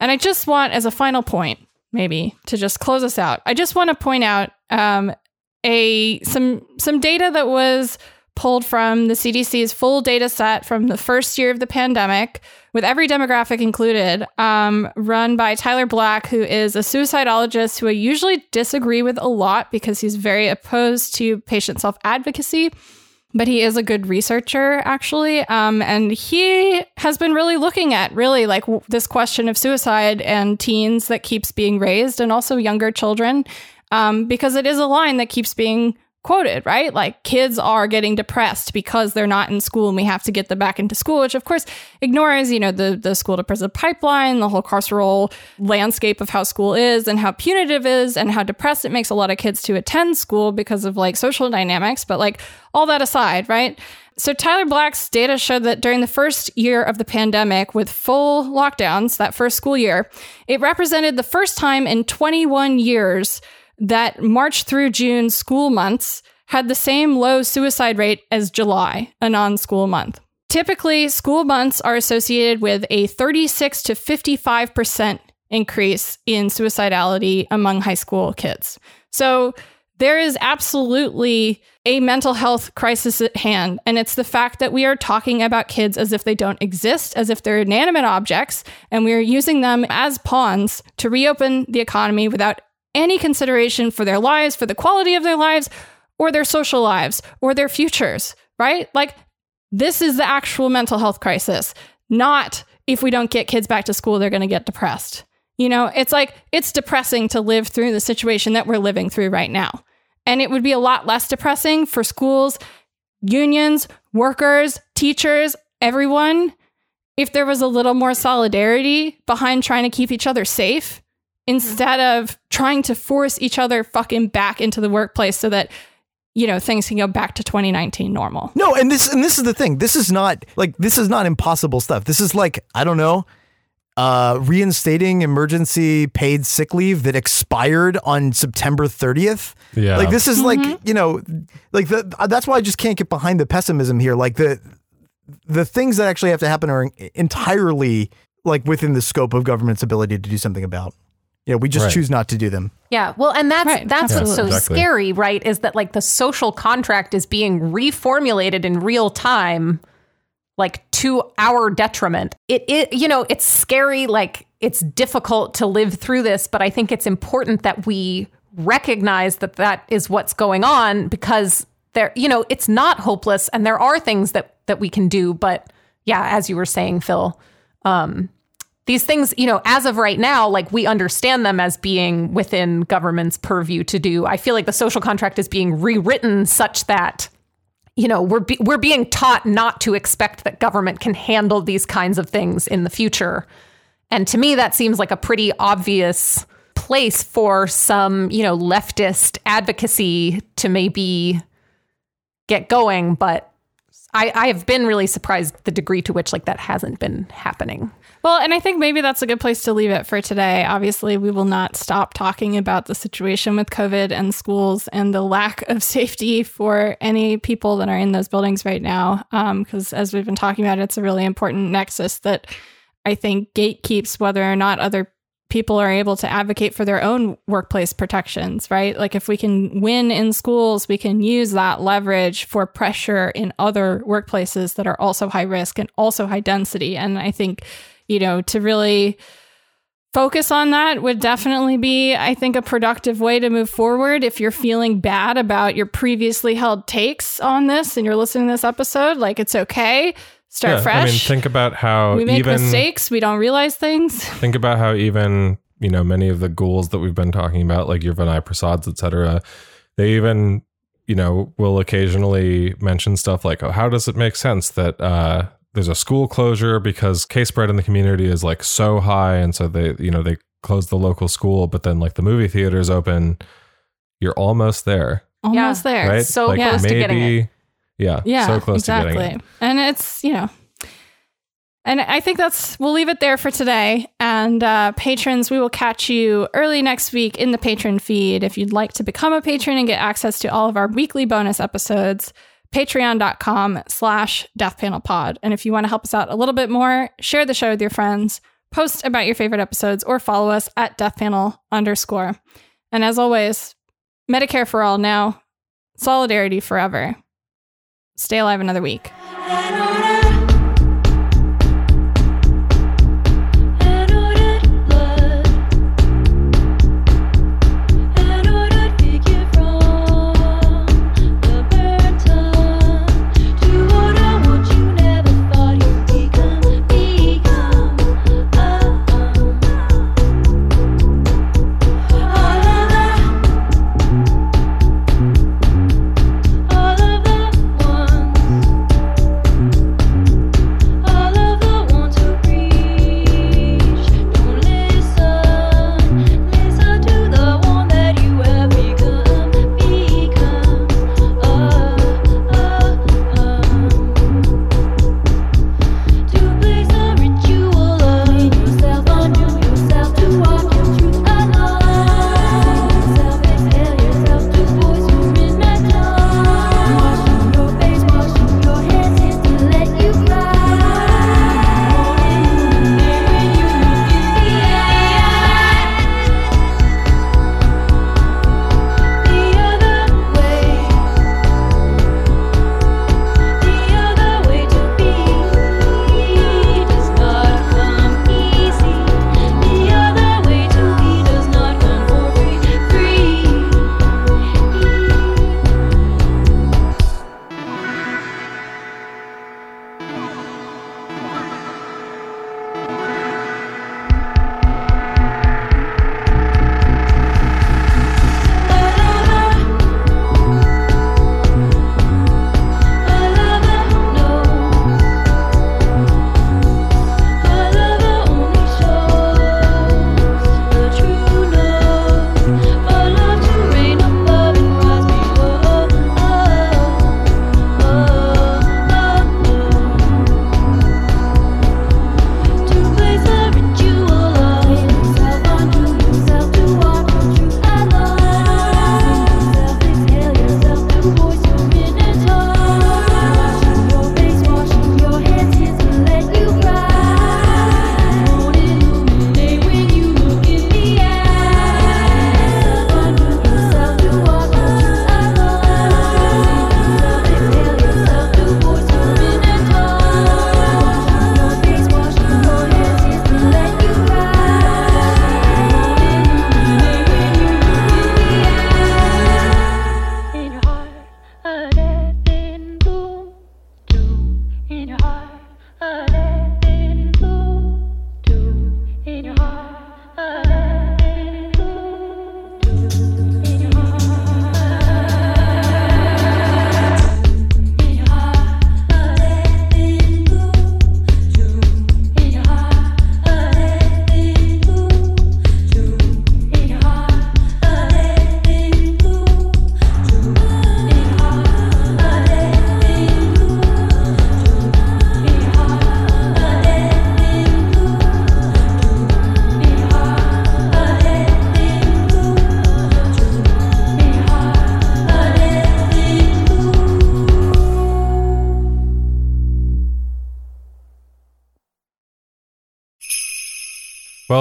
And 0.00 0.10
I 0.10 0.16
just 0.16 0.48
want 0.48 0.72
as 0.72 0.84
a 0.84 0.90
final 0.90 1.22
point, 1.22 1.60
maybe 1.92 2.34
to 2.46 2.56
just 2.56 2.80
close 2.80 3.04
us 3.04 3.16
out. 3.16 3.40
I 3.46 3.54
just 3.54 3.76
want 3.76 3.88
to 3.88 3.94
point 3.94 4.24
out 4.24 4.50
um, 4.70 5.14
a 5.62 6.18
some 6.24 6.66
some 6.76 6.98
data 6.98 7.30
that 7.32 7.46
was 7.46 7.98
pulled 8.34 8.64
from 8.64 9.06
the 9.06 9.14
CDC's 9.14 9.72
full 9.72 10.00
data 10.00 10.28
set 10.28 10.64
from 10.66 10.88
the 10.88 10.96
first 10.96 11.38
year 11.38 11.50
of 11.50 11.60
the 11.60 11.66
pandemic, 11.66 12.40
with 12.72 12.84
every 12.84 13.06
demographic 13.06 13.60
included, 13.60 14.26
um, 14.38 14.88
run 14.96 15.36
by 15.36 15.54
Tyler 15.54 15.86
Black, 15.86 16.26
who 16.26 16.42
is 16.42 16.74
a 16.74 16.80
suicidologist 16.80 17.78
who 17.78 17.86
I 17.86 17.92
usually 17.92 18.44
disagree 18.50 19.02
with 19.02 19.18
a 19.18 19.28
lot 19.28 19.70
because 19.70 20.00
he's 20.00 20.16
very 20.16 20.48
opposed 20.48 21.14
to 21.16 21.40
patient 21.42 21.80
self 21.80 21.96
advocacy. 22.04 22.72
But 23.36 23.48
he 23.48 23.62
is 23.62 23.76
a 23.76 23.82
good 23.82 24.06
researcher, 24.06 24.80
actually. 24.84 25.40
Um, 25.48 25.82
and 25.82 26.12
he 26.12 26.84
has 26.98 27.18
been 27.18 27.34
really 27.34 27.56
looking 27.56 27.92
at 27.92 28.12
really 28.12 28.46
like 28.46 28.62
w- 28.66 28.80
this 28.88 29.08
question 29.08 29.48
of 29.48 29.58
suicide 29.58 30.20
and 30.22 30.58
teens 30.60 31.08
that 31.08 31.24
keeps 31.24 31.50
being 31.50 31.80
raised, 31.80 32.20
and 32.20 32.30
also 32.30 32.56
younger 32.56 32.92
children, 32.92 33.44
um, 33.90 34.26
because 34.26 34.54
it 34.54 34.66
is 34.66 34.78
a 34.78 34.86
line 34.86 35.16
that 35.16 35.30
keeps 35.30 35.52
being 35.52 35.98
quoted, 36.24 36.64
right? 36.66 36.92
Like 36.92 37.22
kids 37.22 37.58
are 37.58 37.86
getting 37.86 38.16
depressed 38.16 38.72
because 38.72 39.12
they're 39.12 39.26
not 39.26 39.50
in 39.50 39.60
school 39.60 39.88
and 39.88 39.94
we 39.94 40.04
have 40.04 40.22
to 40.24 40.32
get 40.32 40.48
them 40.48 40.58
back 40.58 40.80
into 40.80 40.94
school, 40.94 41.20
which 41.20 41.34
of 41.34 41.44
course 41.44 41.66
ignores, 42.00 42.50
you 42.50 42.58
know, 42.58 42.72
the 42.72 42.98
the 43.00 43.14
school 43.14 43.36
to 43.36 43.44
prison 43.44 43.70
pipeline, 43.70 44.40
the 44.40 44.48
whole 44.48 44.62
carceral 44.62 45.32
landscape 45.58 46.20
of 46.20 46.30
how 46.30 46.42
school 46.42 46.74
is 46.74 47.06
and 47.06 47.18
how 47.20 47.30
punitive 47.30 47.86
it 47.86 47.90
is 47.90 48.16
and 48.16 48.32
how 48.32 48.42
depressed 48.42 48.84
it 48.84 48.90
makes 48.90 49.10
a 49.10 49.14
lot 49.14 49.30
of 49.30 49.36
kids 49.36 49.62
to 49.62 49.76
attend 49.76 50.16
school 50.16 50.50
because 50.50 50.84
of 50.84 50.96
like 50.96 51.16
social 51.16 51.50
dynamics, 51.50 52.04
but 52.04 52.18
like 52.18 52.40
all 52.72 52.86
that 52.86 53.02
aside, 53.02 53.48
right? 53.48 53.78
So 54.16 54.32
Tyler 54.32 54.64
Black's 54.64 55.08
data 55.08 55.36
showed 55.36 55.64
that 55.64 55.80
during 55.80 56.00
the 56.00 56.06
first 56.06 56.56
year 56.56 56.82
of 56.82 56.98
the 56.98 57.04
pandemic 57.04 57.74
with 57.74 57.90
full 57.90 58.44
lockdowns, 58.44 59.18
that 59.18 59.34
first 59.34 59.56
school 59.56 59.76
year, 59.76 60.08
it 60.46 60.60
represented 60.60 61.16
the 61.16 61.22
first 61.22 61.58
time 61.58 61.86
in 61.86 62.04
21 62.04 62.78
years 62.78 63.42
that 63.78 64.22
March 64.22 64.64
through 64.64 64.90
June 64.90 65.30
school 65.30 65.70
months 65.70 66.22
had 66.46 66.68
the 66.68 66.74
same 66.74 67.16
low 67.16 67.42
suicide 67.42 67.98
rate 67.98 68.22
as 68.30 68.50
July, 68.50 69.12
a 69.20 69.28
non 69.28 69.56
school 69.56 69.86
month. 69.86 70.20
Typically, 70.48 71.08
school 71.08 71.44
months 71.44 71.80
are 71.80 71.96
associated 71.96 72.60
with 72.60 72.84
a 72.90 73.06
36 73.08 73.82
to 73.84 73.94
55% 73.94 75.18
increase 75.50 76.18
in 76.26 76.46
suicidality 76.46 77.46
among 77.50 77.80
high 77.80 77.94
school 77.94 78.32
kids. 78.34 78.78
So 79.10 79.54
there 79.98 80.18
is 80.18 80.36
absolutely 80.40 81.62
a 81.86 82.00
mental 82.00 82.34
health 82.34 82.74
crisis 82.74 83.20
at 83.20 83.36
hand. 83.36 83.78
And 83.86 83.98
it's 83.98 84.14
the 84.14 84.24
fact 84.24 84.58
that 84.58 84.72
we 84.72 84.84
are 84.84 84.96
talking 84.96 85.42
about 85.42 85.68
kids 85.68 85.96
as 85.96 86.12
if 86.12 86.24
they 86.24 86.34
don't 86.34 86.60
exist, 86.62 87.16
as 87.16 87.30
if 87.30 87.42
they're 87.42 87.58
inanimate 87.58 88.04
objects, 88.04 88.64
and 88.90 89.04
we 89.04 89.12
are 89.12 89.20
using 89.20 89.60
them 89.60 89.84
as 89.88 90.18
pawns 90.18 90.82
to 90.96 91.10
reopen 91.10 91.66
the 91.68 91.80
economy 91.80 92.28
without 92.28 92.60
any 92.94 93.18
consideration 93.18 93.90
for 93.90 94.04
their 94.04 94.18
lives, 94.18 94.56
for 94.56 94.66
the 94.66 94.74
quality 94.74 95.14
of 95.14 95.22
their 95.22 95.36
lives, 95.36 95.68
or 96.18 96.30
their 96.30 96.44
social 96.44 96.82
lives, 96.82 97.22
or 97.40 97.54
their 97.54 97.68
futures, 97.68 98.34
right? 98.58 98.88
Like, 98.94 99.16
this 99.72 100.00
is 100.00 100.16
the 100.16 100.28
actual 100.28 100.68
mental 100.68 100.98
health 100.98 101.20
crisis, 101.20 101.74
not 102.08 102.64
if 102.86 103.02
we 103.02 103.10
don't 103.10 103.30
get 103.30 103.48
kids 103.48 103.66
back 103.66 103.86
to 103.86 103.94
school, 103.94 104.18
they're 104.18 104.30
going 104.30 104.40
to 104.40 104.46
get 104.46 104.66
depressed. 104.66 105.24
You 105.56 105.68
know, 105.68 105.90
it's 105.94 106.12
like 106.12 106.34
it's 106.52 106.72
depressing 106.72 107.28
to 107.28 107.40
live 107.40 107.68
through 107.68 107.92
the 107.92 108.00
situation 108.00 108.52
that 108.54 108.66
we're 108.66 108.78
living 108.78 109.08
through 109.08 109.30
right 109.30 109.50
now. 109.50 109.84
And 110.26 110.40
it 110.40 110.50
would 110.50 110.62
be 110.62 110.72
a 110.72 110.78
lot 110.78 111.06
less 111.06 111.28
depressing 111.28 111.86
for 111.86 112.02
schools, 112.02 112.58
unions, 113.20 113.88
workers, 114.12 114.80
teachers, 114.94 115.54
everyone, 115.80 116.52
if 117.16 117.32
there 117.32 117.46
was 117.46 117.60
a 117.60 117.66
little 117.66 117.94
more 117.94 118.14
solidarity 118.14 119.20
behind 119.26 119.62
trying 119.62 119.84
to 119.84 119.94
keep 119.94 120.10
each 120.10 120.26
other 120.26 120.44
safe 120.44 121.02
instead 121.46 122.00
of 122.00 122.38
trying 122.50 122.82
to 122.82 122.94
force 122.94 123.40
each 123.40 123.58
other 123.58 123.84
fucking 123.84 124.28
back 124.28 124.60
into 124.60 124.80
the 124.80 124.88
workplace 124.88 125.36
so 125.36 125.48
that 125.48 125.70
you 126.34 126.46
know 126.46 126.58
things 126.58 126.88
can 126.88 126.96
go 126.96 127.06
back 127.06 127.34
to 127.36 127.44
2019 127.44 128.12
normal. 128.12 128.50
No, 128.54 128.74
and 128.74 128.90
this 128.90 129.12
and 129.12 129.22
this 129.22 129.38
is 129.38 129.44
the 129.44 129.54
thing. 129.54 129.78
This 129.78 129.94
is 129.94 130.10
not 130.10 130.44
like 130.56 130.76
this 130.78 130.98
is 130.98 131.08
not 131.08 131.26
impossible 131.26 131.80
stuff. 131.80 132.04
This 132.04 132.20
is 132.20 132.34
like 132.34 132.64
I 132.74 132.82
don't 132.82 132.96
know, 132.96 133.24
uh, 133.96 134.38
reinstating 134.40 135.22
emergency 135.22 136.08
paid 136.08 136.44
sick 136.44 136.74
leave 136.74 137.04
that 137.04 137.14
expired 137.14 137.98
on 138.04 138.32
September 138.32 138.86
30th. 138.86 139.54
Yeah. 139.74 139.96
Like 139.96 140.10
this 140.10 140.26
is 140.26 140.40
like 140.40 140.58
you 140.84 140.94
know, 140.94 141.22
like 141.72 141.88
the, 141.88 142.12
that's 142.28 142.46
why 142.46 142.56
I 142.56 142.60
just 142.60 142.78
can't 142.78 142.98
get 142.98 143.08
behind 143.08 143.38
the 143.38 143.46
pessimism 143.46 144.00
here. 144.00 144.16
Like 144.16 144.36
the 144.36 144.60
the 145.46 145.64
things 145.64 145.96
that 145.98 146.08
actually 146.08 146.30
have 146.30 146.40
to 146.40 146.48
happen 146.48 146.68
are 146.68 146.90
entirely 147.14 148.10
like 148.44 148.66
within 148.66 148.92
the 148.92 149.02
scope 149.02 149.32
of 149.32 149.44
government's 149.44 149.82
ability 149.82 150.16
to 150.18 150.30
do 150.30 150.38
something 150.38 150.64
about. 150.64 150.94
You 151.46 151.52
know, 151.54 151.58
we 151.58 151.68
just 151.68 151.84
Right. 151.86 151.92
choose 151.92 152.08
not 152.10 152.28
to 152.28 152.38
do 152.38 152.48
them. 152.48 152.70
Yeah, 152.90 153.12
well, 153.16 153.32
and 153.32 153.50
that's 153.50 153.66
Right, 153.66 153.88
that's 153.88 154.14
what's 154.14 154.34
so. 154.34 154.46
Exactly. 154.46 154.76
scary, 154.76 155.12
right? 155.12 155.44
Is 155.44 155.58
that 155.60 155.74
like 155.74 155.92
the 155.92 156.00
social 156.00 156.52
contract 156.52 157.12
is 157.12 157.26
being 157.26 157.60
reformulated 157.72 158.64
in 158.64 158.80
real 158.80 159.10
time, 159.10 159.80
like 160.56 160.88
to 160.92 161.22
our 161.36 161.68
detriment. 161.68 162.34
It, 162.48 162.64
it, 162.68 162.92
you 162.94 163.08
know, 163.08 163.26
it's 163.28 163.44
scary. 163.44 164.06
Like 164.06 164.46
it's 164.60 164.80
difficult 164.80 165.52
to 165.54 165.66
live 165.66 165.94
through 165.94 166.22
this, 166.22 166.46
but 166.46 166.62
I 166.62 166.70
think 166.70 166.90
it's 166.90 167.06
important 167.06 167.62
that 167.62 167.84
we 167.86 168.28
recognize 168.56 169.36
that 169.36 169.56
that 169.56 169.84
is 169.88 170.08
what's 170.08 170.32
going 170.32 170.64
on 170.64 171.08
because 171.08 171.66
there, 171.92 172.12
you 172.14 172.28
know, 172.28 172.44
it's 172.48 172.68
not 172.68 173.00
hopeless, 173.00 173.48
and 173.48 173.66
there 173.66 173.78
are 173.78 174.00
things 174.00 174.32
that 174.32 174.54
that 174.66 174.80
we 174.80 174.88
can 174.88 175.08
do. 175.08 175.34
But 175.34 175.70
yeah, 176.06 176.28
as 176.36 176.48
you 176.48 176.56
were 176.56 176.64
saying, 176.66 177.00
Phil, 177.00 177.38
um, 177.84 178.30
these 178.86 179.04
things, 179.04 179.32
you 179.38 179.46
know, 179.46 179.62
as 179.64 179.86
of 179.86 179.96
right 179.96 180.18
now, 180.18 180.48
like 180.48 180.70
we 180.70 180.86
understand 180.86 181.46
them 181.46 181.58
as 181.58 181.76
being 181.76 182.34
within 182.34 182.82
government's 182.82 183.38
purview 183.38 183.82
to 183.84 183.98
do. 183.98 184.26
I 184.26 184.36
feel 184.36 184.54
like 184.54 184.66
the 184.66 184.72
social 184.72 185.00
contract 185.00 185.38
is 185.38 185.48
being 185.48 185.80
rewritten 185.80 186.44
such 186.44 186.86
that, 186.86 187.28
you 187.96 188.08
know, 188.08 188.20
we're 188.20 188.40
be- 188.40 188.58
we're 188.60 188.76
being 188.78 189.08
taught 189.08 189.46
not 189.46 189.80
to 189.82 189.94
expect 189.94 190.44
that 190.44 190.60
government 190.60 191.00
can 191.00 191.14
handle 191.14 191.62
these 191.62 191.86
kinds 191.86 192.18
of 192.18 192.28
things 192.28 192.66
in 192.66 192.84
the 192.84 192.90
future. 192.90 193.46
And 194.10 194.28
to 194.28 194.38
me, 194.38 194.54
that 194.56 194.74
seems 194.74 194.98
like 194.98 195.10
a 195.10 195.16
pretty 195.16 195.50
obvious 195.58 196.44
place 196.74 197.22
for 197.22 197.66
some, 197.66 198.30
you 198.30 198.42
know, 198.42 198.58
leftist 198.58 199.38
advocacy 199.46 200.42
to 200.56 200.68
maybe 200.68 201.40
get 202.48 202.68
going. 202.68 203.14
But 203.14 203.50
I, 204.14 204.30
I 204.34 204.46
have 204.46 204.64
been 204.64 204.86
really 204.86 205.08
surprised 205.08 205.56
the 205.64 205.72
degree 205.72 206.00
to 206.02 206.12
which 206.12 206.32
like 206.32 206.44
that 206.44 206.60
hasn't 206.60 207.00
been 207.00 207.26
happening. 207.30 207.90
Well, 208.22 208.40
and 208.40 208.54
I 208.54 208.60
think 208.60 208.78
maybe 208.78 209.00
that's 209.00 209.20
a 209.20 209.26
good 209.26 209.40
place 209.40 209.62
to 209.64 209.74
leave 209.74 209.90
it 209.90 210.06
for 210.06 210.22
today. 210.22 210.64
Obviously, 210.64 211.18
we 211.18 211.30
will 211.30 211.44
not 211.44 211.76
stop 211.76 212.14
talking 212.14 212.56
about 212.56 212.86
the 212.86 212.94
situation 212.94 213.56
with 213.56 213.68
COVID 213.70 214.12
and 214.12 214.34
schools 214.34 214.88
and 214.88 215.12
the 215.12 215.20
lack 215.20 215.62
of 215.68 215.82
safety 215.82 216.42
for 216.42 216.96
any 217.00 217.36
people 217.36 217.76
that 217.78 217.88
are 217.88 217.98
in 217.98 218.12
those 218.12 218.28
buildings 218.28 218.64
right 218.64 218.80
now. 218.80 219.24
Because 219.30 219.92
um, 219.92 219.98
as 219.98 220.14
we've 220.14 220.24
been 220.24 220.36
talking 220.36 220.64
about, 220.64 220.78
it's 220.78 220.96
a 220.96 221.02
really 221.02 221.24
important 221.24 221.70
nexus 221.70 222.20
that 222.20 222.46
I 223.04 223.14
think 223.14 223.52
gatekeeps 223.52 224.18
whether 224.18 224.42
or 224.42 224.56
not 224.56 224.78
other 224.78 225.12
people 225.48 225.78
are 225.78 225.90
able 225.90 226.16
to 226.16 226.30
advocate 226.30 226.74
for 226.74 226.84
their 226.84 227.02
own 227.02 227.36
workplace 227.46 227.92
protections, 227.92 228.70
right? 228.70 228.98
Like 228.98 229.14
if 229.14 229.28
we 229.28 229.36
can 229.36 229.80
win 229.80 230.10
in 230.10 230.32
schools, 230.32 230.88
we 230.88 230.98
can 230.98 231.20
use 231.20 231.52
that 231.52 231.80
leverage 231.80 232.44
for 232.44 232.66
pressure 232.66 233.30
in 233.30 233.52
other 233.58 234.02
workplaces 234.06 234.74
that 234.74 234.86
are 234.86 235.00
also 235.00 235.28
high 235.28 235.42
risk 235.42 235.78
and 235.78 235.90
also 235.96 236.26
high 236.26 236.40
density. 236.40 236.96
And 236.96 237.18
I 237.18 237.30
think, 237.30 237.62
you 238.08 238.18
know, 238.18 238.40
to 238.42 238.60
really 238.60 239.18
focus 240.14 240.50
on 240.50 240.70
that 240.70 241.02
would 241.02 241.20
definitely 241.20 241.76
be, 241.76 242.14
I 242.14 242.34
think, 242.34 242.56
a 242.56 242.62
productive 242.62 243.20
way 243.20 243.38
to 243.38 243.50
move 243.50 243.68
forward. 243.68 244.24
If 244.24 244.40
you're 244.40 244.50
feeling 244.50 245.00
bad 245.00 245.36
about 245.36 245.76
your 245.76 245.86
previously 245.86 246.54
held 246.54 246.86
takes 246.86 247.38
on 247.40 247.66
this 247.66 247.96
and 247.96 248.06
you're 248.06 248.16
listening 248.16 248.46
to 248.46 248.54
this 248.54 248.64
episode, 248.64 249.18
like 249.18 249.38
it's 249.38 249.54
okay 249.54 250.14
start 250.54 250.74
Yeah, 250.74 250.80
fresh. 250.82 251.08
I 251.08 251.10
mean, 251.10 251.18
think 251.18 251.46
about 251.46 251.74
how 251.74 252.16
we 252.16 252.24
make 252.24 252.38
even 252.38 252.60
mistakes. 252.62 253.10
We 253.10 253.20
don't 253.20 253.38
realize 253.38 253.76
things. 253.76 254.24
think 254.40 254.54
about 254.54 254.78
how 254.78 254.94
even 254.94 255.58
you 255.80 255.90
know 255.90 256.04
many 256.04 256.28
of 256.28 256.40
the 256.40 256.48
ghouls 256.48 256.88
that 256.90 257.00
we've 257.00 257.14
been 257.14 257.32
talking 257.32 257.60
about, 257.62 257.88
like 257.88 258.02
your 258.02 258.14
Vinay 258.14 258.40
Prasads, 258.40 258.88
etc. 258.88 259.42
They 259.96 260.14
even 260.14 260.62
you 261.06 261.14
know 261.14 261.52
will 261.58 261.78
occasionally 261.78 262.74
mention 262.80 263.16
stuff 263.16 263.44
like, 263.44 263.62
"Oh, 263.62 263.70
how 263.70 263.88
does 263.88 264.08
it 264.08 264.16
make 264.16 264.36
sense 264.36 264.70
that 264.70 265.00
uh, 265.00 265.48
there's 265.74 265.88
a 265.88 265.94
school 265.94 266.28
closure 266.28 266.78
because 266.80 267.24
case 267.26 267.48
spread 267.48 267.68
in 267.68 267.76
the 267.76 267.82
community 267.82 268.26
is 268.26 268.42
like 268.44 268.62
so 268.62 269.00
high, 269.00 269.36
and 269.36 269.54
so 269.54 269.68
they 269.68 269.94
you 269.98 270.10
know 270.10 270.22
they 270.22 270.36
close 270.62 270.86
the 270.86 270.96
local 270.96 271.28
school, 271.28 271.66
but 271.66 271.82
then 271.82 271.98
like 272.00 272.14
the 272.14 272.22
movie 272.22 272.48
theater 272.48 272.78
is 272.78 272.88
open, 272.88 273.36
you're 274.20 274.32
almost 274.32 274.86
there, 274.86 275.24
Almost 275.42 275.82
there. 275.82 276.08
right? 276.08 276.24
So 276.24 276.46
like 276.46 276.58
close 276.58 276.82
to 276.82 276.88
getting 276.88 277.18
it. 277.18 277.48
Yeah, 277.98 278.22
Yeah, 278.24 278.46
so 278.46 278.60
close 278.60 278.80
exactly. 278.82 279.12
to 279.12 279.18
getting 279.18 279.38
it. 279.38 279.44
And 279.60 279.78
it's, 279.78 280.24
you 280.24 280.32
know, 280.32 280.50
and 281.84 282.00
I 282.00 282.20
think 282.20 282.38
that's, 282.38 282.78
we'll 282.78 282.92
leave 282.94 283.10
it 283.10 283.20
there 283.20 283.36
for 283.36 283.50
today. 283.50 284.06
And 284.18 284.64
uh, 284.64 284.92
patrons, 284.92 285.50
we 285.50 285.60
will 285.60 285.68
catch 285.68 286.08
you 286.08 286.48
early 286.54 286.80
next 286.80 287.12
week 287.12 287.36
in 287.36 287.50
the 287.50 287.58
patron 287.58 287.98
feed. 287.98 288.42
If 288.42 288.56
you'd 288.56 288.72
like 288.72 288.94
to 288.94 289.04
become 289.04 289.34
a 289.34 289.42
patron 289.42 289.76
and 289.76 289.86
get 289.86 290.00
access 290.00 290.38
to 290.40 290.48
all 290.48 290.68
of 290.68 290.78
our 290.78 290.88
weekly 290.88 291.26
bonus 291.26 291.60
episodes, 291.60 292.32
patreon.com 292.74 293.82
slash 293.86 294.48
deathpanelpod. 294.58 295.36
And 295.42 295.52
if 295.52 295.66
you 295.66 295.72
want 295.72 295.84
to 295.84 295.88
help 295.88 296.04
us 296.04 296.14
out 296.14 296.30
a 296.30 296.36
little 296.36 296.54
bit 296.54 296.70
more, 296.70 297.10
share 297.20 297.44
the 297.44 297.54
show 297.54 297.70
with 297.70 297.80
your 297.80 297.90
friends, 297.90 298.40
post 298.72 299.04
about 299.04 299.26
your 299.26 299.34
favorite 299.34 299.60
episodes, 299.60 300.02
or 300.04 300.18
follow 300.18 300.50
us 300.50 300.70
at 300.76 300.96
deathpanel 300.96 301.58
underscore. 301.70 302.34
And 302.92 303.04
as 303.04 303.18
always, 303.18 303.74
Medicare 304.30 304.66
for 304.66 304.82
all 304.82 304.96
now, 304.96 305.42
solidarity 305.98 306.60
forever. 306.60 307.14
Stay 308.16 308.38
alive 308.38 308.60
another 308.60 308.82
week. 308.82 309.10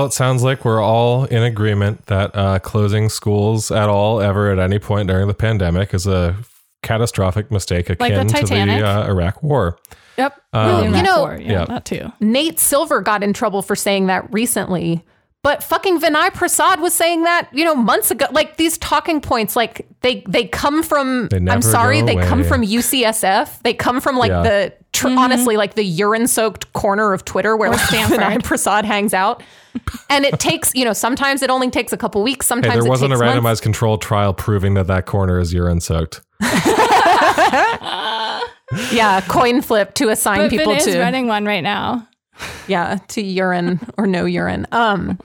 Well, 0.04 0.10
it 0.10 0.14
sounds 0.14 0.44
like 0.44 0.66
we're 0.66 0.82
all 0.84 1.24
in 1.24 1.44
agreement 1.44 2.08
that 2.08 2.36
uh, 2.36 2.60
closing 2.60 3.08
schools 3.08 3.72
at 3.72 3.88
all, 3.88 4.20
ever 4.20 4.52
at 4.52 4.60
any 4.60 4.78
point 4.78 5.08
during 5.08 5.30
the 5.30 5.34
pandemic, 5.34 5.94
is 5.94 6.06
a 6.06 6.36
catastrophic 6.82 7.50
mistake 7.50 7.86
the 7.86 7.94
akin 7.94 8.28
to 8.28 8.46
the 8.46 8.86
uh, 8.86 9.08
Iraq 9.08 9.42
War. 9.42 9.80
Yep. 10.18 10.42
Um, 10.52 10.68
Really 10.84 10.98
you 10.98 11.04
know- 11.04 11.22
War, 11.22 11.38
yeah, 11.40 11.52
Yeah. 11.52 11.66
that 11.68 11.86
too. 11.86 12.12
Nate 12.20 12.60
Silver 12.60 13.00
got 13.00 13.24
in 13.24 13.32
trouble 13.32 13.62
for 13.62 13.78
saying 13.78 14.08
that 14.08 14.28
recently. 14.34 15.06
But 15.42 15.64
fucking 15.64 16.02
Vinay 16.02 16.34
Prasad 16.34 16.82
was 16.82 16.94
saying 16.94 17.24
that, 17.24 17.48
you 17.54 17.64
know, 17.64 17.74
months 17.76 18.12
ago. 18.12 18.26
Like 18.32 18.58
these 18.58 18.78
talking 18.80 19.22
points, 19.22 19.56
like 19.56 19.88
they 20.02 20.26
they 20.28 20.48
come 20.48 20.84
from. 20.84 21.30
They 21.30 21.38
I'm 21.38 21.62
sorry, 21.62 22.02
go 22.02 22.08
they 22.08 22.16
come 22.18 22.44
from 22.44 22.62
UCSF. 22.62 23.62
They 23.62 23.74
come 23.74 24.02
from 24.02 24.18
like 24.18 24.30
Yeah. 24.32 24.42
the 24.44 24.74
tr- 24.92 25.08
honestly 25.08 25.56
like 25.56 25.76
the 25.76 25.84
urine 25.86 26.28
soaked 26.28 26.74
corner 26.74 27.14
of 27.14 27.24
Twitter 27.24 27.56
where 27.56 27.70
like, 27.70 27.80
Stanford. 27.88 28.20
Vinay 28.20 28.44
Prasad 28.44 28.84
hangs 28.84 29.14
out. 29.14 29.42
And 30.10 30.26
it 30.26 30.40
takes, 30.40 30.74
you 30.76 30.86
know, 30.86 30.94
sometimes 30.94 31.41
it 31.41 31.50
only 31.50 31.70
takes 31.70 31.91
a 31.94 31.98
couple 31.98 32.22
weeks. 32.24 32.45
Hey, 32.45 32.50
Sometimes 32.50 32.74
there 32.76 32.86
it 32.86 32.90
wasn't 32.90 33.14
a 33.14 33.18
randomized 33.18 33.44
months. 33.44 33.62
controlled 33.62 34.02
trial 34.02 34.34
proving 34.34 34.74
that 34.76 34.88
that 34.88 35.06
corner 35.06 35.40
is 35.40 35.54
urine 35.54 35.80
soaked. 35.82 36.22
Yeah, 38.91 39.22
coin 39.28 39.62
flip 39.62 39.94
to 39.95 40.10
assign 40.10 40.40
But 40.40 40.50
people 40.50 40.68
Vin 40.74 40.78
is 40.78 40.86
to 40.86 41.00
running 41.00 41.28
one 41.28 41.45
right 41.45 41.62
now. 41.62 42.08
yeah 42.68 42.98
to 43.10 43.22
urine 43.22 43.80
or 43.98 44.08
no 44.08 44.26
urine. 44.26 44.66
Um, 44.72 45.20